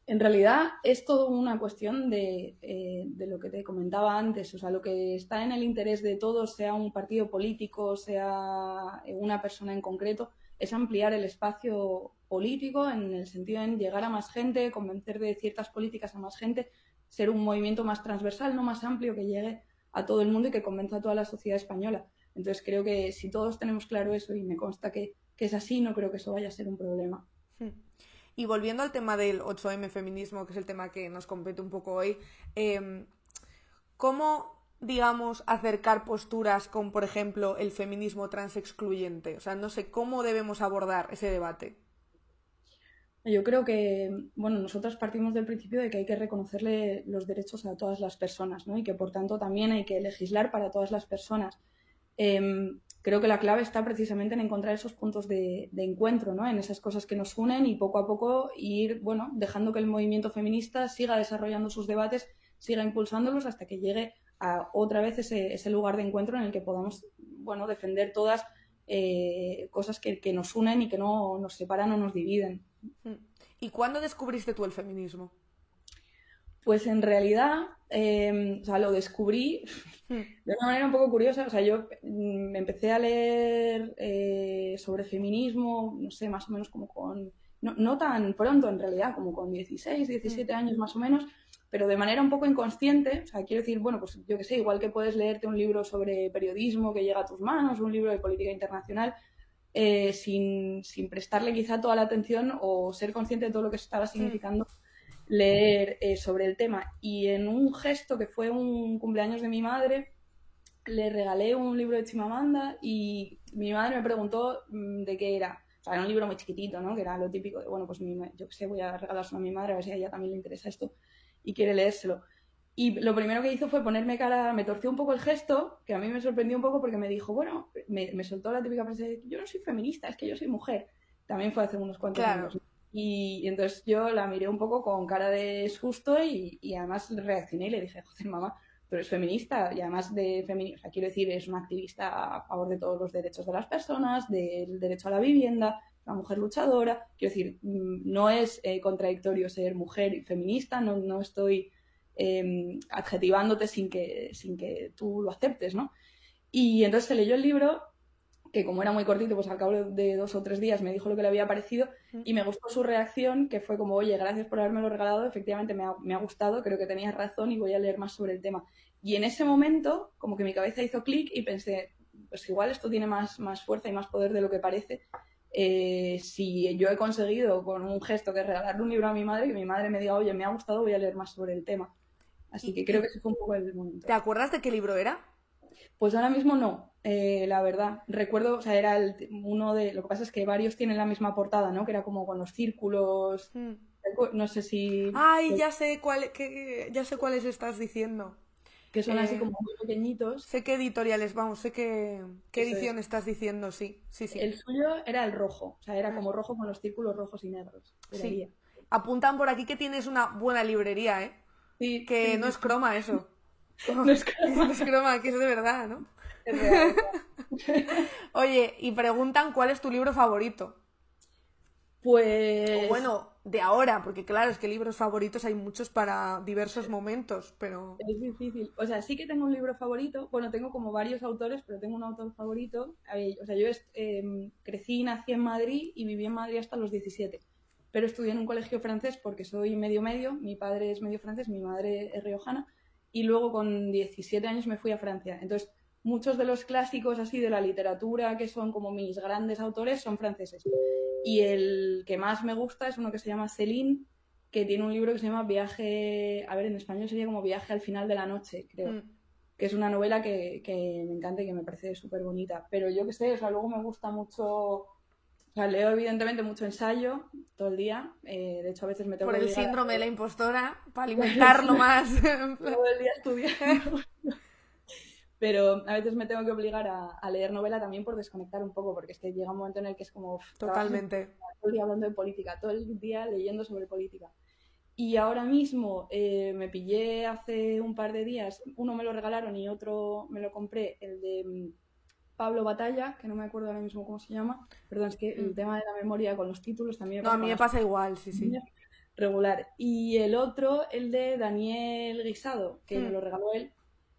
[0.06, 4.59] En realidad es todo una cuestión de, eh, de, lo que te comentaba antes, o
[4.59, 9.40] sea, lo que está en el interés de todos, sea un partido político, sea una
[9.40, 14.31] persona en concreto, es ampliar el espacio político en el sentido de llegar a más
[14.31, 16.68] gente, convencer de ciertas políticas a más gente,
[17.09, 19.62] ser un movimiento más transversal, no más amplio, que llegue
[19.93, 22.06] a todo el mundo y que convenza a toda la sociedad española.
[22.35, 25.81] Entonces creo que si todos tenemos claro eso y me consta que, que es así,
[25.81, 27.26] no creo que eso vaya a ser un problema.
[27.59, 27.84] Hmm.
[28.36, 31.70] Y volviendo al tema del 8M feminismo, que es el tema que nos compete un
[31.70, 32.19] poco hoy,
[32.55, 33.06] em,
[33.97, 39.36] ¿cómo, digamos, acercar posturas con, por ejemplo, el feminismo transexcluyente?
[39.36, 41.77] O sea, no sé, ¿cómo debemos abordar ese debate?
[43.24, 47.65] Yo creo que, bueno, nosotros partimos del principio de que hay que reconocerle los derechos
[47.65, 48.77] a todas las personas, ¿no?
[48.77, 51.59] Y que, por tanto, también hay que legislar para todas las personas.
[52.19, 56.48] Em, creo que la clave está precisamente en encontrar esos puntos de, encuentro, ¿no?
[56.48, 59.86] En esas cosas que nos unen y poco a poco ir, bueno, dejando que el
[59.86, 62.26] movimiento feminista siga desarrollando sus debates,
[62.59, 66.62] siga impulsándolos hasta que llegue a otra vez ese, lugar de encuentro en el que
[66.62, 68.43] podamos, bueno, defender todas
[68.86, 72.64] eh, cosas que, que, nos unen y que no nos separan o nos dividen.
[73.60, 75.31] ¿Y cuándo descubriste tú el feminismo?
[76.65, 79.65] Pues en realidad, em, o sea, lo descubrí
[80.09, 80.15] hmm.
[80.45, 81.47] de una manera un poco curiosa.
[81.47, 86.53] O sea, yo me mm, empecé a leer eh, sobre feminismo, no sé, más o
[86.53, 87.32] menos como con.
[87.61, 90.57] No, tan pronto en realidad, como con 16, 17 hmm.
[90.57, 91.24] años más o menos,
[91.70, 93.23] pero de manera un poco inconsciente.
[93.24, 95.82] O sea, quiero decir, bueno, pues yo qué sé, igual que puedes leerte un libro
[95.82, 99.15] sobre periodismo que llega a tus manos, un libro de política internacional,
[99.73, 103.77] eh, sin, sin, prestarle quizá toda la atención o ser consciente de todo lo que
[103.77, 104.09] estaba hmm.
[104.09, 104.66] significando
[105.26, 106.86] leer eh, sobre el tema.
[107.01, 110.14] Y en un gesto que fue un cumpleaños de mi madre,
[110.86, 115.64] le regalé un libro de Chimamanda y mi madre me preguntó mm, de qué era.
[115.80, 116.94] o sea, era un libro muy chiquitito, ¿no?
[116.94, 119.42] Que era lo típico de, bueno, pues mi yo qué sé, voy a regalárselo a
[119.42, 120.94] mi madre a ver si a ella también le interesa esto
[121.42, 122.22] y quiere leérselo.
[122.76, 125.94] Y lo primero que hizo fue ponerme cara, me torció un poco el gesto, que
[125.94, 128.84] a mí me sorprendió un poco porque me dijo, bueno, me, me soltó la típica
[128.84, 130.88] frase de, yo no soy feminista, es que yo soy mujer.
[131.26, 132.28] También fue hace unos cuantos Claro.
[132.28, 132.59] años.
[132.96, 137.66] Y, entonces yo la miré un poco con cara de susto y, y además reaccioné
[137.66, 138.54] y le dije, joder, mamá,
[138.88, 142.42] tú eres feminista y además de feminista, o sea, quiero decir, es una activista a
[142.42, 146.38] favor de todos los derechos de las personas, del derecho a la vivienda, una mujer
[146.38, 147.04] luchadora.
[147.18, 151.72] Quiero decir, mm, no es eh, contradictorio ser mujer y feminista, no, no estoy
[152.14, 155.90] eh, adjetivándote sin que, sin que tú lo aceptes, ¿no?
[156.52, 157.82] Y entonces se leyó el libro,
[158.55, 161.09] que como era muy cortito, pues al cabo de dos o tres días me dijo
[161.09, 161.89] lo que le había parecido
[162.24, 165.82] y me gustó su reacción, que fue como, oye, gracias por habérmelo regalado, efectivamente me
[165.82, 168.40] ha, me ha gustado, creo que tenías razón y voy a leer más sobre el
[168.40, 168.64] tema.
[169.02, 171.90] Y en ese momento, como que mi cabeza hizo clic y pensé,
[172.28, 175.02] pues igual esto tiene más, más fuerza y más poder de lo que parece.
[175.51, 179.24] Eh, si yo he conseguido con un gesto que es regalarle un libro a mi
[179.24, 181.55] madre, que mi madre me diga, oye, me ha gustado, voy a leer más sobre
[181.55, 181.93] el tema.
[182.52, 184.06] Así que creo que ese fue un poco el momento.
[184.06, 185.18] ¿Te acuerdas de qué libro era?
[185.98, 188.02] Pues ahora mismo no, eh, la verdad.
[188.08, 189.92] Recuerdo, o sea, era el- uno de.
[189.94, 191.84] Lo que pasa es que varios tienen la misma portada, ¿no?
[191.84, 193.50] Que era como con los círculos.
[193.54, 193.72] Mm.
[194.32, 195.10] No sé si.
[195.14, 198.36] Ay, ya sé cuál, qué- ya sé cuáles estás diciendo.
[198.92, 200.44] Que son así eh, como muy pequeñitos.
[200.44, 202.22] Sé qué editoriales, vamos, sé qué,
[202.52, 202.68] qué es.
[202.68, 204.38] edición estás diciendo, sí, sí, sí.
[204.38, 207.50] El suyo era el rojo, o sea, era como rojo con los círculos rojos y
[207.50, 207.96] negros.
[208.12, 208.48] Sí.
[208.90, 211.32] Apuntan por aquí que tienes una buena librería, ¿eh?
[211.80, 213.26] Sí, Que sí, no sí, es croma eso.
[213.94, 214.66] No es croma.
[214.66, 216.06] No es croma, que es de verdad, ¿no?
[216.44, 216.94] es real.
[218.32, 220.76] Oye, y preguntan cuál es tu libro favorito.
[222.02, 222.84] Pues.
[222.84, 227.55] O bueno, de ahora, porque claro, es que libros favoritos hay muchos para diversos momentos,
[227.59, 227.96] pero...
[227.98, 228.70] Es difícil.
[228.76, 230.28] O sea, sí que tengo un libro favorito.
[230.30, 232.94] Bueno, tengo como varios autores, pero tengo un autor favorito.
[233.42, 236.90] O sea, yo eh, crecí y nací en Madrid y viví en Madrid hasta los
[236.90, 237.40] 17.
[237.90, 240.32] Pero estudié en un colegio francés porque soy medio medio.
[240.32, 242.66] Mi padre es medio francés, mi madre es riojana.
[243.15, 245.39] Y luego con 17 años me fui a Francia.
[245.41, 245.70] Entonces,
[246.03, 250.19] muchos de los clásicos así de la literatura que son como mis grandes autores son
[250.19, 250.65] franceses.
[251.23, 254.05] Y el que más me gusta es uno que se llama Céline,
[254.51, 257.73] que tiene un libro que se llama Viaje, a ver, en español sería como Viaje
[257.73, 258.95] al final de la noche, creo.
[258.95, 259.11] Mm.
[259.57, 262.66] Que es una novela que, que me encanta y que me parece súper bonita.
[262.69, 264.86] Pero yo qué sé, o sea, luego me gusta mucho.
[265.55, 268.12] Leo evidentemente mucho ensayo todo el día.
[268.24, 270.81] eh, de hecho, a veces me tengo Por que el a- síndrome de la impostora,
[270.93, 272.09] para alimentarlo más.
[272.59, 274.01] todo el día estudiando.
[275.39, 278.72] Pero a veces me tengo que obligar a, a leer novela también por desconectar un
[278.72, 280.40] poco, porque es que llega un momento en el que es como.
[280.59, 281.28] Totalmente.
[281.60, 284.31] todo el día hablando de política, todo el día leyendo sobre política.
[284.97, 289.56] Y ahora mismo eh, me pillé hace un par de días, uno me lo regalaron
[289.56, 291.84] y otro me lo compré, el de mm,
[292.36, 294.66] Pablo Batalla, que no me acuerdo ahora mismo cómo se llama.
[294.89, 295.55] Perdón, es que el Mm.
[295.55, 297.81] tema de la memoria con los títulos también me No, a pasa mí me pasa
[297.81, 298.52] igual, sí, sí.
[299.16, 299.69] regular.
[299.78, 303.12] Y el otro, el de Daniel Guisado, que me Mm.
[303.12, 303.70] lo regaló él,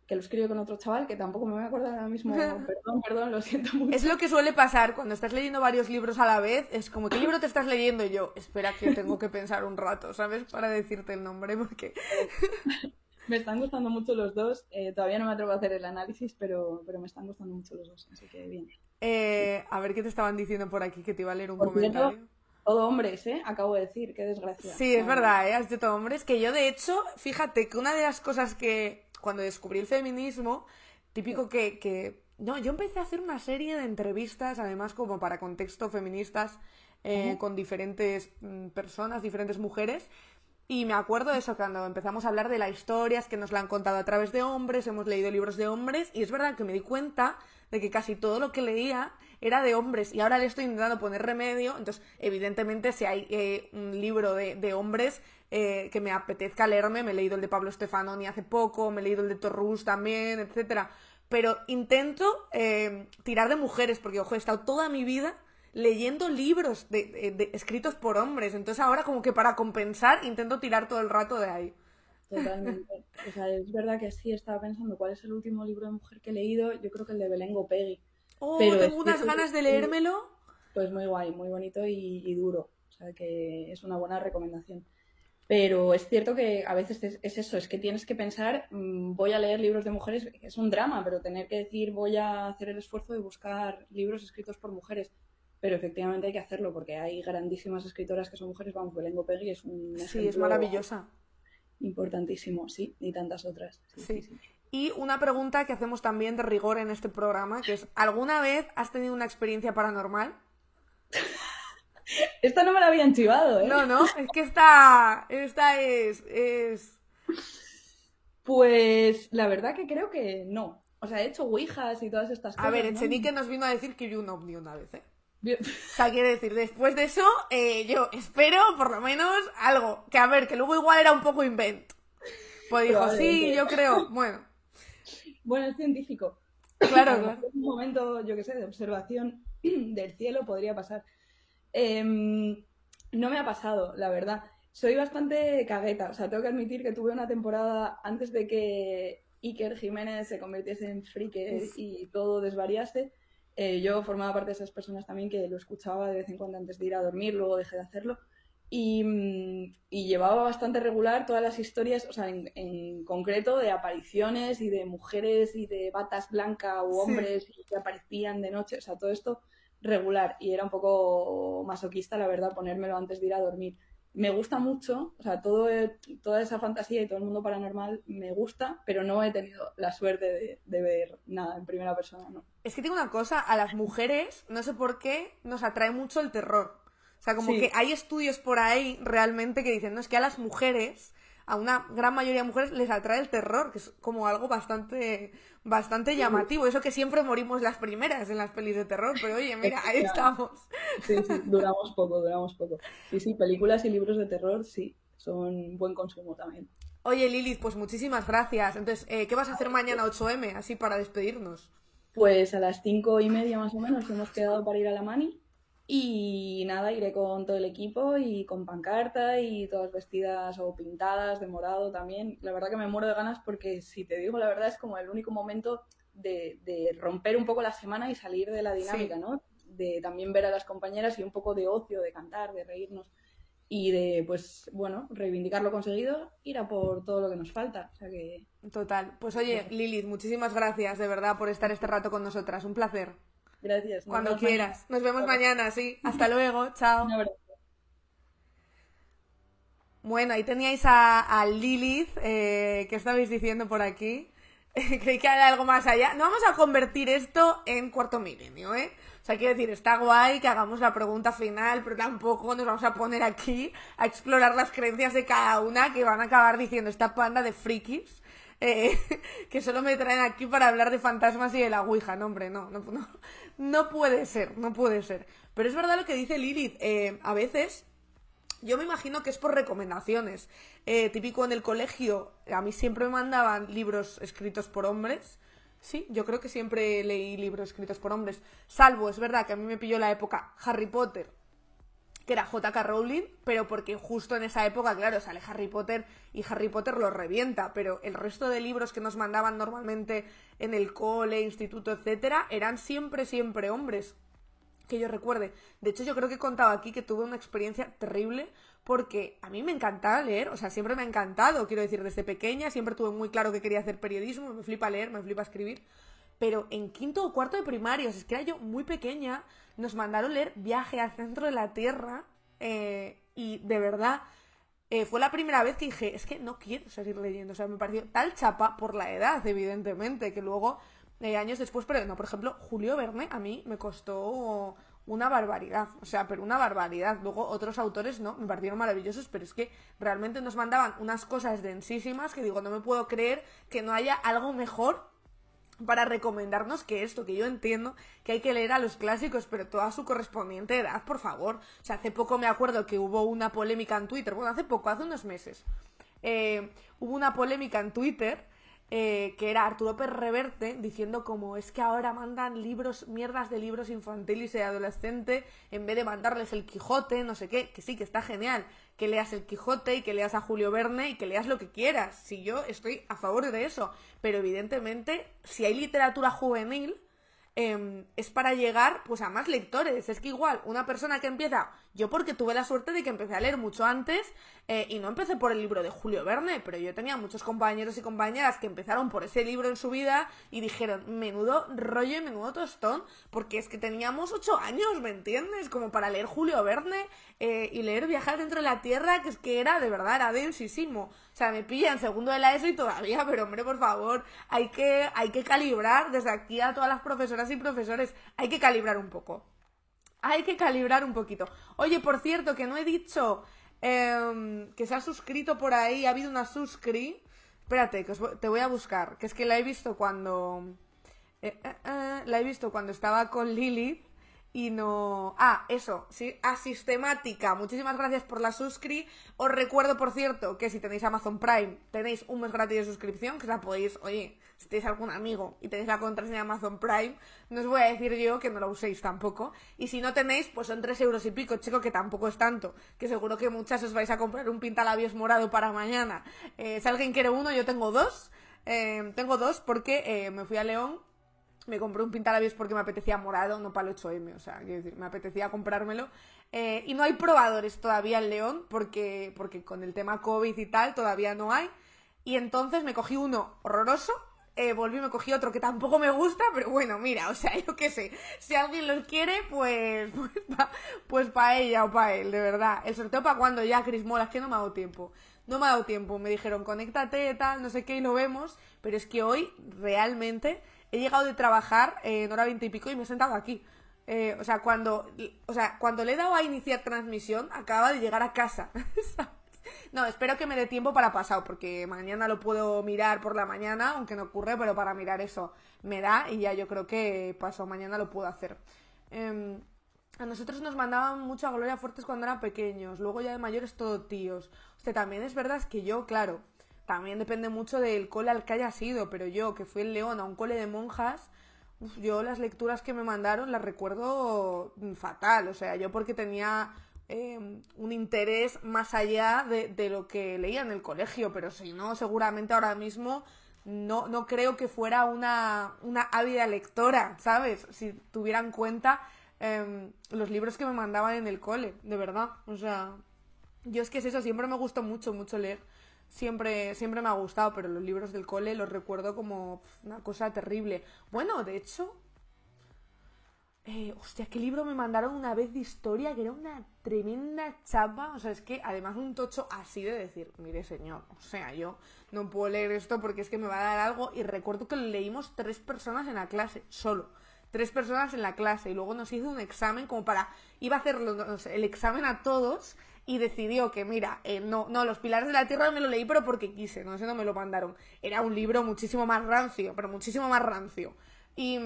[0.07, 2.33] que lo escribió con otro chaval, que tampoco me voy a acordar ahora mismo.
[2.67, 3.95] Perdón, perdón, lo siento mucho.
[3.95, 6.67] Es lo que suele pasar cuando estás leyendo varios libros a la vez.
[6.71, 8.05] Es como, ¿qué libro te estás leyendo?
[8.05, 10.43] Y yo, espera que tengo que pensar un rato, ¿sabes?
[10.45, 11.93] Para decirte el nombre, porque...
[13.27, 14.65] Me están gustando mucho los dos.
[14.71, 17.75] Eh, todavía no me atrevo a hacer el análisis, pero, pero me están gustando mucho
[17.75, 18.67] los dos, así que bien.
[19.01, 21.57] Eh, a ver qué te estaban diciendo por aquí, que te iba a leer un
[21.57, 22.27] Por cierto, comentario.
[22.63, 23.41] Todo hombres, ¿eh?
[23.45, 24.73] Acabo de decir, qué desgracia.
[24.73, 25.53] Sí, es Ah, verdad, ¿eh?
[25.53, 26.23] Has dicho todo hombres.
[26.23, 30.65] Que yo, de hecho, fíjate que una de las cosas que cuando descubrí el feminismo,
[31.13, 32.23] típico que, que...
[32.37, 36.57] No, yo empecé a hacer una serie de entrevistas, además como para contexto feministas,
[37.03, 40.09] eh, con diferentes mm, personas, diferentes mujeres.
[40.67, 43.51] Y me acuerdo de eso, cuando empezamos a hablar de la historia, es que nos
[43.51, 46.55] la han contado a través de hombres, hemos leído libros de hombres, y es verdad
[46.55, 47.37] que me di cuenta
[47.69, 49.11] de que casi todo lo que leía
[49.41, 53.69] era de hombres, y ahora le estoy intentando poner remedio, entonces evidentemente si hay eh,
[53.73, 55.21] un libro de, de hombres
[55.51, 59.01] eh, que me apetezca leerme, me he leído el de Pablo Stefanoni hace poco, me
[59.01, 60.89] he leído el de Torrus también, etcétera,
[61.29, 65.35] pero intento eh, tirar de mujeres, porque ojo, he estado toda mi vida
[65.75, 68.55] leyendo libros de, de- de- escritos por hombres.
[68.55, 71.75] Entonces ahora como que para compensar intento tirar todo el rato de ahí.
[72.29, 73.03] Totalmente.
[73.23, 76.21] O sea, es verdad que sí estaba pensando cuál es el último libro de mujer
[76.21, 76.71] que he leído.
[76.73, 77.99] Yo creo que el de Belén Gopegui.
[78.39, 80.29] Oh, Pero tengo unas ganas de leérmelo.
[80.73, 82.69] Pues muy guay, muy bonito y, y duro.
[82.89, 84.85] O sea que es una buena recomendación.
[85.47, 89.15] Pero es cierto que a veces es, es eso, es que tienes que pensar, mm,
[89.15, 92.47] voy a leer libros de mujeres, es un drama, pero tener que decir voy a
[92.47, 95.11] hacer el esfuerzo de buscar libros escritos por mujeres.
[95.65, 99.49] Pero efectivamente hay que hacerlo porque hay grandísimas escritoras que son mujeres, vamos, Belén Gopegui
[99.49, 101.07] es un Sí, es maravillosa.
[101.79, 103.81] importantísimo, sí, y tantas otras.
[103.97, 104.39] Sí, Sí.
[104.69, 108.67] Y una pregunta que hacemos también de rigor en este programa, que es, ¿alguna vez
[108.75, 110.35] has tenido una experiencia paranormal?
[112.43, 113.67] Esta no me la habían chivado, ¿eh?
[113.67, 116.99] No, no, es que esta, esta es, es...
[118.43, 120.85] Pues la verdad que creo que no.
[120.99, 122.67] O sea, he hecho ouijas y todas estas cosas.
[122.67, 122.91] A ver, ¿no?
[122.91, 125.01] Echenique nos vino a decir que vio un ovni una vez, ¿eh?
[125.45, 125.59] Bien.
[125.61, 130.03] O sea, quiere decir, después de eso, eh, yo espero por lo menos algo.
[130.09, 131.85] Que a ver, que luego igual era un poco invent.
[132.67, 134.09] Pues dijo, sí, yo creo.
[134.09, 134.43] Bueno,
[135.43, 136.39] Bueno, es científico.
[136.79, 137.41] claro, claro.
[137.53, 141.03] Un momento, yo qué sé, de observación del cielo podría pasar.
[141.73, 142.65] Em,
[143.11, 144.45] no me ha pasado, la verdad.
[144.71, 146.09] Soy bastante cagueta.
[146.09, 150.39] O sea, tengo que admitir que tuve una temporada antes de que Iker Jiménez se
[150.39, 153.13] convirtiese en frike y todo desvariase.
[153.55, 156.57] Eh, yo formaba parte de esas personas también que lo escuchaba de vez en cuando
[156.57, 158.17] antes de ir a dormir, luego dejé de hacerlo.
[158.69, 163.71] Y, mm, y llevaba bastante regular todas las historias, o sea, en, en concreto de
[163.71, 167.11] apariciones y de mujeres y de batas blancas o Sí.
[167.11, 169.41] hombres que aparecían de noche, o sea, todo esto
[169.81, 170.35] regular.
[170.39, 173.77] Y era un poco masoquista, la verdad, ponérmelo antes de ir a dormir.
[174.15, 175.67] Me gusta mucho, o sea, todo,
[176.23, 179.91] toda esa fantasía y todo el mundo paranormal me gusta, pero no he tenido la
[179.91, 182.45] suerte de, de ver nada en primera persona, ¿no?
[182.63, 186.21] Es que digo una cosa, a las mujeres, no sé por qué, nos atrae mucho
[186.21, 186.79] el terror.
[187.19, 187.59] O sea, como Sí.
[187.59, 191.13] que hay estudios por ahí realmente que dicen, no, es que a las mujeres,
[191.45, 195.31] a una gran mayoría de mujeres, les atrae el terror, que es como algo bastante,
[195.65, 196.65] bastante llamativo.
[196.67, 199.97] Eso que siempre morimos las primeras en las pelis de terror, pero oye, mira, ahí
[199.97, 200.51] estamos.
[201.01, 202.77] Sí, sí, duramos poco, duramos poco.
[203.09, 206.69] Sí, sí, películas y libros de terror, sí, son buen consumo también.
[207.03, 208.75] Oye, Lilith, pues muchísimas gracias.
[208.75, 211.71] Entonces, eh, ¿qué vas a hacer mañana 8M, así para despedirnos?
[212.13, 215.03] Pues a las cinco y media más o menos hemos quedado para ir a la
[215.03, 215.41] Mani
[215.87, 221.39] y nada, iré con todo el equipo y con pancarta y todas vestidas o pintadas
[221.39, 222.39] de morado también.
[222.41, 224.97] La verdad que me muero de ganas porque si te digo la verdad es como
[224.97, 225.83] el único momento
[226.13, 229.21] de, de romper un poco la semana y salir de la dinámica, Sí.
[229.21, 229.41] ¿no?
[229.65, 233.11] De también ver a las compañeras y un poco de ocio, de cantar, de reírnos
[233.67, 237.89] y de, pues, bueno, reivindicar lo conseguido, ir a por todo lo que nos falta.
[237.93, 239.17] O sea que Total.
[239.19, 242.63] Pues oye, Lilith, muchísimas gracias de verdad por estar este rato con nosotras.
[242.63, 243.15] Un placer.
[243.65, 244.07] Gracias.
[244.07, 244.37] Nos Cuando mañana.
[244.37, 244.85] quieras.
[244.89, 245.99] Nos vemos mañana, sí.
[246.03, 246.69] Hasta luego.
[246.75, 247.05] Chao.
[247.05, 247.33] Un abrazo.
[250.01, 254.31] Bueno, ahí teníais a, a Lilith, eh, ¿qué estabais diciendo por aquí?
[254.75, 256.13] Creí que había algo más allá.
[256.13, 258.91] No vamos a convertir esto en cuarto milenio, ¿eh?
[259.23, 262.83] O sea, quiero decir, está guay que hagamos la pregunta final, pero tampoco nos vamos
[262.83, 266.89] a poner aquí a explorar las creencias de cada una que van a acabar diciendo
[266.91, 268.21] esta panda de frikis.
[268.61, 268.99] eh,
[269.49, 272.15] que solo me traen aquí para hablar de fantasmas y de la Ouija.
[272.15, 273.07] No, hombre, no, no, no,
[273.57, 275.27] no puede ser, no puede ser.
[275.53, 276.77] Pero es verdad lo que dice Lilith.
[276.79, 277.85] eh, a veces
[278.61, 280.49] yo me imagino que es por recomendaciones.
[280.85, 285.39] Eh, típico en el colegio, a mí siempre me mandaban libros escritos por hombres.
[285.81, 288.41] Sí, yo creo que siempre leí libros escritos por hombres.
[288.67, 291.29] Salvo, es verdad que a mí me pilló la época Harry Potter,
[292.25, 292.83] que era J.K.
[292.83, 297.09] Rowling, pero porque justo en esa época, claro, sale Harry Potter y Harry Potter lo
[297.09, 300.25] revienta, pero el resto de libros que nos mandaban normalmente
[300.59, 304.15] en el cole, instituto, etcétera, eran siempre, siempre hombres
[304.87, 305.53] que yo recuerde.
[305.81, 308.49] De hecho, yo creo que he contado aquí que tuve una experiencia terrible
[308.83, 312.23] porque a mí me encantaba leer, o sea, siempre me ha encantado, quiero decir, desde
[312.23, 315.81] pequeña siempre tuve muy claro que quería hacer periodismo, me flipa leer, me flipa escribir,
[316.37, 319.43] pero en quinto o cuarto de sea, es que era yo muy pequeña,
[319.77, 322.23] nos mandaron leer Viaje al centro de la Tierra
[322.59, 324.21] eh, y de verdad
[324.89, 327.67] eh, fue la primera vez que dije, es que no quiero seguir leyendo, o sea,
[327.67, 330.79] me pareció tal chapa por la edad, evidentemente, que luego
[331.19, 334.75] eh, años después, pero no, por ejemplo, Julio Verne a mí me costó
[335.07, 337.19] una barbaridad, o sea, pero una barbaridad.
[337.21, 341.61] Luego otros autores no, me parecieron maravillosos, pero es que realmente nos mandaban unas cosas
[341.61, 345.09] densísimas que digo, no me puedo creer que no haya algo mejor
[345.85, 349.67] para recomendarnos que esto, que yo entiendo que hay que leer a los clásicos, pero
[349.67, 351.55] toda su correspondiente edad, por favor.
[351.55, 354.89] O sea, hace poco me acuerdo que hubo una polémica en Twitter, bueno, hace poco,
[354.89, 355.65] hace unos meses,
[356.23, 356.69] eh,
[356.99, 358.45] hubo una polémica en Twitter
[358.91, 363.57] eh, que era Arturo Pérez Reverte diciendo como es que ahora mandan libros, mierdas de
[363.57, 367.81] libros infantiles y de adolescente en vez de mandarles el Quijote, no sé qué, que
[367.81, 368.63] sí, que está genial,
[368.97, 371.69] que leas el Quijote y que leas a Julio Verne y que leas lo que
[371.69, 372.17] quieras.
[372.23, 373.91] Si yo estoy a favor de eso,
[374.21, 376.95] pero evidentemente si hay literatura juvenil
[377.55, 380.09] eh, es para llegar pues a más lectores.
[380.09, 383.35] Es que igual, una persona que empieza, yo porque tuve la suerte de que empecé
[383.35, 384.33] a leer mucho antes
[384.67, 387.97] eh, y no empecé por el libro de Julio Verne, pero yo tenía muchos compañeros
[387.97, 392.21] y compañeras que empezaron por ese libro en su vida y dijeron, menudo rollo y
[392.21, 395.69] menudo tostón, porque es que teníamos ocho años, ¿me entiendes?
[395.69, 397.07] Como para leer Julio Verne
[397.39, 400.33] eh, y leer Viajar dentro de la Tierra, que es que era, de verdad, era
[400.33, 401.03] densísimo.
[401.03, 404.25] O sea, me pilla en segundo de la ESO y todavía, pero hombre, por favor,
[404.49, 408.59] hay que, hay que calibrar desde aquí a todas las profesoras y profesores, hay que
[408.59, 409.54] calibrar un poco.
[410.25, 411.45] Hay que calibrar un poquito.
[411.77, 413.43] Oye, por cierto, que no he dicho
[413.81, 417.21] em, que se ha suscrito por ahí, ha habido una suscri.
[417.63, 420.75] Espérate, que os te voy a buscar, que es que la he visto cuando...
[421.41, 424.03] eh, eh, eh, la he visto cuando estaba con Lilith
[424.53, 425.35] y no...
[425.37, 427.55] Ah, eso, sí, a Sistemática.
[427.55, 429.07] Muchísimas gracias por la suscri.
[429.37, 433.37] Os recuerdo, por cierto, que si tenéis Amazon Prime, tenéis un mes gratis de suscripción,
[433.37, 437.15] que la podéis, oye, si tenéis algún amigo y tenéis la contraseña de Amazon Prime,
[437.49, 439.51] no os voy a decir yo que no la uséis tampoco.
[439.77, 442.73] Y si no tenéis, pues son tres euros y pico, chico, que tampoco es tanto.
[442.97, 446.23] Que seguro que muchas os vais a comprar un pintalabios morado para mañana.
[446.57, 448.31] Eh, si alguien quiere uno, yo tengo dos.
[448.65, 450.99] Eh, tengo dos porque eh, me fui a León
[451.67, 454.83] me compré un pintalabios porque me apetecía morado, no para el 8M, o sea, quiero
[454.83, 456.09] decir, me apetecía comprármelo.
[456.51, 460.93] Y no hay probadores todavía en León, porque, porque con el tema COVID y tal
[460.93, 461.67] todavía no hay.
[462.23, 464.13] Y entonces me cogí uno horroroso,
[464.55, 467.57] eh, volví y me cogí otro que tampoco me gusta, pero bueno, mira, o sea,
[467.67, 470.11] yo qué sé, si alguien los quiere, pues,
[470.57, 470.67] pues
[471.07, 472.81] pues pa ella o para él, de verdad.
[472.85, 475.11] El sorteo para cuando ya, Cris Mola, es que no me ha dado tiempo.
[475.47, 478.57] No me ha dado tiempo, me dijeron, conéctate, tal, no sé qué, y lo vemos,
[478.81, 480.61] pero es que hoy realmente
[480.91, 483.63] he llegado de trabajar eh, en hora veinte y pico y me he sentado aquí.
[484.07, 485.11] Eh, o sea, cuando,
[485.47, 488.69] o sea, cuando le he dado a iniciar transmisión, acaba de llegar a casa.
[489.95, 493.45] No, espero que me dé tiempo para pasado, porque mañana lo puedo mirar por la
[493.45, 495.53] mañana, aunque no ocurre, pero para mirar eso
[495.83, 498.57] me da y ya yo creo que pasado mañana lo puedo hacer.
[499.09, 499.57] Em,
[500.19, 503.75] a nosotros nos mandaban mucho a Gloria Fuertes cuando eran pequeños, luego ya de mayores
[503.75, 504.51] todo tíos.
[504.75, 506.41] Usted también es verdad que yo, claro,
[506.85, 510.19] también depende mucho del cole al que haya sido, pero yo que fui en León
[510.19, 511.21] a un cole de monjas,
[512.01, 516.73] yo las lecturas que me mandaron las recuerdo mm, fatal, o sea, yo porque tenía
[517.07, 521.95] eh, un interés más allá de, lo que leía en el colegio, pero si no,
[521.95, 523.23] seguramente ahora mismo
[523.63, 527.67] no, no creo que fuera una, una ávida lectora, ¿sabes?
[527.71, 529.01] Si tuviera en cuenta
[529.39, 532.95] em, los libros que me mandaban en el cole, de verdad, o sea,
[533.65, 535.59] yo es que es eso, siempre me gustó mucho, mucho leer.
[536.07, 540.31] Siempre, siempre me ha gustado, pero los libros del cole los recuerdo como una cosa
[540.31, 540.83] terrible.
[541.11, 541.95] Bueno, de hecho,
[543.67, 548.13] eh, hostia, qué libro me mandaron una vez de historia que era una tremenda chapa.
[548.15, 551.77] O sea, es que además un tocho así de decir, mire señor, o sea, yo
[552.11, 554.11] no puedo leer esto porque es que me va a dar algo.
[554.13, 557.09] Y recuerdo que lo leímos tres personas en la clase, solo.
[557.49, 558.69] Tres personas en la clase.
[558.69, 560.29] Y luego nos hizo un examen como para.
[560.59, 562.75] Iba a hacer el examen a todos
[563.07, 566.05] y decidió que, mira, eh, no, no, los pilares de la tierra me lo leí,
[566.05, 567.75] pero porque quise, no sé, no me lo mandaron.
[568.03, 570.93] Era un libro muchísimo más rancio, pero muchísimo más rancio.
[571.35, 571.59] Y.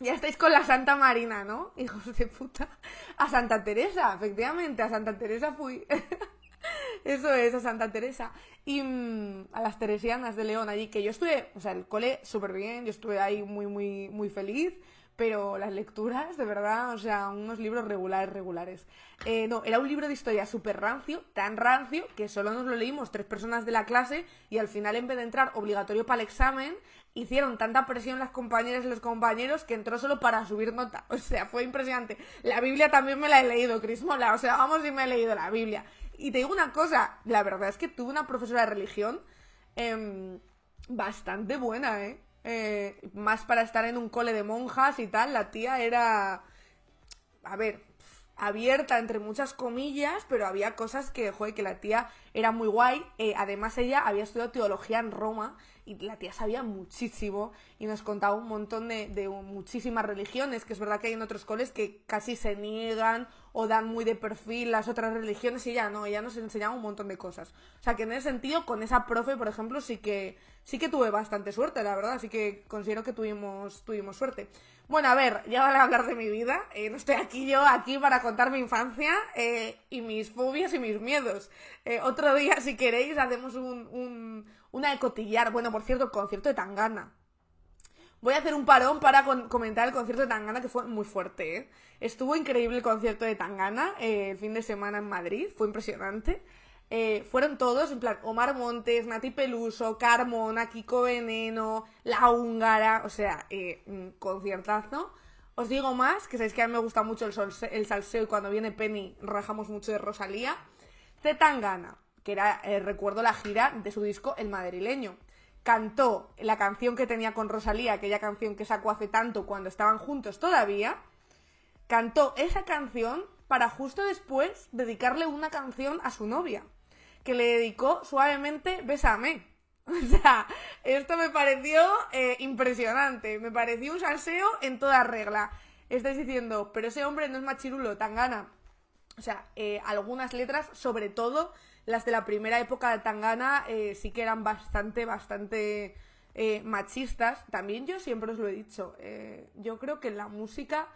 [0.00, 1.72] ya estáis con la Santa Marina, ¿no?
[1.76, 2.68] Hijos de puta.
[3.16, 5.86] A Santa Teresa, efectivamente, a Santa Teresa fui.
[7.04, 8.32] Eso es, a Santa Teresa.
[8.64, 12.20] Y mm, a las teresianas de León allí, que yo estuve, o sea, el cole
[12.22, 14.74] súper bien, yo estuve ahí muy, muy, muy feliz,
[15.14, 18.86] pero las lecturas, de verdad, o sea, unos libros regulares, regulares.
[19.24, 22.76] Eh, no, era un libro de historia súper rancio, tan rancio, que solo nos lo
[22.76, 26.20] leímos tres personas de la clase y al final, en vez de entrar obligatorio para
[26.20, 26.76] el examen,
[27.16, 31.04] hicieron tanta presión las compañeras y los compañeros que entró solo para subir nota.
[31.16, 32.18] O sea, fue impresionante.
[32.42, 34.34] La Biblia también me la he leído, Crismola.
[34.34, 35.84] O sea, vamos y me he leído la Biblia.
[36.18, 39.20] Y te digo una cosa, la verdad es que tuve una profesora de religión
[39.76, 40.40] em,
[40.88, 42.20] bastante buena, ¿eh?
[42.44, 45.32] Eh, Más para estar en un cole de monjas y tal.
[45.32, 46.42] La tía era...
[47.44, 47.82] A ver,
[48.36, 53.04] abierta entre muchas comillas, pero había cosas que, joder, que la tía era muy guay.
[53.18, 55.56] Eh, además, ella había estudiado teología en Roma
[55.86, 60.72] y la tía sabía muchísimo y nos contaba un montón de, de muchísimas religiones, que
[60.72, 64.16] es verdad que hay en otros coles que casi se niegan o dan muy de
[64.16, 67.54] perfil las otras religiones y ella no, ella nos enseñaba un montón de cosas.
[67.80, 70.88] O sea que en ese sentido, con esa profe, por ejemplo, sí que, sí que
[70.88, 74.48] tuve bastante suerte, la verdad, así que considero que tuvimos, tuvimos suerte.
[74.88, 76.60] Bueno, a ver, ya vale hablar de mi vida.
[76.72, 80.78] Eh, no estoy aquí yo, aquí para contar mi infancia eh, y mis fobias y
[80.78, 81.50] mis miedos.
[81.84, 85.50] Eh, otro día, si queréis, hacemos un, un, una de cotillar.
[85.50, 87.12] Bueno, por cierto, el concierto de Tangana.
[88.20, 91.56] Voy a hacer un parón para comentar el concierto de Tangana, que fue muy fuerte.
[91.56, 91.70] ¿eh?
[92.00, 96.42] Estuvo increíble el concierto de Tangana eh, el fin de semana en Madrid, fue impresionante.
[96.90, 103.08] Eh, fueron todos, en plan, Omar Montes, Nati Peluso, Carmona, Kiko Veneno, La Húngara, o
[103.08, 105.12] sea, eh, conciertazo.
[105.56, 108.22] Os digo más, que sabéis que a mí me gusta mucho el, solse- el salseo
[108.24, 110.56] y cuando viene Penny rajamos mucho de Rosalía.
[111.22, 115.16] Zetangana, que era, eh, recuerdo la gira de su disco El Madrileño.
[115.64, 119.98] Cantó la canción que tenía con Rosalía, aquella canción que sacó hace tanto cuando estaban
[119.98, 120.98] juntos todavía.
[121.88, 126.64] Cantó esa canción para justo después dedicarle una canción a su novia,
[127.26, 129.44] que le dedicó suavemente Bésame.
[129.86, 130.48] O sea,
[130.82, 131.80] esto me pareció
[132.10, 135.52] eh, impresionante, me pareció un salseo en toda regla.
[135.88, 138.48] estáis diciendo, pero ese hombre no es machirulo, Tangana.
[139.16, 141.52] O sea, eh, algunas letras, sobre todo
[141.84, 145.94] las de la primera época de Tangana, eh, sí que eran bastante, bastante
[146.64, 147.46] machistas.
[147.50, 148.96] También yo siempre os lo he dicho.
[149.54, 150.88] yo creo que la música.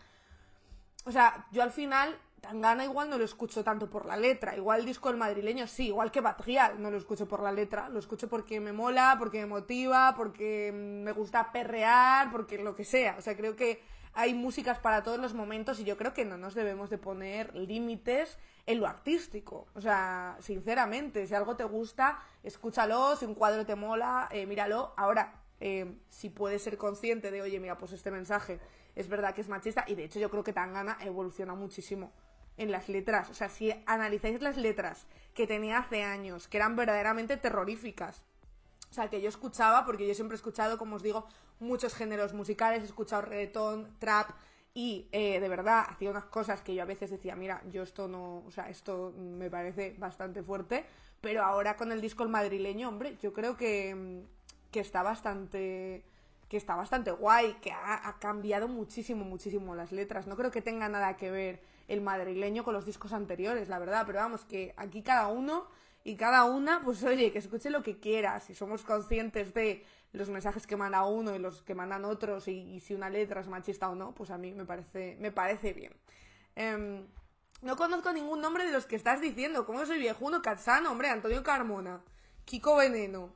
[1.04, 4.56] O sea, yo al final, Tangana igual no lo escucho tanto por la letra.
[4.56, 7.88] Igual el disco del madrileño sí, igual que Batrial, no lo escucho por la letra.
[7.88, 12.74] Lo escucho porque me mola, porque me motiva, porque mm, me gusta perrear, porque lo
[12.74, 13.16] que sea.
[13.18, 13.82] O sea, creo que
[14.14, 17.54] hay músicas para todos los momentos y yo creo que no nos debemos de poner
[17.54, 19.66] límites en lo artístico.
[19.74, 24.94] O sea, sinceramente, si algo te gusta, escúchalo, si un cuadro te mola, eh, míralo.
[24.96, 28.58] Ahora, eh, si puedes ser consciente de, oye, mira, pues este mensaje
[28.96, 32.12] es verdad que es machista y de hecho yo creo que Tangana evoluciona muchísimo
[32.60, 33.30] en las letras.
[33.30, 38.22] O sea, si analizáis las letras que tenía hace años, que eran verdaderamente terroríficas,
[38.90, 41.26] o sea, que yo escuchaba, porque yo siempre he escuchado, como os digo,
[41.58, 44.30] muchos géneros musicales, he escuchado reggaetón, trap,
[44.74, 48.08] y eh, de verdad hacía unas cosas que yo a veces decía, mira, yo esto
[48.08, 50.84] no, o sea, esto me parece bastante fuerte,
[51.22, 54.22] pero ahora con el disco El Madrileño, hombre, yo creo que,
[54.70, 56.04] que está bastante
[56.50, 60.26] que está bastante guay, que ha, ha cambiado muchísimo, muchísimo las letras.
[60.26, 61.60] No creo que tenga nada que ver
[61.90, 65.66] el madrileño con los discos anteriores, la verdad, pero vamos, que aquí cada uno
[66.04, 68.38] y cada una, pues oye, que escuche lo que quiera.
[68.38, 72.78] Si somos conscientes de los mensajes que manda uno y los que mandan otros y,
[72.78, 75.92] si una letra es machista o no, pues a mí me parece, me parece bien.
[76.54, 77.08] Em,
[77.62, 79.66] no conozco ningún nombre de los que estás diciendo.
[79.66, 80.42] ¿Cómo soy viejuno?
[80.42, 82.04] Catzano, hombre, Antonio Carmona.
[82.44, 83.34] Kiko Veneno.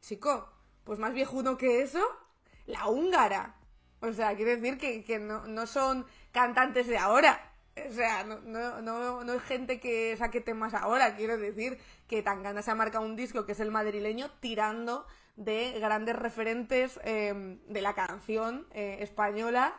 [0.00, 0.48] Chico,
[0.84, 2.00] pues más viejuno que eso,
[2.64, 3.56] la húngara.
[4.00, 7.49] O sea, quiere decir que, no son cantantes de ahora.
[7.76, 11.16] O sea, no, no, no, no es gente que saque temas ahora.
[11.16, 11.78] Quiero decir
[12.08, 15.06] que Tangana se ha marcado un disco que es el madrileño tirando
[15.36, 19.74] de grandes referentes eh, de la canción eh, española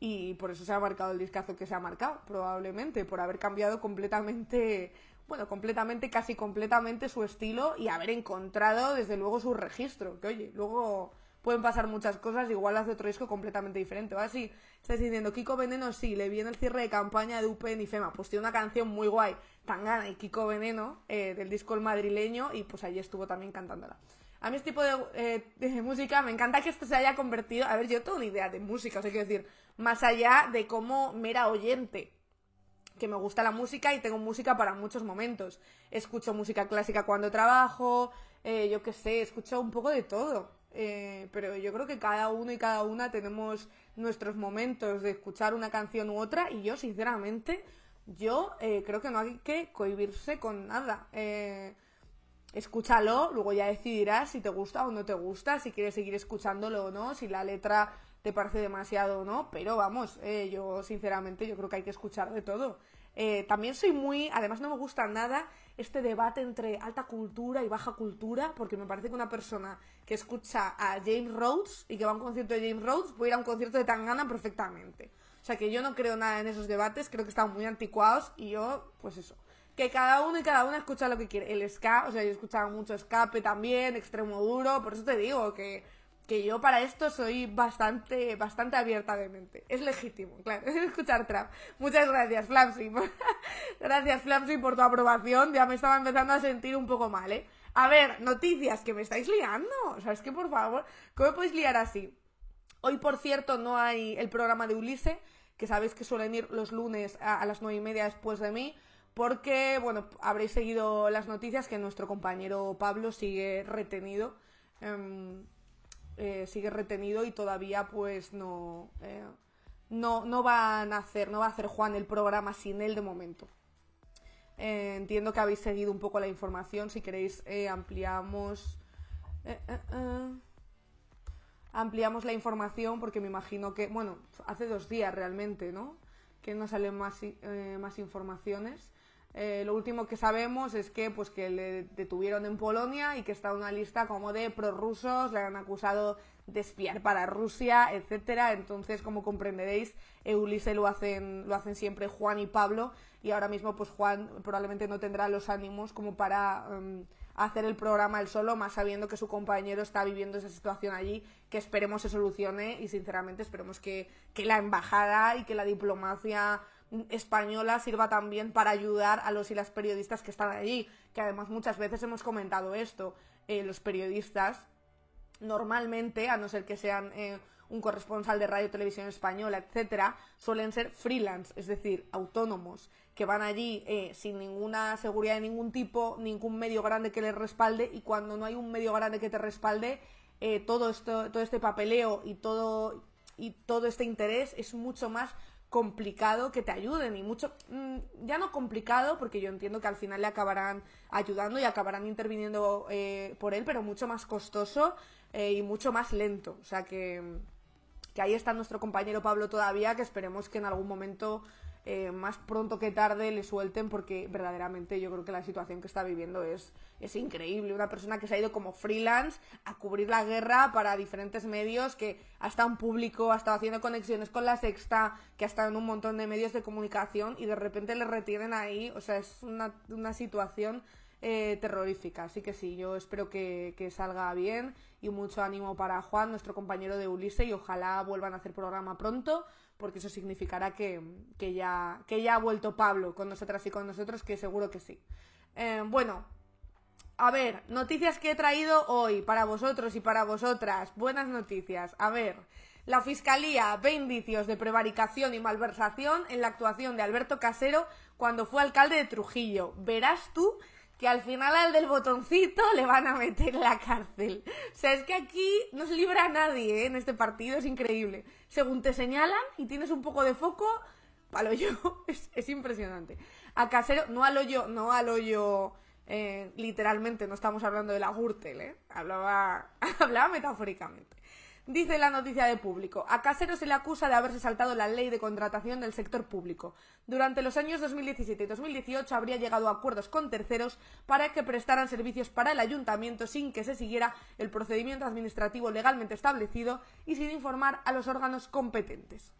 [0.00, 3.38] y por eso se ha marcado el discazo que se ha marcado, probablemente, por haber
[3.38, 4.92] cambiado completamente,
[5.26, 10.20] bueno, completamente, casi completamente su estilo y haber encontrado, desde luego, su registro.
[10.20, 11.12] Que oye, luego
[11.42, 14.14] pueden pasar muchas cosas, igual hace otro disco completamente diferente.
[14.14, 17.80] Ahora sí, estáis diciendo, Kiko Veneno, sí, le viene el cierre de campaña de UPN
[17.80, 21.74] y FEMA, pues tiene una canción muy guay, Tangana y Kiko Veneno, eh, del disco
[21.74, 23.96] El Madrileño, y pues allí estuvo también cantándola.
[24.40, 27.66] A mí este tipo de, eh, de, música, me encanta que esto se haya convertido,
[27.66, 30.66] a ver, yo tengo una idea de música, o sea, quiero decir, más allá de
[30.66, 32.12] como mera oyente,
[32.98, 35.60] que me gusta la música y tengo música para muchos momentos.
[35.90, 38.12] Escucho música clásica cuando trabajo,
[38.44, 40.50] eh, yo qué sé, escucho un poco de todo.
[40.72, 45.54] Eh, pero yo creo que cada uno y cada una tenemos nuestros momentos de escuchar
[45.54, 47.64] una canción u otra y yo, sinceramente,
[48.06, 51.08] yo eh, creo que no hay que cohibirse con nada.
[51.12, 51.74] Eh,
[52.52, 56.86] escúchalo, luego ya decidirás si te gusta o no te gusta, si quieres seguir escuchándolo
[56.86, 57.92] o no, si la letra
[58.22, 61.90] te parece demasiado o no, pero vamos, eh, yo sinceramente yo creo que hay que
[61.90, 62.78] escuchar de todo.
[63.20, 67.68] Eh, también soy muy, además no me gusta nada este debate entre alta cultura y
[67.68, 69.76] baja cultura, porque me parece que una persona
[70.06, 73.30] que escucha a James Rhodes y que va a un concierto de James Rhodes puede
[73.30, 75.10] ir a un concierto de Tangana perfectamente.
[75.42, 78.30] O sea que yo no creo nada en esos debates, creo que están muy anticuados
[78.36, 79.34] y yo, pues eso,
[79.74, 81.52] que cada uno y cada una escucha lo que quiere.
[81.52, 85.16] El ska, o sea, yo he escuchado mucho escape también, extremo duro, por eso te
[85.16, 85.82] digo que,
[86.28, 89.64] que yo para esto soy bastante, bastante abierta de mente.
[89.70, 91.50] Es legítimo, claro, escuchar trap.
[91.78, 92.92] Muchas gracias, Flamsy.
[93.80, 95.54] gracias, Flamsy, por tu aprobación.
[95.54, 97.46] Ya me estaba empezando a sentir un poco mal, ¿eh?
[97.72, 99.70] A ver, noticias, que me estáis liando.
[99.96, 100.84] O sea, es que por favor,
[101.14, 102.14] ¿cómo me podéis liar así?
[102.82, 105.18] Hoy, por cierto, no hay el programa de Ulisse,
[105.56, 108.76] que sabéis que suelen ir los lunes a, las nueve y media después de mí
[109.14, 114.36] porque, bueno, habréis seguido las noticias que nuestro compañero Pablo sigue retenido.
[114.80, 115.42] Eh,
[116.20, 119.24] eh, sigue retenido y todavía pues no, eh,
[119.88, 123.02] no, no van a hacer, no va a hacer Juan el programa sin él de
[123.02, 123.46] momento.
[124.56, 128.78] Eh, entiendo que habéis seguido un poco la información, si queréis ampliamos
[131.72, 135.96] ampliamos la información porque me imagino que, bueno, hace dos días realmente, ¿no?
[136.42, 137.20] Que no salen más,
[137.78, 138.90] más informaciones.
[139.34, 143.32] Eh, lo último que sabemos es que, pues, que le detuvieron en Polonia y que
[143.32, 148.52] está en una lista como de prorrusos, le han acusado de espiar para Rusia, etcétera.
[148.52, 149.94] Entonces, como comprenderéis,
[150.24, 152.92] Eulise lo hacen, lo hacen siempre Juan y Pablo,
[153.22, 157.76] y ahora mismo, pues Juan probablemente no tendrá los ánimos como para um, hacer el
[157.76, 162.02] programa él solo, más sabiendo que su compañero está viviendo esa situación allí, que esperemos
[162.02, 166.60] se solucione y sinceramente esperemos que, que la embajada y que la diplomacia
[167.10, 171.48] española sirva también para ayudar a los y las periodistas que están allí, que además
[171.48, 173.14] muchas veces hemos comentado esto,
[173.46, 174.64] eh, los periodistas
[175.40, 177.38] normalmente, a no ser que sean eh,
[177.68, 183.42] un corresponsal de radio, televisión española, etcétera, suelen ser freelance, es decir, autónomos, que van
[183.42, 188.00] allí eh, sin ninguna seguridad de ningún tipo, ningún medio grande que les respalde, y
[188.00, 190.00] cuando no hay un medio grande que te respalde,
[190.40, 193.02] eh, todo esto, todo este papeleo y todo,
[193.36, 195.34] y todo este interés es mucho más
[195.68, 199.96] complicado que te ayuden y mucho mm, ya no complicado porque yo entiendo que al
[199.96, 204.96] final le acabarán ayudando y acabarán interviniendo eh, por él pero mucho más costoso
[205.32, 206.56] eh, y mucho más lento.
[206.60, 207.38] O sea que
[208.18, 211.44] que ahí está nuestro compañero Pablo todavía que esperemos que en algún momento
[211.90, 215.86] eh, más pronto que tarde le suelten porque verdaderamente yo creo que la situación que
[215.86, 217.72] está viviendo es, es increíble.
[217.72, 221.96] Una persona que se ha ido como freelance a cubrir la guerra para diferentes medios,
[221.96, 225.70] que ha estado en público, ha estado haciendo conexiones con la sexta, que ha estado
[225.70, 228.92] en un montón de medios de comunicación y de repente le retienen ahí.
[228.94, 230.82] O sea, es una, una situación
[231.22, 232.24] eh, terrorífica.
[232.24, 236.52] Así que sí, yo espero que, que, salga bien y mucho ánimo para Juan, nuestro
[236.52, 239.46] compañero de Ulisse, y ojalá vuelvan a hacer programa pronto
[239.78, 241.00] porque eso significará que,
[241.38, 244.80] que, ya, que ya ha vuelto Pablo con nosotras y con nosotros, que seguro que
[244.80, 245.00] sí.
[245.56, 246.26] Eh, bueno,
[247.16, 250.92] a ver, noticias que he traído hoy para vosotros y para vosotras.
[250.96, 251.96] Buenas noticias.
[251.98, 252.36] A ver,
[252.86, 257.86] la Fiscalía ve indicios de prevaricación y malversación en la actuación de Alberto Casero
[258.16, 259.74] cuando fue alcalde de Trujillo.
[259.78, 260.58] Verás tú
[260.98, 264.42] que al final al del botoncito le van a meter en la cárcel.
[264.46, 266.86] O sea, es que aquí no se libra a nadie ¿eh?
[266.86, 268.24] en este partido, es increíble.
[268.48, 270.66] Según te señalan y tienes un poco de foco,
[271.30, 271.68] palo yo,
[272.08, 273.16] es, es impresionante.
[273.54, 275.72] A Casero, no al hoyo, no al hoyo
[276.10, 278.76] eh, literalmente, no estamos hablando de la Gürtel, ¿eh?
[278.88, 279.70] Hablaba,
[280.00, 281.17] hablaba metafóricamente.
[281.68, 283.04] Dice la noticia de público.
[283.10, 286.74] A Casero se le acusa de haberse saltado la ley de contratación del sector público.
[287.06, 291.86] Durante los años 2017 y 2018 habría llegado a acuerdos con terceros para que prestaran
[291.86, 297.30] servicios para el ayuntamiento sin que se siguiera el procedimiento administrativo legalmente establecido y sin
[297.30, 299.34] informar a los órganos competentes.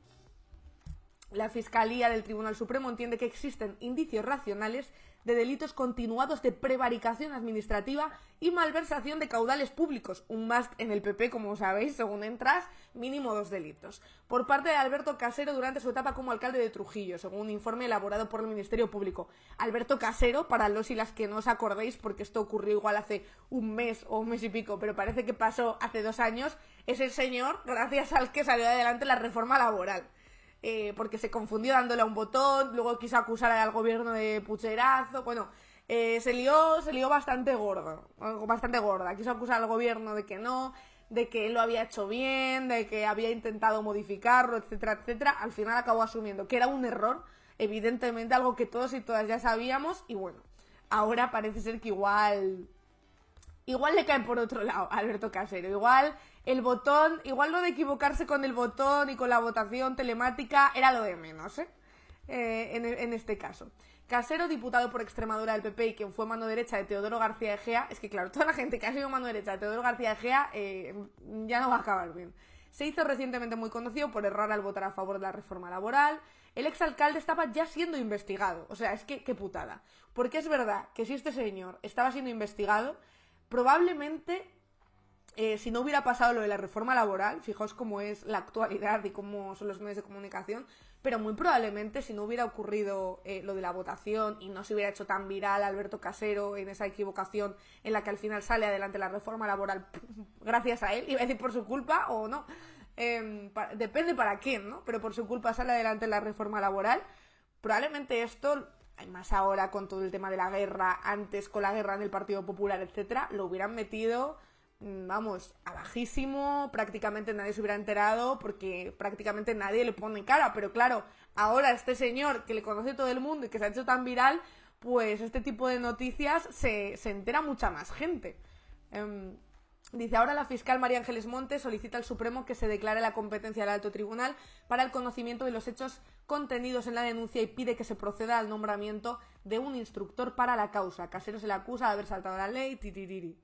[1.31, 4.93] La Fiscalía del Tribunal Supremo entiende que existen indicios racionales
[5.29, 8.11] de delitos continuados de prevaricación administrativa
[8.41, 12.65] y malversación de caudales públicos, un más en el PP, como sabéis, según entras,
[12.95, 17.19] mínimo dos delitos, por parte de Alberto Casero durante su etapa como alcalde de Trujillo,
[17.19, 19.29] según un informe elaborado por el Ministerio Público.
[19.59, 23.27] Alberto Casero, para los y las que no os acordéis, porque esto ocurrió igual hace
[23.51, 26.57] un mes o un mes y pico, pero parece que pasó hace dos años,
[26.87, 30.05] es el señor gracias al que salió adelante la reforma laboral
[30.63, 35.23] eh, porque se confundió dándole a un botón, luego quiso acusar al gobierno de pucherazo,
[35.23, 35.49] bueno,
[35.89, 38.09] eh, se lió, se lió bastante gordo,
[38.47, 40.75] bastante gorda, quiso acusar al gobierno de que no,
[41.11, 45.53] de que él lo había hecho bien, de que había intentado modificarlo, etcétera, etcétera, al
[45.53, 47.25] final acabó asumiendo que era un error,
[47.59, 50.43] evidentemente algo que todos y todas ya sabíamos, y bueno,
[50.91, 52.69] ahora parece ser que igual
[53.69, 55.69] igual le cae por otro lado a Alberto Casero.
[55.69, 60.73] Igual el botón, igual lo de equivocarse con el botón y con la votación telemática
[60.75, 61.69] era lo de menos, ¿eh?
[62.29, 63.71] eh en, en, este caso.
[64.09, 67.87] Casero, diputado por Extremadura del PP y quien fue mano derecha de Teodoro García Egea,
[67.91, 70.49] es que claro, toda la gente que ha sido mano derecha de Teodoro García Egea
[70.55, 70.95] eh,
[71.47, 72.33] ya no va a acabar bien.
[72.71, 76.19] Se hizo recientemente muy conocido por errar al votar a favor de la reforma laboral.
[76.55, 78.67] El exalcalde estaba ya siendo investigado.
[78.71, 79.83] O sea, es que qué putada.
[80.15, 82.97] Porque es verdad que si este señor estaba siendo investigado,
[83.49, 84.45] probablemente
[85.41, 89.05] eh, si no hubiera pasado lo de la reforma laboral, fijaos cómo es la actualidad
[89.05, 90.67] y cómo son los medios de comunicación,
[91.01, 94.75] pero muy probablemente si no hubiera ocurrido eh, lo de la votación y no se
[94.75, 97.55] hubiera hecho tan viral Alberto Casero en esa equivocación
[97.85, 99.87] en la que al final sale adelante la reforma laboral
[100.41, 102.45] gracias a él, iba a decir por su culpa o no,
[103.55, 104.83] pa depende para quién, ¿no?
[104.85, 107.01] Pero por su culpa sale adelante la reforma laboral,
[107.61, 108.67] probablemente esto
[109.07, 112.11] más ahora con todo el tema de la guerra, antes con la guerra en el
[112.11, 114.37] Partido Popular, etcétera, lo hubieran metido,
[114.81, 120.53] mm, vamos, a bajísimo, prácticamente nadie se hubiera enterado porque prácticamente nadie le pone cara,
[120.53, 121.05] pero claro,
[121.37, 124.05] ahora este señor que le conoce todo el mundo y que se ha hecho tan
[124.05, 124.41] viral,
[124.81, 128.37] pues este tipo de noticias se, se entera mucha más gente.
[128.93, 129.37] Um,
[129.93, 133.63] Dice, ahora la fiscal María Ángeles Montes solicita al Supremo que se declare la competencia
[133.63, 134.37] del alto tribunal
[134.69, 138.39] para el conocimiento de los hechos contenidos en la denuncia y pide que se proceda
[138.39, 141.09] al nombramiento de un instructor para la causa.
[141.09, 143.41] Casero se le acusa de haber saltado la ley, titiriri.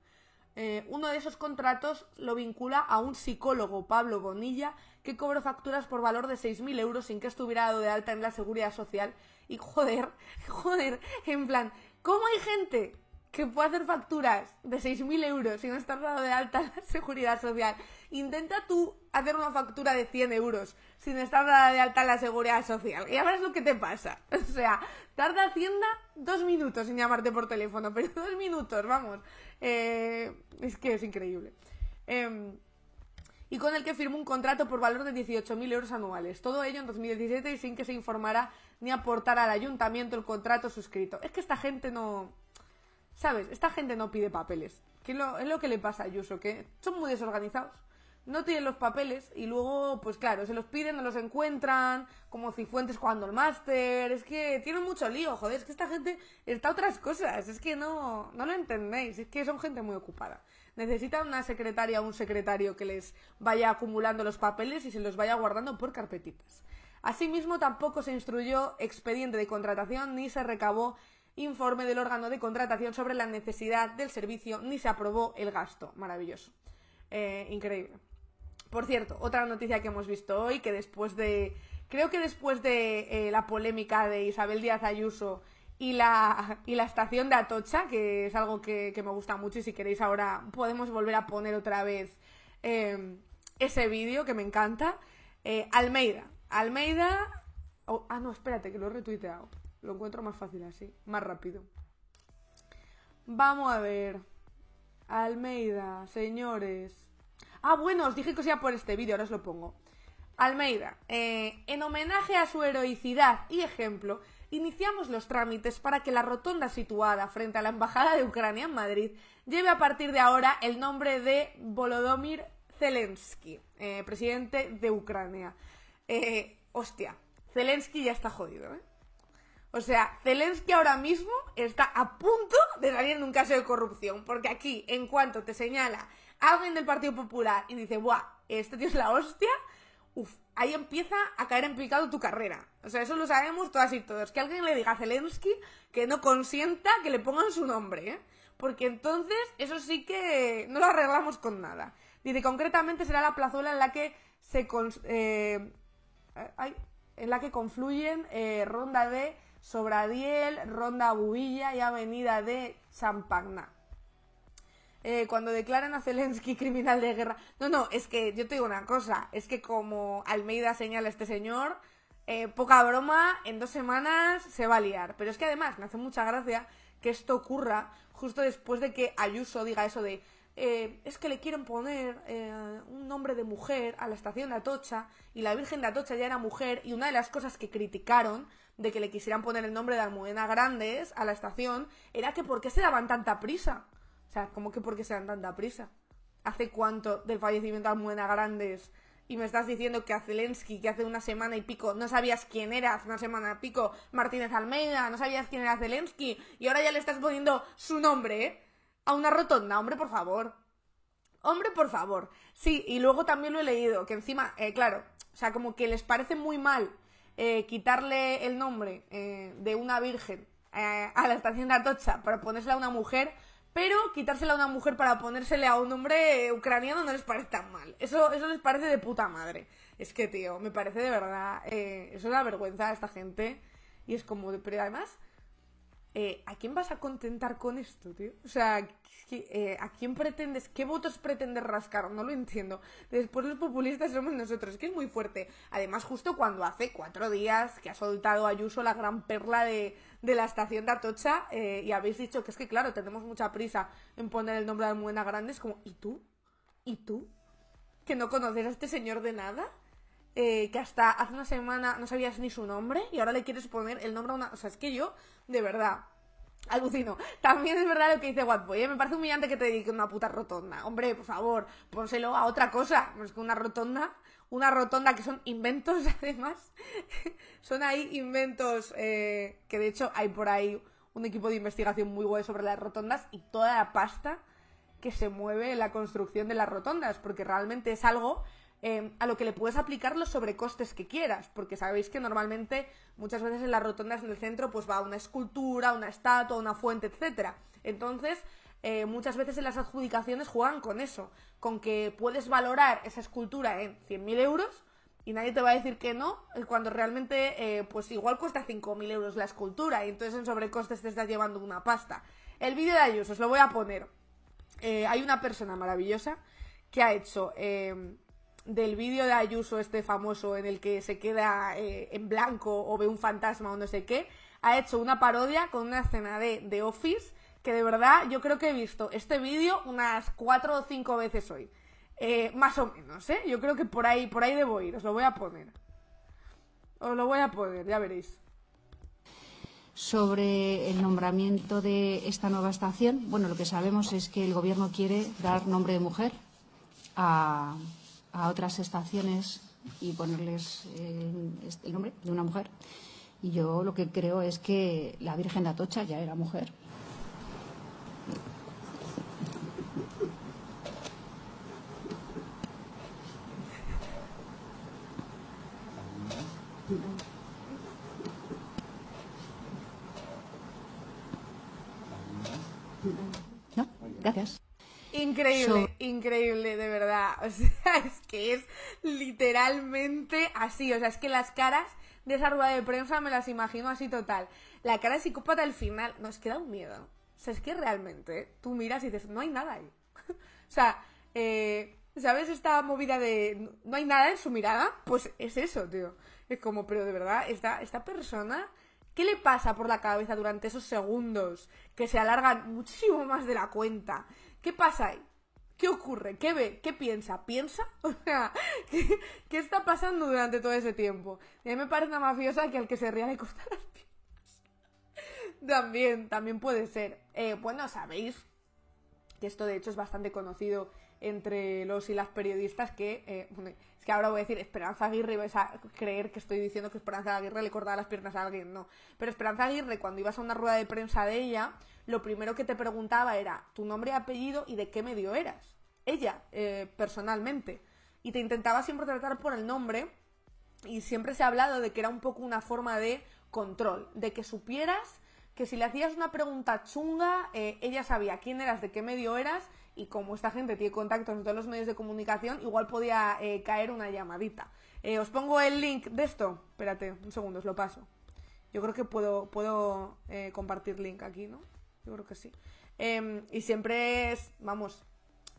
[0.55, 5.87] Eh, uno de esos contratos lo vincula a un psicólogo, Pablo Bonilla, que cobró facturas
[5.87, 9.15] por valor de 6.000 euros sin que estuviera dado de alta en la seguridad social.
[9.47, 10.11] Y joder,
[10.47, 11.73] joder, en plan,
[12.03, 12.95] ¿cómo hay gente
[13.35, 17.41] que puede hacer facturas de 6.000 euros si no estás dado de alta la seguridad
[17.41, 17.75] social.
[18.09, 22.65] Intenta tú hacer una factura de 100 euros sin estar dada de alta la seguridad
[22.65, 23.05] social.
[23.09, 24.19] Y ya verás lo que te pasa.
[24.31, 24.79] O sea,
[25.15, 25.85] tarda Hacienda
[26.15, 29.19] dos minutos en llamarte por teléfono, pero dos minutos, vamos.
[29.59, 31.53] Eh, es que es increíble.
[32.07, 32.53] Eh,
[33.49, 36.41] y con el que firmó un contrato por valor de 18.000 euros anuales.
[36.41, 40.69] Todo ello en 2017 y sin que se informara ni aportara al ayuntamiento el contrato
[40.69, 41.19] suscrito.
[41.21, 42.31] Es que esta gente no...
[43.15, 43.47] ¿Sabes?
[43.51, 44.81] Esta gente no pide papeles.
[45.03, 47.71] Que es lo que le pasa a Ayuso, que son muy desorganizados.
[48.25, 52.51] No tienen los papeles y luego, pues claro, se los piden, no los encuentran, como
[52.51, 54.11] Cifuentes jugando el máster.
[54.11, 55.57] Es que tienen mucho lío, joder.
[55.57, 56.17] Es que esta gente
[56.47, 57.47] está otras cosas.
[57.47, 59.19] Es que no, no lo entendéis.
[59.19, 60.41] Es que son gente muy ocupada.
[60.75, 65.15] Necesitan una secretaria o un secretario que les vaya acumulando los papeles y se los
[65.15, 66.63] vaya guardando por carpetitas.
[67.03, 70.97] Asimismo, tampoco se instruyó expediente de contratación ni se recabó
[71.35, 75.91] informe del órgano de contratación sobre la necesidad del servicio ni se aprobó el gasto.
[75.95, 76.51] Maravilloso.
[77.11, 77.97] Eh, increíble.
[78.69, 81.55] Por cierto, otra noticia que hemos visto hoy, que después de.
[81.87, 85.43] Creo que después de eh, la polémica de Isabel Díaz Ayuso
[85.77, 89.63] y la, y la estación de Atocha, que es algo que, me gusta mucho, y
[89.63, 92.17] si queréis ahora podemos volver a poner otra vez
[92.63, 93.17] eh,
[93.59, 94.97] ese vídeo que me encanta.
[95.43, 96.25] Eh, Almeida.
[96.49, 97.43] Almeida.
[97.85, 99.47] oh, ah, no, espérate, que lo he retuiteado.
[99.85, 101.61] Lo encuentro más fácil así, más rápido.
[103.25, 104.19] Vamos a ver.
[105.07, 107.05] Almeida, señores.
[107.61, 109.75] Ah, bueno, os dije que os iba por este vídeo, ahora os lo pongo.
[110.37, 114.21] Almeida, eh, en homenaje a su heroicidad y ejemplo,
[114.51, 118.73] iniciamos los trámites para que la rotonda situada frente a la Embajada de Ucrania en
[118.73, 119.11] Madrid
[119.45, 122.43] lleve a partir de ahora el nombre de Volodymyr
[122.79, 125.55] Zelensky, eh, presidente de Ucrania.
[126.07, 127.15] Eh, hostia,
[127.53, 128.81] Zelensky ya está jodido, ¿eh?
[129.75, 134.23] O sea, Zelensky ahora mismo está a punto de salir en un caso de corrupción,
[134.23, 136.07] porque aquí, en cuanto te señala
[136.39, 138.23] alguien del Partido Popular y dice, ¡buah!
[138.47, 139.49] Este tío es la hostia,
[140.13, 142.65] uf, ahí empieza a caer en picado tu carrera.
[142.85, 144.31] O sea, eso lo sabemos todas y todos.
[144.31, 145.53] Que alguien le diga a Zelensky
[145.91, 148.19] que no consienta que le pongan su nombre, ¿eh?
[148.55, 151.93] Porque entonces, eso sí que no lo arreglamos con nada.
[152.23, 154.69] Dice, concretamente será la plazuela en la que se...
[155.03, 155.73] eh,
[156.55, 156.73] ay,
[157.17, 159.35] en la que confluyen eh, Ronda de
[159.65, 163.67] Sobradiel, Ronda Bubilla y Avenida de Champagná.
[165.03, 167.37] Eh, cuando declaran a Zelensky criminal de guerra.
[167.59, 171.25] No, no, es que yo te digo una cosa, es que como Almeida señala este
[171.25, 171.79] señor,
[172.27, 175.15] eh, poca broma, en dos semanas se va a liar.
[175.17, 176.67] Pero es que además me hace mucha gracia
[177.01, 180.21] que esto ocurra justo después de que Ayuso diga eso de
[180.57, 184.55] eh, es que le quieren poner eh, un nombre de mujer a la estación de
[184.55, 187.69] Atocha y la Virgen de Atocha ya era mujer y una de las cosas que
[187.69, 188.47] criticaron
[188.77, 192.43] de que le quisieran poner el nombre de Almudena Grandes a la estación era que
[192.43, 193.85] por qué se daban tanta prisa.
[194.29, 195.89] O sea, ¿cómo que por qué se dan tanta prisa?
[196.43, 198.91] ¿Hace cuánto del fallecimiento de Almudena Grandes?
[199.27, 202.45] Y me estás diciendo que a Zelensky, que hace una semana y pico, no sabías
[202.45, 206.67] quién era, hace una semana y pico, Martínez Almeida, no sabías quién era Zelensky, y
[206.67, 208.63] ahora ya le estás poniendo su nombre, ¿eh?
[209.05, 210.53] A una rotonda, hombre, por favor.
[211.41, 212.29] Hombre, por favor.
[212.53, 215.03] Sí, y luego también lo he leído, que encima, eh, claro,
[215.33, 216.91] o sea, como que les parece muy mal
[217.37, 222.41] eh, quitarle el nombre eh, de una virgen eh, a la estación de Atocha para
[222.41, 223.33] ponérsela a una mujer,
[223.73, 227.71] pero quitársela a una mujer para ponérsele a un hombre ucraniano no les parece tan
[227.71, 227.95] mal.
[227.99, 229.67] Eso, eso les parece de puta madre.
[229.97, 233.61] Es que, tío, me parece de verdad, es una vergüenza a esta gente.
[234.07, 235.19] Y es como, pero además,
[236.15, 238.31] eh, ¿a quién vas a contentar con esto, tío?
[238.45, 238.87] O sea,
[239.29, 242.09] ¿qué- eh, ¿a quién pretendes, qué votos pretendes rascar?
[242.11, 242.81] No lo entiendo.
[243.11, 245.49] Después los populistas somos nosotros, que es muy fuerte.
[245.71, 250.35] Además, justo cuando hace cuatro días que ha soltado Ayuso la gran perla de, de
[250.35, 253.89] la estación de Atocha eh, y habéis dicho que es que, claro, tenemos mucha prisa
[254.17, 256.21] en poner el nombre de Almudena Grande, es como, ¿y tú?
[256.85, 257.27] ¿Y tú?
[258.05, 259.65] ¿Que no conoces a este señor de nada?
[260.35, 263.99] que hasta hace una semana no sabías ni su nombre y ahora le quieres poner
[264.03, 264.49] el nombre a una...
[264.51, 265.13] O sea, es que yo,
[265.47, 266.05] de verdad,
[266.69, 267.17] alucino.
[267.41, 268.87] También es verdad lo que dice Watboy, ¿eh?
[268.87, 270.85] me parece humillante que te dedique una puta rotonda.
[270.85, 273.13] Hombre, por favor, pónselo a otra cosa.
[273.23, 274.13] Es que una rotonda,
[274.49, 276.73] una rotonda que son inventos además.
[277.61, 280.81] son ahí inventos eh, que de hecho hay por ahí
[281.13, 284.39] un equipo de investigación muy guay sobre las rotondas y toda la pasta
[284.99, 288.43] que se mueve en la construcción de las rotondas, porque realmente es algo
[288.87, 292.87] eh, a lo que le puedes aplicar los sobrecostes que quieras, porque sabéis que normalmente
[293.17, 296.75] muchas veces en las rotondas en el centro pues va una escultura, una estatua, una
[296.75, 297.55] fuente, etcétera.
[297.83, 298.37] Entonces,
[298.83, 303.81] eh, muchas veces en las adjudicaciones juegan con eso, con que puedes valorar esa escultura
[303.81, 304.83] en 100.000 euros
[305.25, 306.37] y nadie te va a decir que no,
[306.67, 311.07] cuando realmente eh, pues igual cuesta 5.000 euros la escultura y entonces en sobrecostes te
[311.07, 312.21] estás llevando una pasta.
[312.59, 314.05] El vídeo de Ayuso, os lo voy a poner.
[314.81, 316.37] Eh, hay una persona maravillosa
[316.91, 318.15] que ha hecho eh,
[318.65, 322.97] del vídeo de Ayuso este famoso en el que se queda eh, en blanco o
[322.97, 324.27] ve un fantasma o no sé qué,
[324.61, 328.57] ha hecho una parodia con una escena de The Office que de verdad yo creo
[328.57, 331.69] que he visto este vídeo unas cuatro o cinco veces hoy.
[332.17, 333.39] Eh, más o menos, ¿eh?
[333.47, 335.67] Yo creo que por ahí, por ahí debo ir, os lo voy a poner.
[336.99, 338.39] Os lo voy a poner, ya veréis.
[339.93, 344.91] Sobre el nombramiento de esta nueva estación, bueno, lo que sabemos es que el Gobierno
[344.93, 346.31] quiere dar nombre de mujer
[347.15, 347.75] a,
[348.35, 349.61] a otras estaciones
[350.01, 351.49] y ponerles eh,
[351.83, 352.69] el nombre de una mujer.
[353.41, 356.71] Y yo lo que creo es que la Virgen de Atocha ya era mujer.
[374.21, 374.64] Gracias.
[375.21, 377.31] Increíble, increíble, de verdad.
[377.41, 378.65] O sea, es que es
[379.01, 380.91] literalmente así.
[380.93, 381.87] O sea, es que las caras
[382.25, 384.47] de esa rueda de prensa me las imagino así total.
[384.83, 386.95] La cara de psicópata al final, nos queda un miedo.
[386.95, 388.55] O sea, es que realmente ¿eh?
[388.61, 389.89] tú miras y dices, no hay nada ahí.
[390.29, 394.91] o sea, eh, ¿sabes esta movida de no hay nada en su mirada?
[395.05, 396.15] Pues es eso, tío.
[396.49, 398.67] Es como, pero de verdad, esta, esta persona,
[399.13, 403.53] ¿qué le pasa por la cabeza durante esos segundos que se alargan muchísimo más de
[403.53, 404.25] la cuenta?
[404.65, 405.21] ¿Qué pasa ahí?
[405.77, 406.39] ¿Qué ocurre?
[406.39, 406.79] ¿Qué ve?
[406.81, 407.45] ¿Qué piensa?
[407.45, 407.83] ¿Piensa?
[408.01, 408.51] O sea,
[409.47, 411.37] ¿qué, está pasando durante todo ese tiempo?
[411.63, 414.63] A mí me parece mafiosa que al que se ría le corta las piernas.
[415.67, 417.19] También, también puede ser.
[417.35, 418.43] Eh, bueno, sabéis
[419.39, 423.47] que esto de hecho es bastante conocido entre los y las periodistas que, eh,
[424.05, 426.99] que ahora voy a decir Esperanza Aguirre y vais a creer que estoy diciendo que
[426.99, 428.87] Esperanza Aguirre le cortaba las piernas a alguien, no.
[429.17, 431.73] Pero Esperanza Aguirre, cuando ibas a una rueda de prensa de ella,
[432.05, 435.75] lo primero que te preguntaba era tu nombre y apellido y de qué medio eras.
[436.05, 437.81] Ella, eh, personalmente.
[438.21, 440.07] Y te intentaba siempre tratar por el nombre
[440.85, 444.33] y siempre se ha hablado de que era un poco una forma de control, de
[444.33, 445.19] que supieras
[445.55, 449.37] que si le hacías una pregunta chunga, eh, ella sabía quién eras, de qué medio
[449.37, 449.63] eras,
[449.95, 453.63] y como esta gente tiene contactos en todos los medios de comunicación, igual podía eh,
[453.63, 454.69] caer una llamadita.
[455.03, 456.61] Eh, os pongo el link de esto.
[456.71, 458.01] Espérate, un segundo, os lo paso.
[458.73, 461.61] Yo creo que puedo, puedo eh, compartir link aquí, ¿no?
[462.05, 462.51] Yo creo que sí.
[462.97, 465.05] Em, y siempre es, vamos,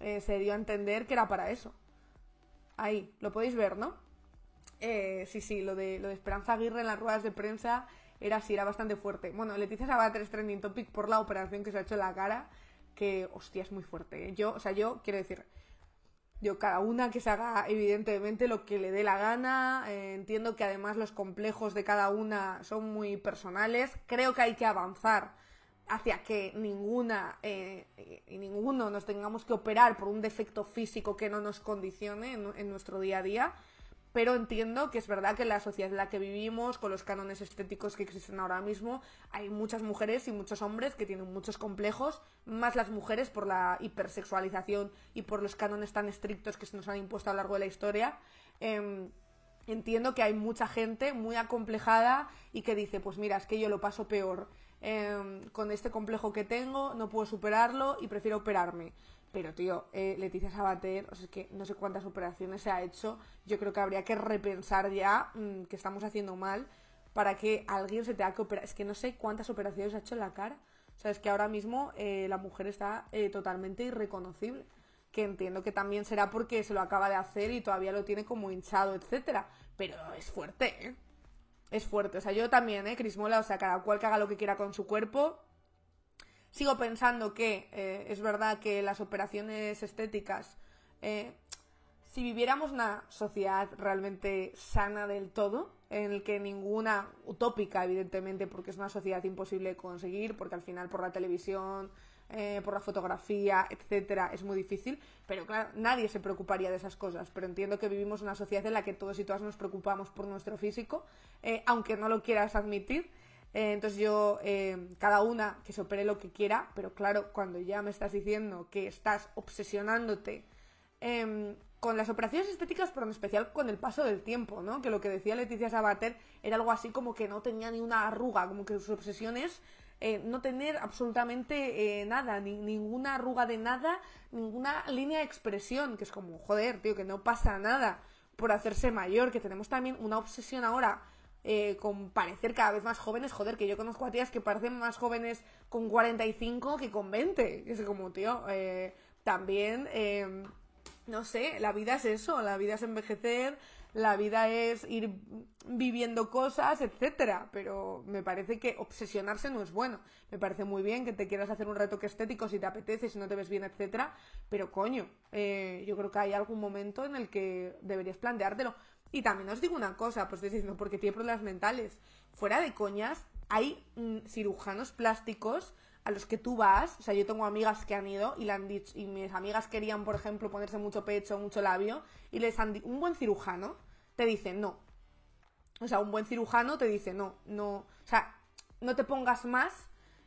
[0.01, 1.73] eh, se dio a entender que era para eso.
[2.77, 3.95] Ahí, lo podéis ver, ¿no?
[4.79, 7.89] Sí, sí, lo de, lo de Esperanza Aguirre en las ruedas de prensa
[8.21, 9.31] era así, era bastante fuerte.
[9.31, 12.15] Bueno, Leticia Sabater es trending topic por la operación que se ha hecho en la
[12.15, 12.49] cara,
[12.97, 14.29] que, hostia, es muy fuerte.
[14.29, 14.35] ¿eh?
[14.35, 15.45] Yo, o sea, yo quiero decir,
[16.41, 20.57] yo cada una que se haga evidentemente lo que le dé la gana, eh, entiendo
[20.57, 25.37] que además los complejos de cada una son muy personales, creo que hay que avanzar
[25.87, 27.87] hacia que ninguna eh,
[28.27, 32.53] y ninguno nos tengamos que operar por un defecto físico que no nos condicione en,
[32.57, 33.55] en nuestro día a día
[34.17, 37.03] pero entiendo que es verdad que en la sociedad en la que vivimos, con los
[37.03, 41.59] cánones estéticos que existen ahora mismo, hay muchas mujeres y muchos hombres que tienen muchos
[41.59, 46.79] complejos, más las mujeres por la hipersexualización y por los cánones tan estrictos que se
[46.79, 48.19] nos han impuesto a lo largo de la historia.
[48.59, 49.11] Em,
[49.67, 53.69] entiendo que hay mucha gente muy acomplejada y que dice, pues mira, es que yo
[53.69, 54.49] lo paso peor.
[54.81, 58.95] Em, con este complejo que tengo, no puedo superarlo y prefiero operarme.
[59.37, 62.81] Pero, tío, eh, Leticia Sabater, o sea, es que no sé cuántas operaciones se ha
[62.81, 63.19] hecho.
[63.45, 66.67] Yo creo que habría que repensar ya mm, que estamos haciendo mal
[67.13, 68.65] para que alguien se tenga que operar.
[68.65, 70.57] Es que no sé cuántas operaciones ha hecho en la cara.
[70.97, 74.65] O sea, es que ahora mismo eh, la mujer está eh, totalmente irreconocible.
[75.13, 78.25] Que entiendo que también será porque se lo acaba de hacer y todavía lo tiene
[78.25, 79.51] como hinchado, etcétera.
[79.77, 80.95] Pero es fuerte, ¿eh?
[81.71, 82.17] Es fuerte.
[82.17, 82.97] O sea, yo también, ¿eh?
[82.97, 85.39] Crismola, o sea, cada cual que haga lo que quiera con su cuerpo.
[86.57, 90.57] Sigo pensando que eh, es verdad que las operaciones estéticas,
[91.03, 91.35] eh,
[92.15, 98.71] si viviéramos una sociedad realmente sana del todo, en el que ninguna, utópica evidentemente, porque
[98.71, 101.91] es una sociedad imposible de conseguir, porque al final por la televisión,
[102.31, 106.97] eh, por la fotografía, etcétera, es muy difícil, pero claro, nadie se preocuparía de esas
[106.97, 110.09] cosas, pero entiendo que vivimos una sociedad en la que todos y todas nos preocupamos
[110.09, 111.05] por nuestro físico,
[111.67, 113.11] aunque no lo quieras admitir,
[113.57, 117.59] eh, entonces yo, eh, cada una que se opere lo que quiera, pero claro, cuando
[117.59, 120.45] ya me estás diciendo que estás obsesionándote
[121.01, 124.83] em, con las operaciones estéticas, pero en especial con el paso del tiempo, ¿no?
[124.83, 128.07] Que lo que decía Leticia Sabater era algo así como que no tenía ni una
[128.07, 129.63] arruga, como que sus obsesiones
[130.01, 134.03] eh, no tener absolutamente eh, nada, ni, ninguna arruga de nada,
[134.33, 138.03] ninguna línea de expresión, que es como, joder, tío, que no pasa nada
[138.37, 141.01] por hacerse mayor, que tenemos también una obsesión ahora
[141.49, 144.79] eh, con parecer cada vez más jóvenes, joder, que yo conozco a tías que parecen
[144.79, 148.95] más jóvenes con 45 que con 20, es como, tío, eh,
[149.25, 149.89] también...
[149.93, 150.45] Eh,
[151.07, 153.57] no sé, la vida es eso, la vida es envejecer,
[153.95, 155.11] la vida es ir
[155.67, 160.01] viviendo cosas, etcétera, pero me parece que obsesionarse no es bueno.
[160.31, 163.19] Me parece muy bien que te quieras hacer un retoque estético si te apetece, si
[163.19, 164.15] no te ves bien, etcétera,
[164.51, 168.75] pero coño, eh, yo creo que hay algún momento en el que deberías planteártelo.
[169.13, 171.99] Y también os digo una cosa, pues estoy diciendo, porque tiene problemas mentales.
[172.33, 175.75] Fuera de coñas, hay mm, cirujanos plásticos
[176.05, 178.53] a los que tú vas, o sea, yo tengo amigas que han ido y le
[178.53, 182.59] han dicho, y mis amigas querían, por ejemplo, ponerse mucho pecho, mucho labio, y les
[182.61, 183.77] han un buen cirujano
[184.17, 184.79] te dice no.
[185.81, 188.35] O sea, un buen cirujano te dice no, no, o sea,
[188.81, 189.73] no te pongas más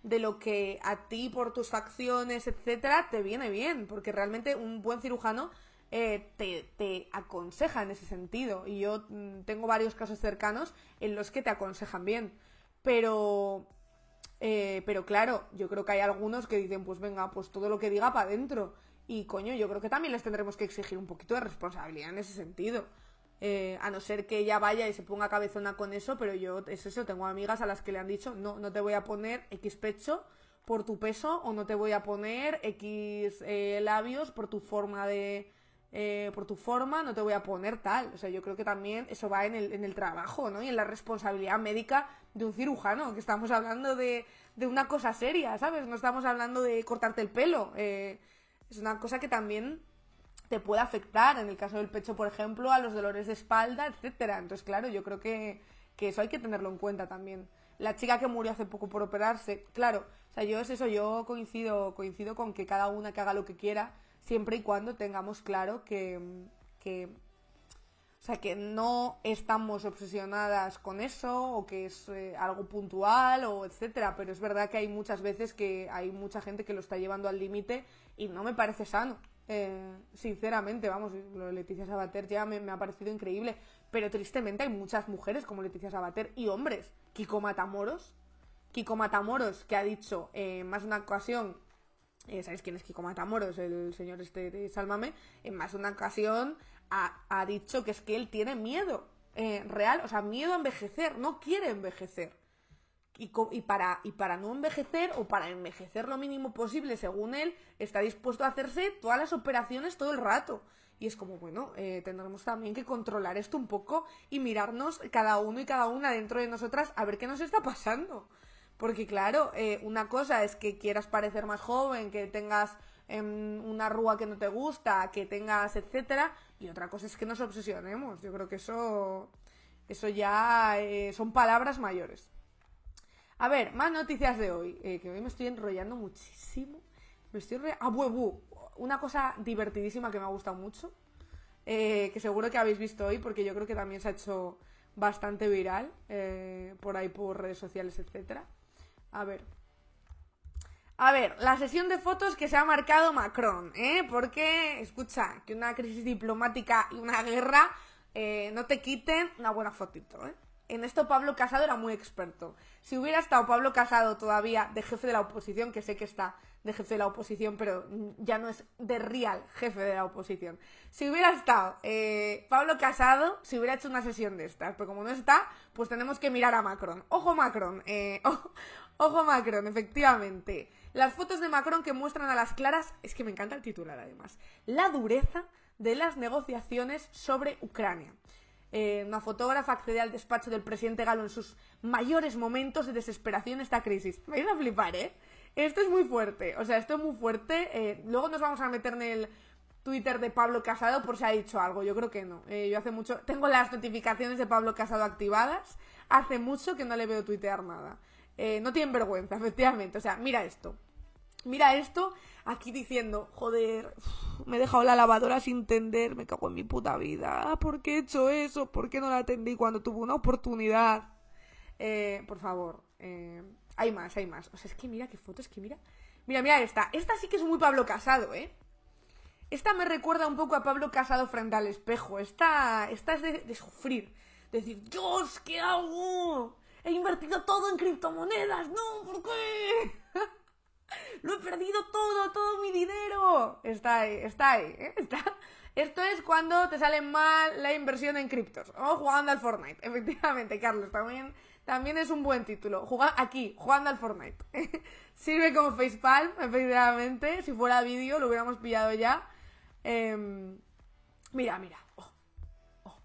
[0.04, 4.82] de lo que a ti por tus facciones, etcétera, te viene bien, porque realmente un
[4.82, 5.50] buen cirujano
[5.92, 6.34] eh,
[6.78, 8.68] te, aconseja en ese sentido.
[8.68, 12.34] Y yo mm, tengo varios casos cercanos en los que te aconsejan bien.
[12.82, 13.68] Pero
[14.40, 17.80] eh, pero claro, yo creo que hay algunos que dicen, pues venga, pues todo lo
[17.80, 18.74] que diga para adentro.
[19.08, 22.20] Y coño, yo creo que también les tendremos que exigir un poquito de responsabilidad en
[22.20, 22.86] ese sentido.
[23.42, 26.60] Eh, a no ser que ella vaya y se ponga cabezona con eso, pero yo
[26.68, 29.06] es eso, tengo amigas a las que le han dicho, no, no te voy a
[29.06, 30.26] poner X pecho
[30.66, 35.08] por tu peso o no te voy a poner X eh, labios por tu forma
[35.08, 35.54] de,
[35.92, 38.12] eh, por tu forma, no te voy a poner tal.
[38.14, 40.62] O sea, yo creo que también eso va en el, en el trabajo, ¿no?
[40.62, 44.26] Y en la responsabilidad médica de un cirujano, que estamos hablando de,
[44.56, 45.88] de una cosa seria, ¿sabes?
[45.88, 47.74] No estamos hablando de cortarte el pelo.
[47.76, 48.20] Eh,
[48.70, 49.82] es una cosa que también
[50.48, 53.88] te puede afectar, en el caso del pecho, por ejemplo, a los dolores de espalda,
[53.88, 54.38] etcétera.
[54.38, 55.62] Entonces, claro, yo creo que,
[55.96, 57.48] que eso hay que tenerlo en cuenta también.
[57.78, 61.24] La chica que murió hace poco por operarse, claro, o sea, yo es eso, yo
[61.26, 63.94] coincido, coincido con que cada una que haga lo que quiera,
[64.30, 66.20] siempre y cuando tengamos claro que,
[66.86, 73.66] o sea, que no estamos obsesionadas con eso o que es eh, algo puntual o
[73.66, 76.98] etcétera, pero es verdad que hay muchas veces que hay mucha gente que lo está
[76.98, 77.86] llevando al límite
[78.18, 79.18] y no me parece sano.
[79.48, 83.58] Eh, sinceramente, vamos, lo de Leticia Sabater ya me, ha parecido increíble,
[83.90, 86.92] pero tristemente hay muchas mujeres como Leticia Sabater y hombres.
[87.14, 88.14] Kiko Matamoros,
[88.74, 91.58] Kiko Matamoros, que ha dicho eh, más una ocasión
[92.44, 93.58] ¿sabéis quién es Kiko Matamoros?
[93.58, 96.58] El señor este de Sálvame, en más una ocasión
[96.90, 100.58] ha, ha dicho que es que él tiene miedo eh, real, o sea, miedo a
[100.58, 102.34] envejecer, no quiere envejecer.
[103.18, 107.56] Y, y, para, y para no envejecer o para envejecer lo mínimo posible, según él,
[107.78, 110.62] está dispuesto a hacerse todas las operaciones todo el rato.
[111.00, 115.38] Y es como, bueno, eh, tendremos también que controlar esto un poco y mirarnos cada
[115.38, 118.28] uno y cada una dentro de nosotras a ver qué nos está pasando.
[118.80, 122.78] Porque claro, eh, una cosa es que quieras parecer más joven, que tengas
[123.10, 127.26] eh, una rúa que no te gusta, que tengas, etcétera, y otra cosa es que
[127.26, 128.22] nos obsesionemos.
[128.22, 129.30] Yo creo que eso,
[129.90, 132.30] eso ya eh, son palabras mayores.
[133.40, 136.80] A ver, más noticias de hoy, eh, que hoy me estoy enrollando muchísimo.
[137.34, 137.86] Me estoy enrollando...
[137.86, 138.42] Ah, buebu,
[138.78, 140.94] una cosa divertidísima que me ha gustado mucho,
[141.66, 144.58] que seguro que habéis visto hoy, porque yo creo que también se ha hecho
[144.96, 145.92] bastante viral
[146.80, 148.46] por ahí por redes sociales, etcétera.
[149.12, 149.42] A ver.
[150.98, 154.06] A ver, la sesión de fotos que se ha marcado Macron, ¿eh?
[154.10, 157.72] Porque, escucha, que una crisis diplomática y una guerra
[158.14, 160.36] eh, no te quiten una buena fotito, ¿eh?
[160.68, 162.56] En esto Pablo Casado era muy experto.
[162.82, 166.36] Si hubiera estado Pablo Casado todavía de jefe de la oposición, que sé que está
[166.64, 167.88] de jefe de la oposición, pero
[168.18, 170.60] ya no es de real jefe de la oposición.
[170.92, 175.04] Si hubiera estado eh, Pablo Casado, si hubiera hecho una sesión de estas, pero como
[175.04, 177.04] no está, pues tenemos que mirar a Macron.
[177.10, 178.54] Ojo Macron, eh, ojo,
[179.02, 180.70] Ojo Macron, efectivamente.
[180.92, 183.98] Las fotos de Macron que muestran a las claras, es que me encanta el titular
[183.98, 185.46] además, la dureza
[185.78, 188.14] de las negociaciones sobre Ucrania.
[188.74, 193.62] Eh, una fotógrafa accede al despacho del presidente galo en sus mayores momentos de desesperación
[193.62, 194.20] esta crisis.
[194.28, 195.14] Me vais a flipar, ¿eh?
[195.56, 197.70] Esto es muy fuerte, o sea, esto es muy fuerte.
[197.72, 199.30] Eh, luego nos vamos a meter en el
[199.82, 202.44] Twitter de Pablo Casado por si ha dicho algo, yo creo que no.
[202.50, 205.78] Eh, yo hace mucho, tengo las notificaciones de Pablo Casado activadas,
[206.10, 207.98] hace mucho que no le veo tuitear nada.
[208.42, 209.98] Eh, no tienen vergüenza, efectivamente.
[209.98, 210.74] O sea, mira esto.
[211.44, 212.14] Mira esto
[212.46, 213.94] aquí diciendo, joder,
[214.46, 217.58] me he dejado la lavadora sin tender, me cago en mi puta vida.
[217.60, 218.72] ¿Por qué he hecho eso?
[218.72, 221.10] ¿Por qué no la atendí cuando tuve una oportunidad?
[221.80, 223.44] Eh, por favor, eh,
[223.76, 224.50] hay más, hay más.
[224.54, 225.78] O sea, es que mira qué foto, es que mira.
[226.26, 226.90] Mira, mira esta.
[226.94, 228.54] Esta sí que es muy Pablo Casado, ¿eh?
[229.50, 232.20] Esta me recuerda un poco a Pablo Casado frente al espejo.
[232.20, 234.14] Esta, esta es de, de sufrir.
[234.52, 236.59] Decir, Dios, ¿qué hago?
[236.84, 238.68] He invertido todo en criptomonedas.
[238.70, 240.00] No, ¿por qué?
[241.22, 243.60] Lo he perdido todo, todo mi dinero.
[243.64, 244.76] Está ahí, está ahí.
[244.78, 244.94] ¿eh?
[244.98, 245.24] Está...
[245.76, 248.72] Esto es cuando te sale mal la inversión en criptos.
[248.78, 249.86] O jugando al Fortnite.
[249.88, 251.34] Efectivamente, Carlos, también,
[251.64, 252.86] también es un buen título.
[252.86, 254.44] Jugar aquí, jugando al Fortnite.
[255.16, 257.44] Sirve como facepalm, efectivamente.
[257.44, 259.30] Si fuera vídeo, lo hubiéramos pillado ya.
[259.84, 260.58] Eh...
[261.32, 261.78] Mira, mira.
[261.96, 262.12] Oh,
[262.84, 262.98] oh.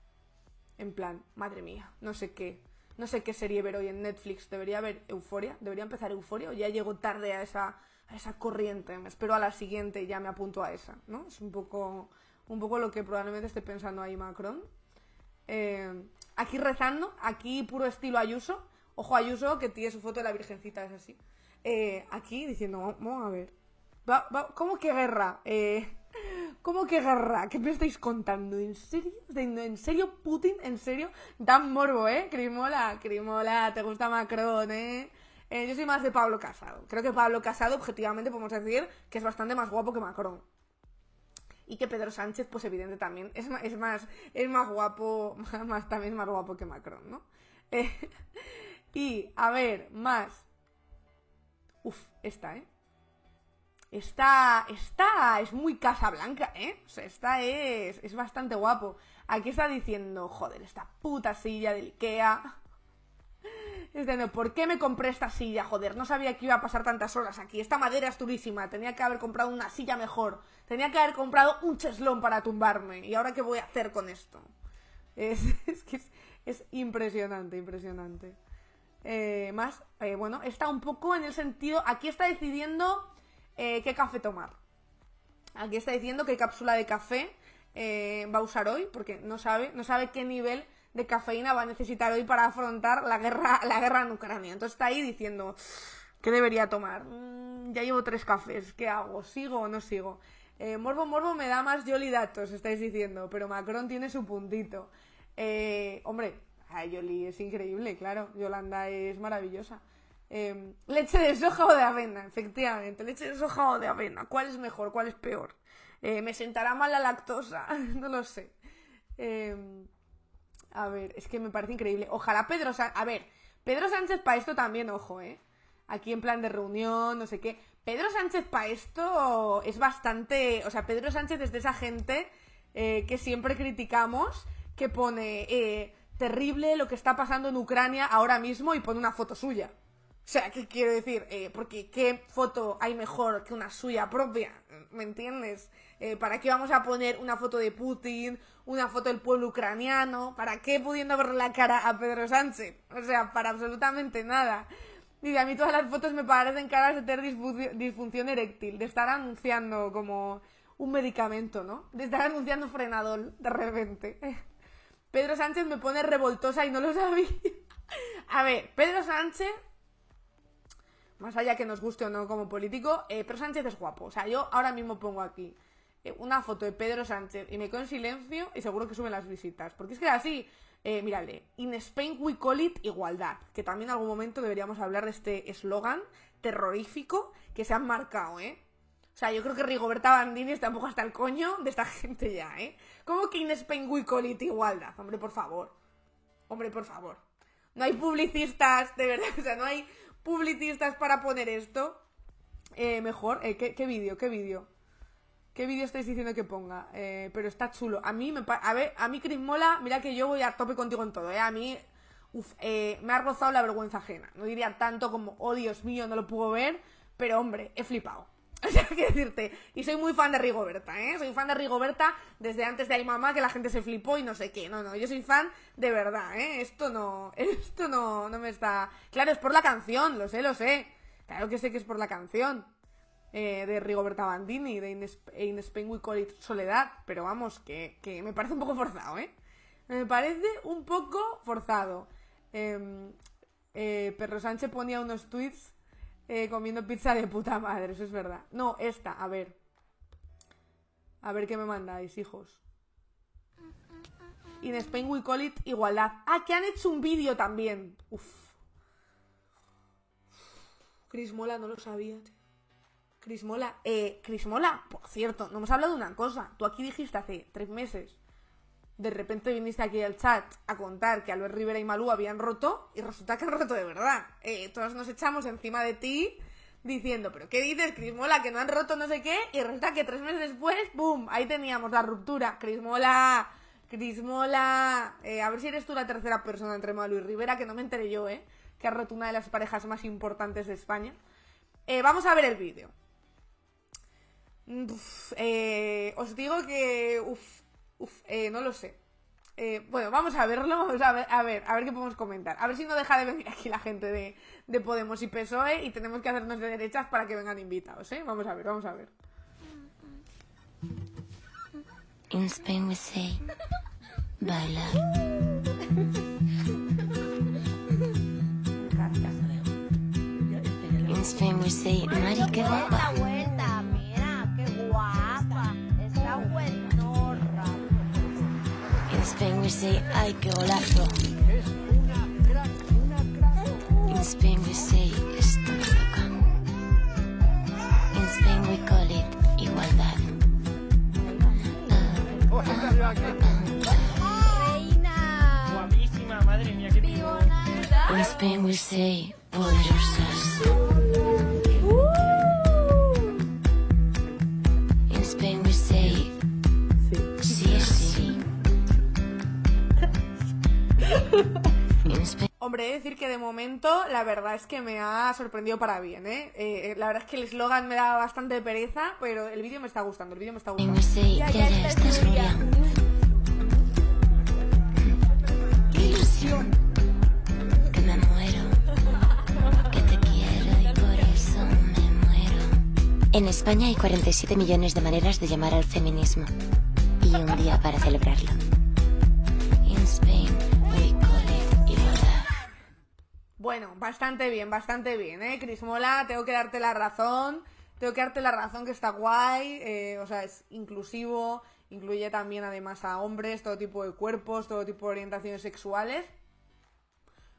[0.78, 2.62] En plan, madre mía, no sé qué.
[2.96, 4.48] No sé qué serie ver hoy en Netflix.
[4.50, 5.56] ¿Debería haber Euforia?
[5.60, 7.76] ¿Debería empezar Euforia o ya llego tarde a esa,
[8.08, 8.96] a esa corriente?
[8.98, 11.26] Me espero a la siguiente y ya me apunto a esa, ¿no?
[11.26, 12.08] Es un poco,
[12.48, 14.62] un poco lo que probablemente esté pensando ahí Macron.
[15.48, 15.92] Eh,
[16.36, 18.62] aquí rezando, aquí puro estilo Ayuso.
[18.94, 21.18] Ojo Ayuso, que tiene su foto de la Virgencita, es así.
[21.64, 23.52] Eh, aquí diciendo, vamos a ver.
[24.54, 25.40] ¿Cómo que guerra?
[25.44, 25.88] Eh,
[26.66, 27.48] ¿Cómo que guerra?
[27.50, 28.54] ¿Qué me estáis contando?
[28.68, 29.12] ¿En serio?
[29.36, 30.56] ¿De- ¿En serio, Putin?
[30.68, 31.08] ¿En serio?
[31.48, 32.28] Dan morbo, ¿eh?
[32.34, 35.10] Crimola, Crimola, te gusta Macron, ¿eh?
[35.50, 36.78] Eh, Yo soy más de Pablo Casado.
[36.88, 40.40] Creo que Pablo Casado, objetivamente, podemos decir que es bastante más guapo que Macron.
[41.66, 45.36] Y que Pedro Sánchez, pues evidente también, es más, es más, es más guapo,
[45.66, 47.22] más, también más guapo que Macron, ¿no?
[47.70, 47.90] Eh,
[48.94, 50.46] y, a ver, más.
[51.84, 52.66] Uf, esta, ¿eh?
[53.94, 56.82] Esta, esta es muy Casa Blanca, ¿eh?
[56.84, 58.96] O sea, esta es, es bastante guapo.
[59.28, 62.56] Aquí está diciendo, joder, esta puta silla del Ikea.
[64.32, 65.62] ¿por qué me compré esta silla?
[65.62, 67.60] Joder, no sabía que iba a pasar tantas horas aquí.
[67.60, 68.68] Esta madera es durísima.
[68.68, 70.42] Tenía que haber comprado una silla mejor.
[70.66, 73.06] Tenía que haber comprado un cheslón para tumbarme.
[73.06, 74.42] ¿Y ahora qué voy a hacer con esto?
[75.14, 76.00] Es, que
[76.46, 78.34] es impresionante, impresionante.
[79.04, 81.80] Eh, más, eh, bueno, está un poco en el sentido.
[81.86, 83.13] Aquí está decidiendo
[83.56, 84.50] eh, qué café tomar.
[85.54, 87.30] Aquí está diciendo qué cápsula de café
[87.74, 90.64] eh, va a usar hoy, porque no sabe, no sabe qué nivel
[90.94, 94.52] de cafeína va a necesitar hoy para afrontar la guerra, la guerra en Ucrania.
[94.52, 95.56] Entonces está ahí diciendo,
[96.20, 97.04] ¿qué debería tomar?
[97.04, 99.22] Mm, ya llevo tres cafés, ¿qué hago?
[99.24, 100.20] ¿Sigo o no sigo?
[100.58, 104.88] Eh, morbo Morbo me da más Yoli datos, estáis diciendo, pero Macron tiene su puntito.
[105.36, 106.34] Eh, hombre,
[106.68, 109.80] a Yoli es increíble, claro, Yolanda es maravillosa.
[110.30, 114.48] Eh, leche de soja o de avena, efectivamente, leche de soja o de avena, ¿cuál
[114.48, 115.54] es mejor, cuál es peor?
[116.02, 118.52] Eh, me sentará mal la lactosa, no lo sé.
[119.16, 119.86] Eh,
[120.74, 122.08] a ver, es que me parece increíble.
[122.10, 123.00] Ojalá Pedro Sánchez.
[123.00, 123.26] A ver,
[123.62, 125.40] Pedro Sánchez para esto también, ojo, ¿eh?
[125.86, 127.58] Aquí en plan de reunión, no sé qué.
[127.84, 130.62] Pedro Sánchez para esto es bastante.
[130.66, 132.28] O sea, Pedro Sánchez es de esa gente
[132.74, 138.38] eh, que siempre criticamos, que pone eh, terrible lo que está pasando en Ucrania ahora
[138.38, 139.70] mismo y pone una foto suya.
[140.24, 141.26] O sea, ¿qué quiero decir?
[141.28, 144.52] Eh, porque ¿qué foto hay mejor que una suya propia?
[144.90, 145.70] ¿Me entiendes?
[146.00, 150.34] Eh, ¿Para qué vamos a poner una foto de Putin, una foto del pueblo ucraniano?
[150.34, 152.74] ¿Para qué pudiendo ver la cara a Pedro Sánchez?
[152.96, 154.66] O sea, para absolutamente nada.
[155.20, 159.08] Dice, a mí todas las fotos me parecen caras de tener disfunción eréctil, de estar
[159.10, 160.40] anunciando como
[160.78, 161.84] un medicamento, ¿no?
[161.92, 164.18] De estar anunciando frenadol, de repente.
[165.10, 167.28] Pedro Sánchez me pone revoltosa y no lo sabía.
[168.28, 169.52] A ver, Pedro Sánchez
[171.18, 174.06] más allá que nos guste o no como político, eh, Pedro Sánchez es guapo.
[174.06, 175.56] O sea, yo ahora mismo pongo aquí
[176.02, 179.12] eh, una foto de Pedro Sánchez y me quedo en silencio y seguro que suben
[179.12, 179.72] las visitas.
[179.74, 180.48] Porque es que así,
[180.82, 185.04] eh, mírale, in Spain we call it igualdad, que también en algún momento deberíamos hablar
[185.04, 186.02] de este eslogan
[186.40, 188.58] terrorífico que se han marcado, ¿eh?
[189.14, 191.84] O sea, yo creo que Rigoberta Bandini está un poco hasta el coño de esta
[192.00, 192.76] gente ya, ¿eh?
[193.04, 194.92] ¿Cómo que in Spain we call it igualdad?
[194.98, 195.72] Hombre, por favor.
[196.48, 197.16] Hombre, por favor.
[197.74, 199.88] No hay publicistas, de verdad, o sea, no hay
[200.24, 202.00] publicistas para poner esto.
[202.74, 204.18] Eh, mejor, eh, ¿qué, vídeo?
[204.18, 204.66] ¿Qué vídeo?
[205.52, 206.88] ¿Qué vídeo estáis diciendo que ponga?
[206.92, 208.00] Eh, pero está chulo.
[208.02, 210.74] A mí me a ver, a mí Chris Mola, mira que yo voy a tope
[210.74, 211.38] contigo en todo, ¿eh?
[211.38, 211.78] A mí
[212.32, 214.28] me ha rozado la vergüenza ajena.
[214.34, 216.80] No diría tanto como, oh Dios mío, no lo puedo ver,
[217.16, 218.26] pero hombre, he flipado.
[218.66, 221.18] O sea, quiero decirte, y soy muy fan de Rigoberta, ¿eh?
[221.18, 224.22] Soy fan de Rigoberta desde antes de Ay Mamá, que la gente se flipó y
[224.22, 224.68] no sé qué.
[224.68, 226.60] No, no, yo soy fan de verdad, ¿eh?
[226.60, 228.90] Esto no, esto no, no me está...
[229.10, 230.86] Claro, es por la canción, lo sé, lo sé.
[231.26, 232.66] Claro que sé que es por la canción
[233.32, 237.98] eh, de Rigoberta Bandini, de Sp- In Spain We Call It Soledad, pero vamos, que,
[238.02, 239.30] que me parece un poco forzado, ¿eh?
[239.88, 242.08] Me parece un poco forzado.
[242.52, 243.10] Eh,
[243.74, 245.73] eh, Perro Sánchez ponía unos tweets
[246.28, 248.42] eh, comiendo pizza de puta madre, eso es verdad.
[248.50, 249.56] No, esta, a ver.
[251.22, 252.60] A ver qué me mandáis, hijos.
[254.62, 256.12] In Spain we call it igualdad.
[256.26, 257.96] Ah, que han hecho un vídeo también.
[258.10, 258.44] Uf.
[261.08, 262.34] Chris Mola, no lo sabía, tío.
[263.20, 266.52] Chris Mola, eh, Chris Mola, por cierto, no hemos hablado de una cosa.
[266.58, 268.16] Tú aquí dijiste hace tres meses,
[268.96, 272.90] de repente viniste aquí al chat a contar que Albert Rivera y Malú habían roto
[272.94, 274.26] y resulta que han roto de verdad.
[274.42, 276.38] Eh, todos nos echamos encima de ti
[276.84, 279.36] diciendo, pero ¿qué dices, Chris Mola, que no han roto no sé qué?
[279.52, 281.26] Y resulta que tres meses después, ¡boom!
[281.30, 282.58] Ahí teníamos la ruptura.
[282.60, 283.50] Chris Mola,
[283.88, 287.58] Chris Mola, eh, a ver si eres tú la tercera persona entre Malú y Rivera,
[287.58, 288.44] que no me enteré yo, ¿eh?
[288.78, 291.14] Que ha roto una de las parejas más importantes de España.
[291.86, 292.90] Eh, vamos a ver el vídeo.
[296.16, 297.20] Os digo que.
[298.04, 298.94] Uf, eh, no lo sé.
[299.56, 302.56] Eh, bueno, vamos a verlo, vamos a ver, a ver, a ver qué podemos comentar.
[302.58, 304.36] A ver si no deja de venir aquí la gente de,
[304.66, 308.22] de Podemos y PSOE y tenemos que hacernos de derechas para que vengan invitados, ¿eh?
[308.26, 309.08] Vamos a ver, vamos a ver.
[312.30, 313.38] In Spain we say
[314.40, 314.90] bailar.
[321.08, 323.12] In Spain we say Mari, qué guapa.
[323.18, 325.23] vuelta, mira, qué guapa.
[329.24, 331.06] Spain we say ay, qué golazo.
[334.08, 336.22] In Spain we say esto me toca.
[338.14, 339.26] In Spain we call it
[339.58, 340.18] igualdad.
[344.60, 345.16] Reina.
[345.72, 347.64] Guapísima, madre mía, qué Pibona.
[348.10, 351.03] In Spain we say poderosas.
[362.58, 366.00] Hombre, he de decir que de momento la verdad es que me ha sorprendido para
[366.00, 366.50] bien, ¿eh?
[366.54, 369.86] Eh, la verdad es que el eslogan me da bastante pereza, pero el vídeo me
[369.86, 371.00] está gustando, el vídeo me está gustando.
[371.38, 372.56] ya ya estás Nuria.
[375.92, 376.70] Ilusión.
[377.92, 378.62] Que me muero.
[379.92, 382.62] Que te quiero y por eso me muero.
[383.32, 386.46] En España hay 47 millones de maneras de llamar al feminismo.
[387.22, 388.63] Y un día para celebrarlo.
[393.64, 395.58] Bueno, bastante bien, bastante bien, ¿eh?
[395.58, 397.64] Cris Mola, tengo que darte la razón.
[397.98, 399.78] Tengo que darte la razón que está guay.
[399.80, 401.62] eh, o sea, es inclusivo.
[401.88, 406.26] Incluye también, además, a hombres, todo tipo de cuerpos, todo tipo de orientaciones sexuales.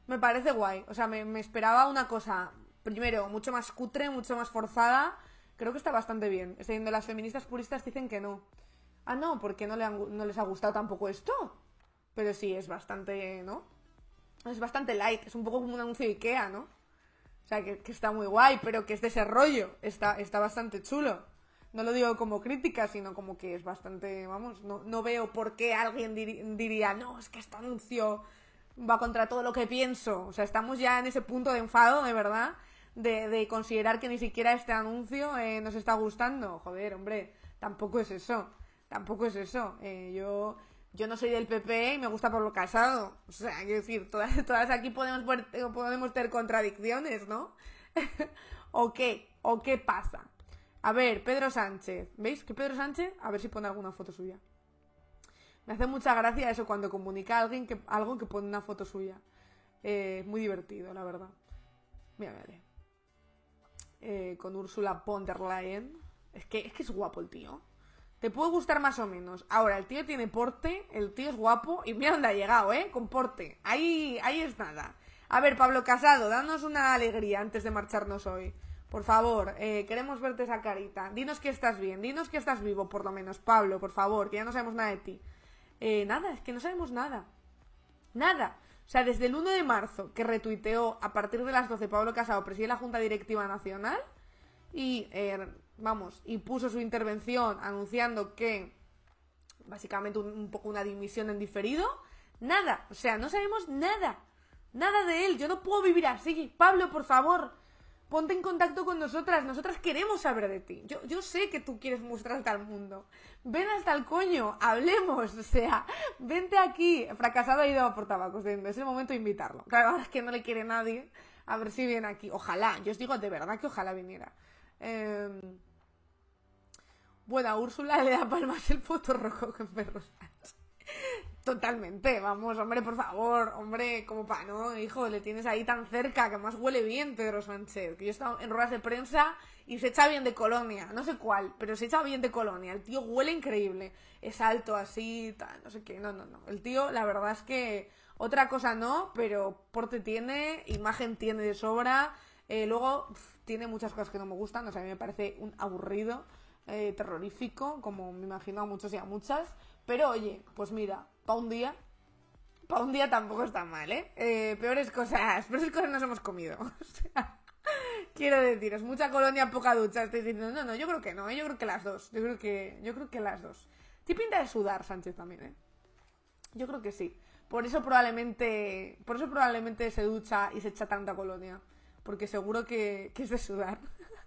[0.06, 0.84] Me parece guay.
[0.86, 2.52] O sea, me, esperaba una cosa,
[2.84, 5.18] primero, mucho más cutre, mucho más forzada.
[5.56, 6.54] Creo que está bastante bien.
[6.60, 8.42] Estoy viendo, las feministas puristas dicen que no.
[9.06, 11.32] Ah, no, porque no, le han no les ha gustado tampoco esto.
[12.14, 13.75] Pero sí, es bastante, ¿no?
[14.50, 16.60] Es bastante light, es un poco como un anuncio de Ikea, ¿no?
[16.60, 19.76] O sea, que, que está muy guay, pero que es de ese rollo.
[19.82, 21.22] Está, está bastante chulo.
[21.72, 25.56] No lo digo como crítica, sino como que es bastante, vamos, no, no veo por
[25.56, 28.22] qué alguien diría, no, es que este anuncio
[28.78, 30.26] va contra todo lo que pienso.
[30.26, 32.54] O sea, estamos ya en ese punto de enfado, de verdad,
[32.94, 36.60] de, de considerar que ni siquiera este anuncio eh, nos está gustando.
[36.60, 38.48] Joder, hombre, tampoco es eso.
[38.88, 39.76] Tampoco es eso.
[39.82, 40.56] Eh, yo,
[40.96, 43.16] yo no soy del PP y me gusta Pablo Casado.
[43.28, 45.22] O sea, quiero decir, todas, todas aquí podemos,
[45.72, 47.54] podemos tener contradicciones, ¿no?
[48.72, 49.28] ¿O qué?
[49.42, 50.24] ¿O qué pasa?
[50.82, 52.08] A ver, Pedro Sánchez.
[52.16, 53.12] ¿Veis que Pedro Sánchez?
[53.20, 54.38] A ver si pone alguna foto suya.
[55.66, 58.84] Me hace mucha gracia eso cuando comunica a alguien que, algo que pone una foto
[58.84, 59.20] suya.
[59.82, 61.30] Eh, muy divertido, la verdad.
[62.18, 62.62] Mira, mira.
[64.00, 65.98] Eh, con Úrsula von der Leyen.
[66.32, 67.60] Es que, es que es guapo el tío.
[68.20, 69.44] Te puede gustar más o menos.
[69.50, 72.90] Ahora, el tío tiene porte, el tío es guapo y mira dónde ha llegado, ¿eh?
[72.90, 73.58] Con porte.
[73.62, 74.94] Ahí, ahí es nada.
[75.28, 78.54] A ver, Pablo Casado, danos una alegría antes de marcharnos hoy.
[78.88, 81.10] Por favor, eh, queremos verte esa carita.
[81.10, 84.36] Dinos que estás bien, dinos que estás vivo, por lo menos, Pablo, por favor, que
[84.36, 85.20] ya no sabemos nada de ti.
[85.80, 87.26] Eh, nada, es que no sabemos nada.
[88.14, 88.56] Nada.
[88.86, 92.14] O sea, desde el 1 de marzo, que retuiteó a partir de las 12 Pablo
[92.14, 93.98] Casado, preside la Junta Directiva Nacional,
[94.72, 95.48] y, eh,
[95.78, 98.72] vamos, y puso su intervención anunciando que,
[99.66, 101.86] básicamente, un, poco una dimisión en diferido,
[102.40, 102.86] nada.
[102.90, 104.18] O sea, no sabemos nada.
[104.72, 105.38] Nada de él.
[105.38, 106.52] Yo no puedo vivir así.
[106.56, 107.52] Pablo, por favor,
[108.08, 109.44] ponte en contacto con nosotras.
[109.44, 110.82] Nosotras queremos saber de ti.
[110.86, 113.06] Yo, yo sé que tú quieres mostrarte al mundo.
[113.44, 115.34] Ven hasta el coño, hablemos.
[115.34, 115.86] O sea,
[116.18, 117.06] vente aquí.
[117.16, 118.44] Fracasado ha ido por tabacos.
[118.44, 119.64] Es el momento de invitarlo.
[119.64, 121.10] Claro, es que no le quiere nadie.
[121.46, 122.30] A ver si viene aquí.
[122.30, 122.78] Ojalá.
[122.84, 124.32] Yo os digo de verdad que ojalá viniera.
[124.80, 125.30] Eh...
[127.26, 130.54] Bueno, a Úrsula le da palmas el foto rojo con Pedro Sánchez.
[131.42, 134.76] Totalmente, vamos, hombre, por favor, hombre, como pa, ¿no?
[134.78, 137.96] Hijo, le tienes ahí tan cerca, que más huele bien Pedro Sánchez.
[137.96, 139.34] Que yo he estado en ruedas de prensa
[139.66, 142.72] y se echa bien de colonia, no sé cuál, pero se echa bien de colonia.
[142.72, 143.92] El tío huele increíble,
[144.22, 146.40] es alto así, tal, no sé qué, no, no, no.
[146.46, 151.54] El tío, la verdad es que otra cosa no, pero porte tiene, imagen tiene de
[151.54, 152.14] sobra.
[152.48, 153.08] Eh, luego,
[153.44, 156.24] tiene muchas cosas que no me gustan, o sea, a mí me parece un aburrido,
[156.66, 159.48] eh, terrorífico, como me imagino a muchos y a muchas.
[159.86, 161.74] Pero oye, pues mira, para un día,
[162.66, 164.10] para un día tampoco está mal, ¿eh?
[164.16, 164.56] ¿eh?
[164.60, 166.58] Peores cosas, peores cosas nos hemos comido.
[168.14, 170.04] Quiero deciros, mucha colonia, poca ducha.
[170.04, 171.36] Estoy diciendo, no, no, yo creo que no, ¿eh?
[171.36, 172.10] yo creo que las dos.
[172.12, 173.68] Yo creo que, yo creo que las dos.
[174.04, 175.54] Tiene pinta de sudar Sánchez también, ¿eh?
[176.54, 177.16] Yo creo que sí.
[177.48, 181.60] Por eso probablemente, por eso probablemente se ducha y se echa tanta colonia.
[182.02, 183.78] Porque seguro que, que es de sudar.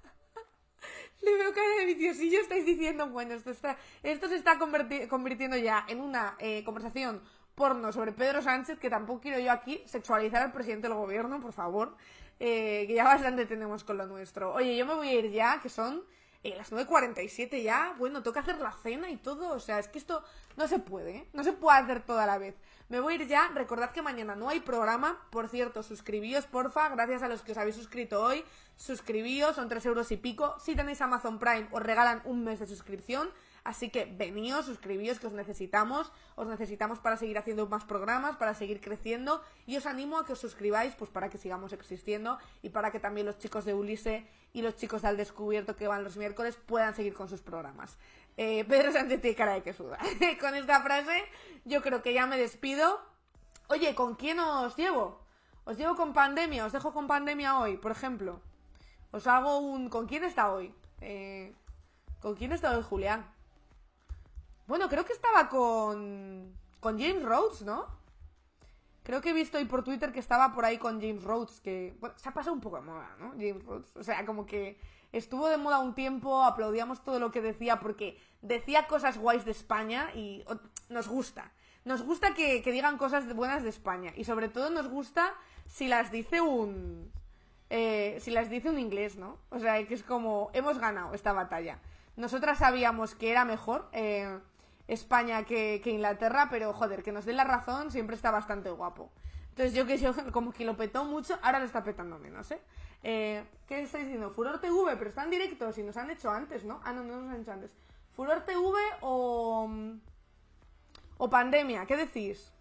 [1.21, 5.85] Le veo cara de viciosillo, estáis diciendo, bueno, esto, está, esto se está convirtiendo ya
[5.87, 7.21] en una eh, conversación
[7.55, 11.51] porno sobre Pedro Sánchez, que tampoco quiero yo aquí sexualizar al presidente del gobierno, por
[11.51, 11.97] favor,
[12.39, 14.53] eh, que ya bastante tenemos con lo nuestro.
[14.53, 16.03] Oye, yo me voy a ir ya, que son
[16.41, 19.99] eh, las 9.47 ya, bueno, toca hacer la cena y todo, o sea, es que
[19.99, 20.23] esto
[20.55, 21.27] no se puede, ¿eh?
[21.33, 22.55] no se puede hacer toda la vez.
[22.89, 26.89] Me voy a ir ya, recordad que mañana no hay programa, por cierto, suscribíos, porfa,
[26.89, 28.43] gracias a los que os habéis suscrito hoy,
[28.77, 32.65] suscribíos, son 3 euros y pico, si tenéis Amazon Prime os regalan un mes de
[32.65, 33.29] suscripción,
[33.63, 38.53] Así que veníos, suscribíos, que os necesitamos, os necesitamos para seguir haciendo más programas, para
[38.53, 42.69] seguir creciendo, y os animo a que os suscribáis, pues para que sigamos existiendo y
[42.69, 46.03] para que también los chicos de Ulisse y los chicos de Al Descubierto que van
[46.03, 47.97] los miércoles puedan seguir con sus programas.
[48.41, 49.97] Eh, Pedro Sánchez tiene cara de que suda.
[50.39, 51.25] con esta frase,
[51.65, 53.01] yo creo que ya me despido.
[53.67, 55.19] Oye, ¿con quién os llevo?
[55.65, 58.39] Os llevo con pandemia, os dejo con pandemia hoy, por ejemplo.
[59.11, 59.89] Os hago un.
[59.89, 60.73] ¿Con quién está hoy?
[61.01, 61.53] Eh,
[62.21, 63.29] ¿Con quién está hoy Julián?
[64.67, 66.57] Bueno, creo que estaba con.
[66.79, 67.87] con James Rhodes, ¿no?
[69.03, 71.93] Creo que he visto hoy por Twitter que estaba por ahí con James Rhodes, que.
[71.99, 73.31] Bueno, se ha pasado un poco de moda, ¿no?
[73.31, 73.91] James Rhodes.
[73.97, 74.79] O sea, como que
[75.11, 79.51] estuvo de moda un tiempo, aplaudíamos todo lo que decía porque decía cosas guays de
[79.51, 80.43] España y
[80.89, 81.51] nos gusta.
[81.85, 85.33] Nos gusta que, digan cosas buenas de España y sobre todo nos gusta
[85.67, 87.11] si las dice un.
[87.69, 89.37] eh, si las dice un inglés, ¿no?
[89.49, 91.79] O sea, que es como, hemos ganado esta batalla.
[92.15, 94.39] Nosotras sabíamos que era mejor eh,
[94.89, 99.09] España que, Inglaterra, pero joder, que nos den la razón siempre está bastante guapo.
[99.49, 102.59] Entonces yo que yo como que lo petó mucho, ahora lo está petando menos, ¿eh?
[103.03, 104.31] Eh, ¿Qué estáis diciendo?
[104.31, 106.81] Furor TV, pero están directos y nos han hecho antes, ¿no?
[106.83, 107.71] Ah, no, no nos han hecho antes.
[108.13, 108.63] ¿Furor TV
[109.01, 109.69] o...
[111.17, 111.85] o Pandemia?
[111.85, 112.51] ¿Qué decís?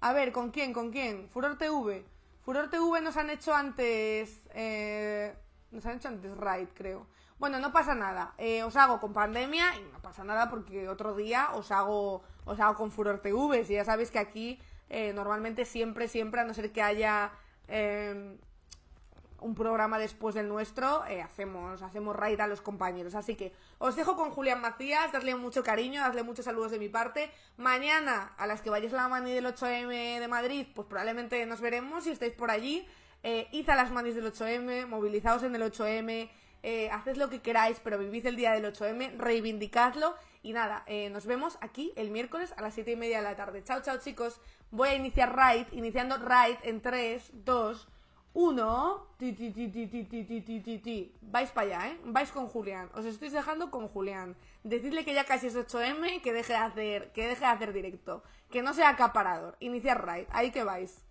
[0.00, 0.72] A ver, ¿con quién?
[0.72, 1.28] ¿Con quién?
[1.28, 2.04] Furor TV.
[2.44, 4.42] Furor TV nos han hecho antes.
[4.54, 5.34] eh,
[5.70, 7.06] nos han hecho antes Raid, creo.
[7.38, 8.34] Bueno, no pasa nada.
[8.38, 12.60] Eh, os hago con pandemia y no pasa nada porque otro día os hago, os
[12.60, 13.64] hago con Furor TV.
[13.64, 17.32] Si ya sabéis que aquí eh, normalmente siempre, siempre, a no ser que haya
[17.66, 18.38] eh,
[19.42, 23.14] un programa después del nuestro, eh, hacemos, hacemos raid a los compañeros.
[23.14, 26.88] Así que os dejo con Julián Macías, darle mucho cariño, darle muchos saludos de mi
[26.88, 27.30] parte.
[27.56, 31.60] Mañana, a las que vayáis a la mani del 8M de Madrid, pues probablemente nos
[31.60, 32.86] veremos si estáis por allí.
[33.22, 36.28] Eh, id a las manis del 8M, movilizaos en el 8M,
[36.64, 40.16] eh, haced lo que queráis, pero vivid el día del 8M, reivindicadlo.
[40.42, 43.36] Y nada, eh, nos vemos aquí el miércoles a las 7 y media de la
[43.36, 43.62] tarde.
[43.62, 44.40] Chao, chao chicos.
[44.70, 47.88] Voy a iniciar raid, iniciando raid en 3, 2,
[48.34, 51.14] uno, ti, ti, ti, ti, ti, ti, ti, ti, ti.
[51.20, 52.00] Vais para allá, ¿eh?
[52.04, 52.90] Vais con Julián.
[52.94, 54.36] Os estoy dejando con Julián.
[54.64, 58.22] Decidle que ya casi es 8M, que deje de hacer, que deje de hacer directo.
[58.50, 59.56] Que no sea acaparador.
[59.60, 60.26] Iniciar raid.
[60.30, 61.04] Ahí que vais.